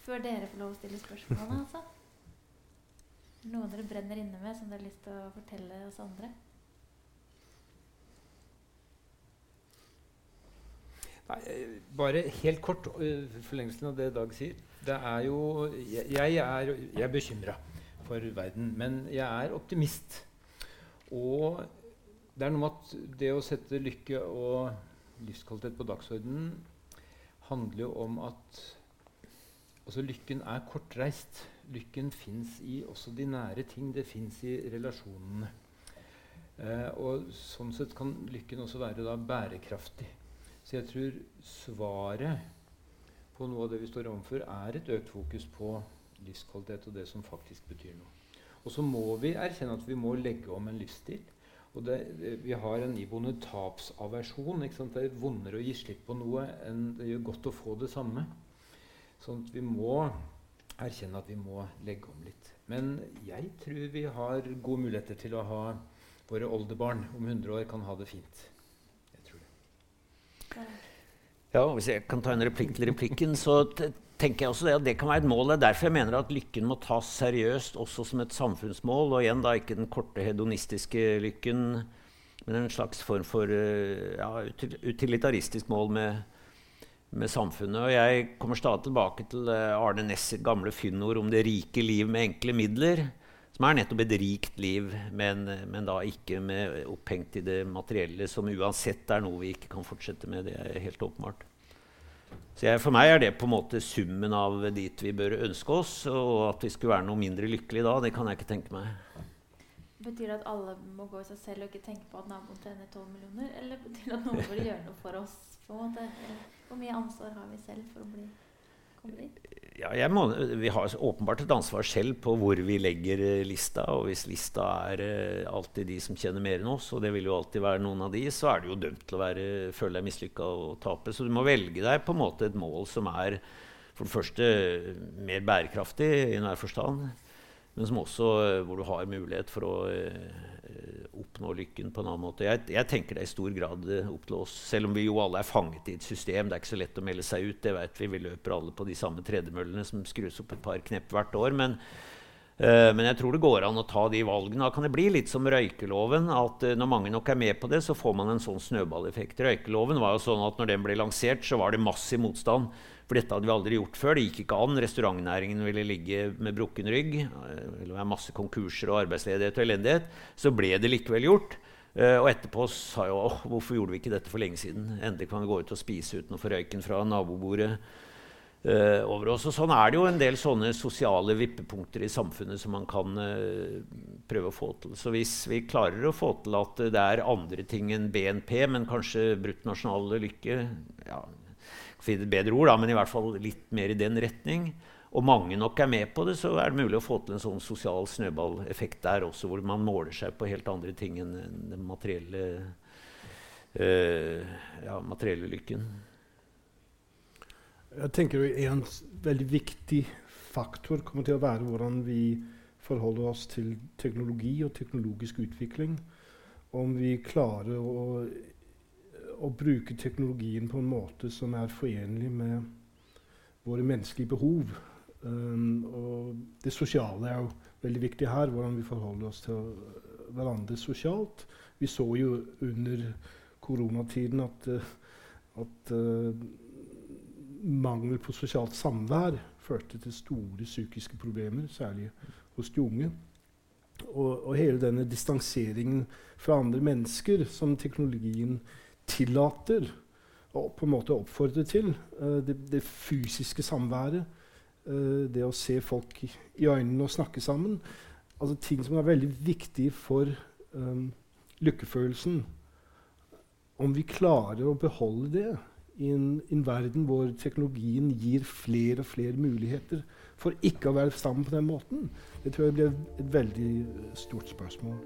Før 0.03 0.23
dere 0.23 0.49
får 0.51 0.59
lov 0.59 0.73
å 0.73 0.79
stille 0.81 0.99
spørsmålene, 0.99 1.59
altså. 1.63 1.83
Noe 3.53 3.69
dere 3.71 3.85
brenner 3.87 4.19
inne 4.19 4.39
med 4.43 4.57
som 4.59 4.71
dere 4.71 4.81
har 4.81 4.87
lyst 4.89 5.05
til 5.05 5.19
å 5.19 5.29
fortelle 5.35 5.79
oss 5.87 6.01
andre? 6.03 6.31
Nei, 11.29 11.39
eh, 11.51 11.77
bare 11.97 12.25
helt 12.43 12.61
kort 12.65 12.91
uh, 12.97 13.39
forlengelsen 13.47 13.93
av 13.93 13.97
det 13.99 14.11
Dag 14.15 14.35
sier. 14.35 14.59
Det 14.83 14.99
er 14.99 15.29
jo 15.29 15.39
Jeg, 15.71 16.09
jeg 16.11 16.43
er, 16.43 16.75
jeg 16.75 17.07
er 17.07 17.15
bekymra 17.15 17.57
for 18.09 18.27
verden, 18.35 18.73
men 18.79 19.05
jeg 19.07 19.23
er 19.23 19.55
optimist. 19.55 20.19
Og 21.15 21.63
det 22.35 22.47
er 22.47 22.53
noe 22.53 22.65
med 22.65 22.71
at 22.73 23.17
det 23.21 23.33
å 23.37 23.43
sette 23.45 23.79
lykke 23.79 24.19
og 24.27 24.73
livskvalitet 25.23 25.79
på 25.79 25.87
dagsordenen 25.87 26.55
handler 27.51 27.85
jo 27.85 27.91
om 28.03 28.19
at 28.27 28.63
altså 29.87 30.05
lykken 30.07 30.43
er 30.47 30.65
kortreist 30.71 31.45
lykken 31.73 32.11
fins 32.13 32.59
i 32.65 32.83
også 32.89 33.13
de 33.17 33.27
nære 33.27 33.65
ting. 33.69 33.93
Det 33.95 34.07
fins 34.07 34.43
i 34.45 34.57
relasjonene. 34.73 35.51
Eh, 36.63 36.89
og 37.01 37.31
sånn 37.35 37.73
sett 37.75 37.95
kan 37.97 38.13
lykken 38.33 38.65
også 38.65 38.81
være 38.83 39.07
da 39.07 39.17
bærekraftig. 39.17 40.09
Så 40.63 40.77
jeg 40.79 40.89
tror 40.91 41.21
svaret 41.43 42.51
på 43.37 43.49
noe 43.51 43.67
av 43.67 43.73
det 43.73 43.81
vi 43.83 43.91
står 43.91 44.11
overfor, 44.11 44.45
er 44.47 44.79
et 44.79 44.91
økt 44.95 45.11
fokus 45.11 45.47
på 45.57 45.75
livskvalitet 46.23 46.87
og 46.89 46.99
det 46.99 47.07
som 47.11 47.25
faktisk 47.27 47.67
betyr 47.73 47.97
noe. 47.97 48.11
Og 48.63 48.71
så 48.71 48.85
må 48.87 49.17
vi 49.19 49.33
erkjenne 49.35 49.75
at 49.75 49.89
vi 49.89 49.97
må 49.99 50.13
legge 50.15 50.53
om 50.55 50.69
en 50.71 50.79
livsstil. 50.79 51.25
Og 51.73 51.87
det, 51.87 51.97
vi 52.45 52.53
har 52.53 52.85
en 52.85 52.95
iboende 53.01 53.33
tapsaversjon. 53.43 54.63
Det 54.63 55.03
er 55.03 55.17
vondere 55.19 55.59
å 55.59 55.65
gi 55.65 55.73
slipp 55.75 56.05
på 56.07 56.15
noe 56.15 56.45
enn 56.69 56.93
det 56.99 57.09
gjør 57.09 57.25
godt 57.33 57.49
å 57.49 57.55
få 57.63 57.75
det 57.81 57.89
samme. 57.91 58.27
Sånn 59.23 59.45
at 59.47 59.55
vi 59.55 59.63
må 59.63 60.03
erkjenne 60.83 61.21
at 61.21 61.29
vi 61.31 61.37
må 61.39 61.63
legge 61.87 62.11
om 62.11 62.23
litt. 62.27 62.53
Men 62.71 62.97
jeg 63.27 63.53
tror 63.63 63.83
vi 63.95 64.05
har 64.17 64.49
gode 64.65 64.87
muligheter 64.87 65.19
til 65.19 65.37
å 65.39 65.45
ha 65.47 65.65
våre 66.31 66.49
oldebarn 66.49 67.05
om 67.17 67.29
100 67.29 67.53
år 67.55 67.69
kan 67.71 67.85
ha 67.87 67.95
det 67.99 68.09
fint. 68.11 68.47
Jeg 69.13 69.27
tror 69.29 69.43
det. 69.43 70.65
Ja, 71.53 71.67
Hvis 71.75 71.91
jeg 71.93 72.07
kan 72.09 72.23
ta 72.25 72.33
en 72.33 72.43
replikk 72.49 72.75
til 72.75 72.89
replikken, 72.89 73.37
så 73.37 73.63
tenker 74.19 74.47
jeg 74.47 74.55
også 74.55 74.69
det 74.69 74.77
at 74.79 74.87
det 74.87 74.97
kan 74.99 75.11
være 75.13 75.23
et 75.23 75.31
mål. 75.31 75.51
Det 75.51 75.59
er 75.59 75.65
derfor 75.69 75.89
jeg 75.89 75.97
mener 75.99 76.19
at 76.19 76.33
lykken 76.33 76.67
må 76.67 76.79
tas 76.83 77.15
seriøst 77.21 77.79
også 77.79 78.07
som 78.09 78.25
et 78.25 78.35
samfunnsmål. 78.35 79.13
Og 79.13 79.23
igjen 79.23 79.45
da 79.45 79.55
ikke 79.59 79.79
den 79.79 79.91
korte 79.93 80.25
hedonistiske 80.25 81.21
lykken, 81.23 81.65
men 82.47 82.59
en 82.59 82.71
slags 82.75 83.03
form 83.07 83.27
for 83.27 83.47
eh, 83.47 84.17
ja, 84.19 84.47
utilitaristisk 84.83 85.69
mål 85.71 85.93
med 85.95 86.23
med 87.13 87.31
samfunnet. 87.31 87.81
Og 87.87 87.93
jeg 87.93 88.29
kommer 88.41 88.59
stadig 88.59 88.87
tilbake 88.87 89.27
til 89.31 89.51
eh, 89.53 89.75
Arne 89.77 90.05
Næss 90.07 90.33
gamle 90.45 90.73
fyndord 90.75 91.21
om 91.21 91.31
det 91.33 91.45
rike 91.47 91.85
liv 91.85 92.09
med 92.09 92.31
enkle 92.31 92.57
midler. 92.57 93.05
Som 93.53 93.67
er 93.69 93.77
nettopp 93.77 94.01
et 94.07 94.15
rikt 94.23 94.61
liv, 94.63 94.89
men, 95.13 95.45
men, 95.69 95.85
da 95.85 95.99
ikke 96.09 96.39
med 96.41 96.87
opphengt 96.89 97.37
i 97.37 97.43
det 97.45 97.59
materielle, 97.69 98.25
som 98.31 98.49
uansett 98.49 99.11
er 99.13 99.21
noe 99.21 99.43
vi 99.43 99.51
ikke 99.53 99.69
kan 99.75 99.85
fortsette 99.85 100.31
med. 100.31 100.49
Det 100.49 100.57
er 100.57 100.81
helt 100.87 101.05
åpenbart. 101.05 101.45
Så 102.57 102.71
jeg, 102.71 102.81
For 102.81 102.97
meg 102.97 103.11
er 103.11 103.21
det 103.21 103.35
på 103.37 103.45
en 103.45 103.53
måte 103.53 103.81
summen 103.85 104.33
av 104.33 104.57
dit 104.73 105.05
vi 105.05 105.13
bør 105.17 105.37
ønske 105.45 105.77
oss. 105.83 105.95
Og 106.09 106.49
at 106.49 106.65
vi 106.65 106.73
skulle 106.73 106.95
være 106.97 107.09
noe 107.11 107.21
mindre 107.21 107.51
lykkelig 107.51 107.85
da, 107.85 107.99
det 108.07 108.15
kan 108.17 108.31
jeg 108.31 108.41
ikke 108.41 108.51
tenke 108.55 108.73
meg. 108.73 108.89
Betyr 110.03 110.33
det 110.33 110.41
at 110.41 110.49
alle 110.49 110.79
må 110.97 111.05
gå 111.13 111.21
i 111.21 111.29
seg 111.29 111.39
selv 111.45 111.67
og 111.67 111.71
ikke 111.71 111.85
tenke 111.93 112.09
på 112.11 112.25
at 112.25 112.33
naboen 112.33 112.59
tjener 112.65 112.89
12 112.89 113.05
millioner? 113.13 113.53
Eller 113.61 113.85
betyr 113.85 114.09
det 114.09 114.17
at 114.17 114.31
noen 114.31 114.47
bør 114.51 114.65
gjøre 114.65 114.85
noe 114.89 115.03
for 115.05 115.21
oss? 115.21 115.37
på 115.67 115.75
en 115.75 115.93
måte? 115.93 116.09
Hvor 116.73 116.81
mye 116.81 116.93
ansvar 116.97 117.35
har 117.37 117.49
vi 117.53 117.59
selv 117.61 117.89
for 117.93 118.01
å 118.01 118.07
bli? 118.09 118.23
Ja, 119.77 120.09
må, 120.09 120.23
vi 120.57 120.71
har 120.73 120.95
åpenbart 121.05 121.43
et 121.45 121.51
ansvar 121.53 121.85
selv 121.85 122.15
på 122.25 122.33
hvor 122.41 122.57
vi 122.65 122.79
legger 122.81 123.21
uh, 123.21 123.43
lista. 123.45 123.85
Og 123.93 124.07
hvis 124.09 124.23
lista 124.25 124.65
er 124.89 125.03
uh, 125.05 125.51
alltid 125.53 125.91
de 125.91 125.99
som 126.01 126.17
tjener 126.17 126.41
mer 126.41 126.63
enn 126.63 126.71
oss, 126.73 126.87
og 126.97 127.03
det 127.05 127.11
vil 127.13 127.29
jo 127.29 127.35
alltid 127.37 127.61
være 127.67 127.83
noen 127.85 128.07
av 128.07 128.17
de, 128.17 128.23
så 128.33 128.55
er 128.55 128.63
du 128.63 128.71
jo 128.71 128.79
dømt 128.87 129.05
til 129.05 129.19
å 129.19 129.21
være, 129.21 129.45
føle 129.77 129.99
deg 129.99 130.07
mislykka 130.09 130.49
og 130.49 130.79
tape. 130.81 131.13
Så 131.13 131.29
du 131.29 131.35
må 131.37 131.45
velge 131.45 131.85
deg 131.85 132.07
på 132.07 132.17
en 132.17 132.23
måte 132.23 132.49
et 132.49 132.57
mål 132.57 132.89
som 132.89 133.13
er 133.13 133.37
for 133.93 134.09
det 134.09 134.15
første 134.15 134.49
mer 135.29 135.45
bærekraftig 135.45 136.09
i 136.09 136.39
enhver 136.39 136.57
forstand, 136.57 137.05
men 137.77 137.91
som 137.91 138.01
også 138.01 138.31
hvor 138.65 138.81
du 138.81 138.89
har 138.89 139.13
mulighet 139.13 139.53
for 139.53 139.69
å 139.69 139.77
oppnå 141.13 141.53
lykken 141.57 141.91
på 141.93 142.01
en 142.01 142.09
annen 142.11 142.25
måte. 142.25 142.47
Jeg, 142.47 142.63
jeg 142.75 142.89
tenker 142.89 143.17
det 143.17 143.25
er 143.25 143.29
i 143.29 143.33
stor 143.33 143.53
grad 143.57 143.85
uh, 143.89 144.13
opp 144.13 144.25
til 144.29 144.39
oss. 144.39 144.55
Selv 144.71 144.89
om 144.89 144.97
vi 144.97 145.07
jo 145.07 145.21
alle 145.23 145.43
er 145.43 145.49
fanget 145.49 145.91
i 145.91 145.97
et 145.99 146.07
system. 146.07 146.49
Det 146.49 146.57
er 146.57 146.63
ikke 146.63 146.73
så 146.73 146.81
lett 146.81 146.99
å 146.99 147.05
melde 147.05 147.27
seg 147.27 147.49
ut. 147.49 147.61
det 147.65 147.75
vet 147.77 148.01
Vi 148.03 148.11
Vi 148.15 148.23
løper 148.27 148.57
alle 148.57 148.75
på 148.77 148.87
de 148.89 148.97
samme 148.99 149.25
tredemøllene 149.27 149.85
som 149.89 150.05
skrus 150.09 150.41
opp 150.43 150.57
et 150.57 150.65
par 150.65 150.83
knepp 150.85 151.13
hvert 151.13 151.37
år. 151.39 151.57
Men, 151.59 151.77
uh, 152.61 152.91
men 152.97 153.09
jeg 153.11 153.21
tror 153.21 153.37
det 153.37 153.43
går 153.45 153.69
an 153.69 153.83
å 153.83 153.87
ta 153.89 154.07
de 154.13 154.23
valgene. 154.29 154.65
Da 154.65 154.73
kan 154.75 154.87
det 154.89 154.95
bli 154.95 155.09
litt 155.19 155.33
som 155.33 155.49
røykeloven. 155.49 156.31
at 156.33 156.67
Når 156.79 156.93
mange 156.95 157.13
nok 157.15 157.29
er 157.33 157.43
med 157.45 157.61
på 157.61 157.71
det, 157.73 157.83
så 157.87 157.97
får 157.99 158.19
man 158.21 158.35
en 158.35 158.43
sånn 158.43 158.61
snøballeffekt. 158.63 159.41
Røykeloven 159.41 160.03
var 160.03 160.17
jo 160.17 160.27
sånn 160.31 160.47
at 160.49 160.61
når 160.61 160.75
den 160.75 160.89
ble 160.89 160.99
lansert, 161.01 161.45
så 161.47 161.61
var 161.61 161.73
det 161.73 161.83
massiv 161.83 162.25
motstand. 162.25 162.73
For 163.13 163.21
dette 163.21 163.37
hadde 163.37 163.45
vi 163.45 163.53
aldri 163.53 163.77
gjort 163.77 163.97
før. 164.01 164.17
Det 164.17 164.23
gikk 164.25 164.39
ikke 164.47 164.59
an. 164.65 164.79
Restaurantnæringen 164.81 165.59
ville 165.67 165.83
ligge 165.85 166.21
med 166.41 166.55
brukken 166.57 166.87
rygg. 166.89 167.11
Det 167.21 167.65
ville 167.83 167.93
være 167.93 168.09
masse 168.09 168.33
konkurser 168.33 168.89
og 168.89 169.03
arbeidsledighet 169.03 169.59
og 169.59 169.65
elendighet. 169.67 170.07
Så 170.33 170.49
ble 170.57 170.71
det 170.81 170.89
likevel 170.89 171.27
gjort. 171.29 171.59
Uh, 171.93 172.23
og 172.23 172.31
etterpå 172.31 172.65
sa 172.73 173.05
jeg 173.11 173.13
oh, 173.13 173.43
hvorfor 173.53 173.77
gjorde 173.77 173.93
vi 173.93 174.01
ikke 174.01 174.15
dette 174.15 174.33
for 174.33 174.41
lenge 174.41 174.57
siden? 174.63 174.87
Endelig 175.05 175.29
kan 175.29 175.45
vi 175.45 175.51
gå 175.51 175.59
ut 175.61 175.75
og 175.77 175.81
spise 175.83 176.23
uten 176.23 176.39
å 176.39 176.41
få 176.41 176.55
røyken 176.55 176.81
fra 176.87 177.03
nabobordet 177.05 177.69
uh, 177.75 179.03
over 179.13 179.35
oss. 179.35 179.45
Og 179.51 179.57
sånn 179.59 179.77
er 179.77 179.93
det 179.93 180.01
jo 180.01 180.09
en 180.09 180.23
del 180.25 180.41
sånne 180.41 180.73
sosiale 180.73 181.37
vippepunkter 181.37 182.09
i 182.09 182.11
samfunnet 182.17 182.65
som 182.65 182.73
man 182.79 182.89
kan 182.89 183.13
prøve 184.25 184.49
å 184.49 184.57
få 184.57 184.71
til. 184.81 184.97
Så 184.97 185.13
hvis 185.13 185.37
vi 185.53 185.67
klarer 185.69 186.09
å 186.09 186.17
få 186.17 186.33
til 186.49 186.57
at 186.63 186.81
det 186.97 187.05
er 187.05 187.27
andre 187.29 187.69
ting 187.69 187.93
enn 187.93 188.09
BNP, 188.17 188.57
men 188.73 188.89
kanskje 188.89 189.35
bruttonasjonal 189.45 190.17
lykke 190.17 190.61
ja, 191.05 191.21
finne 192.03 192.29
bedre 192.31 192.55
ord, 192.57 192.71
da, 192.73 192.77
men 192.81 192.93
i 192.93 192.97
hvert 192.99 193.11
fall 193.11 193.33
litt 193.43 193.69
mer 193.75 193.93
i 193.93 193.99
den 193.99 194.19
retning, 194.23 194.73
og 195.13 195.27
mange 195.29 195.59
nok 195.61 195.81
er 195.85 195.91
med 195.93 196.15
på 196.17 196.25
det, 196.25 196.39
så 196.41 196.55
er 196.57 196.73
det 196.73 196.81
mulig 196.81 196.97
å 196.97 197.05
få 197.05 197.19
til 197.23 197.37
en 197.37 197.43
sånn 197.43 197.61
sosial 197.61 198.07
snøballeffekt 198.09 199.03
der 199.05 199.27
også, 199.27 199.51
hvor 199.51 199.61
man 199.65 199.85
måler 199.85 200.15
seg 200.17 200.39
på 200.39 200.49
helt 200.49 200.71
andre 200.73 200.95
ting 200.97 201.19
enn 201.21 201.35
den 201.69 201.85
materielle 201.85 202.47
eh, 203.77 204.41
ja, 204.87 204.97
materielle 205.05 205.51
lykken. 205.53 205.85
Jeg 207.93 208.13
tenker 208.17 208.47
En 208.65 208.81
veldig 209.23 209.49
viktig 209.51 210.07
faktor 210.53 211.05
kommer 211.05 211.29
til 211.29 211.37
å 211.37 211.43
være 211.43 211.67
hvordan 211.67 212.01
vi 212.07 212.23
forholder 212.83 213.29
oss 213.31 213.45
til 213.53 213.75
teknologi 214.01 214.55
og 214.65 214.73
teknologisk 214.77 215.43
utvikling. 215.45 215.99
Om 216.73 216.97
vi 216.97 217.19
klarer 217.21 217.77
å, 217.77 218.25
å 219.43 219.51
bruke 219.51 219.97
teknologien 219.99 220.69
på 220.71 220.79
en 220.79 220.89
måte 220.89 221.31
som 221.35 221.55
er 221.59 221.73
forenlig 221.73 222.31
med 222.31 222.63
våre 223.67 223.85
menneskelige 223.87 224.31
behov. 224.31 224.73
Um, 225.23 225.85
og 225.87 226.39
det 226.65 226.73
sosiale 226.75 227.31
er 227.31 227.43
jo 227.43 227.51
veldig 227.83 228.03
viktig 228.03 228.29
her, 228.31 228.51
hvordan 228.51 228.77
vi 228.79 228.87
forholder 228.87 229.29
oss 229.29 229.43
til 229.45 229.75
hverandre 230.35 230.77
sosialt. 230.79 231.47
Vi 231.79 231.91
så 231.91 232.07
jo 232.19 232.37
under 232.63 233.05
koronatiden 233.63 234.43
at, 234.43 234.69
at 235.63 235.93
uh, 235.95 236.35
mangel 237.63 238.19
på 238.19 238.35
sosialt 238.35 238.75
samvær 238.75 239.39
førte 239.63 239.99
til 239.99 240.15
store 240.15 240.65
psykiske 240.65 241.17
problemer, 241.17 241.69
særlig 241.71 242.11
hos 242.57 242.71
de 242.71 242.83
unge. 242.83 243.11
Og, 244.09 244.47
og, 244.47 244.57
hele 244.57 244.81
denne 244.81 245.05
distanseringen 245.07 246.07
fra 246.37 246.59
andre 246.59 246.81
mennesker 246.81 247.45
som 247.45 247.77
teknologien 247.77 248.59
tillater 249.07 249.89
og 250.53 250.73
på 250.77 250.87
en 250.87 250.93
måte 250.93 251.15
oppfordrer 251.17 251.65
til, 251.69 251.93
uh, 252.21 252.41
det, 252.45 252.57
det, 252.73 252.83
fysiske 252.85 253.65
samværet, 253.65 254.25
uh, 254.87 255.25
det 255.33 255.45
å 255.47 255.55
se 255.57 255.81
folk 255.81 256.25
i, 256.25 256.31
i, 256.61 256.67
øynene 256.69 257.07
og 257.07 257.13
snakke 257.13 257.41
sammen 257.41 257.81
altså 258.43 258.57
Ting 258.59 258.85
som 258.85 258.97
er 258.99 259.07
veldig 259.07 259.29
viktige 259.47 259.91
for 259.95 260.27
um, 260.75 261.13
lykkefølelsen. 261.63 262.41
Om 263.79 263.95
vi 263.95 264.03
klarer 264.03 264.67
å 264.67 264.75
beholde 264.79 265.31
det 265.37 265.53
i 266.03 266.11
en, 266.11 266.41
en, 266.51 266.67
verden 266.67 267.07
hvor 267.07 267.31
teknologien 267.39 268.11
gir 268.19 268.45
flere 268.49 269.05
og 269.05 269.11
flere 269.13 269.39
muligheter 269.39 270.03
for 270.41 270.59
ikke 270.67 270.91
å 270.91 270.97
være 270.99 271.15
sammen 271.15 271.47
på 271.47 271.55
den 271.55 271.69
måten, 271.69 272.09
det 272.43 272.55
tror 272.55 272.71
jeg 272.71 272.79
blir 272.79 272.95
et 273.23 273.35
veldig 273.39 273.73
stort 274.19 274.51
spørsmål. 274.51 274.99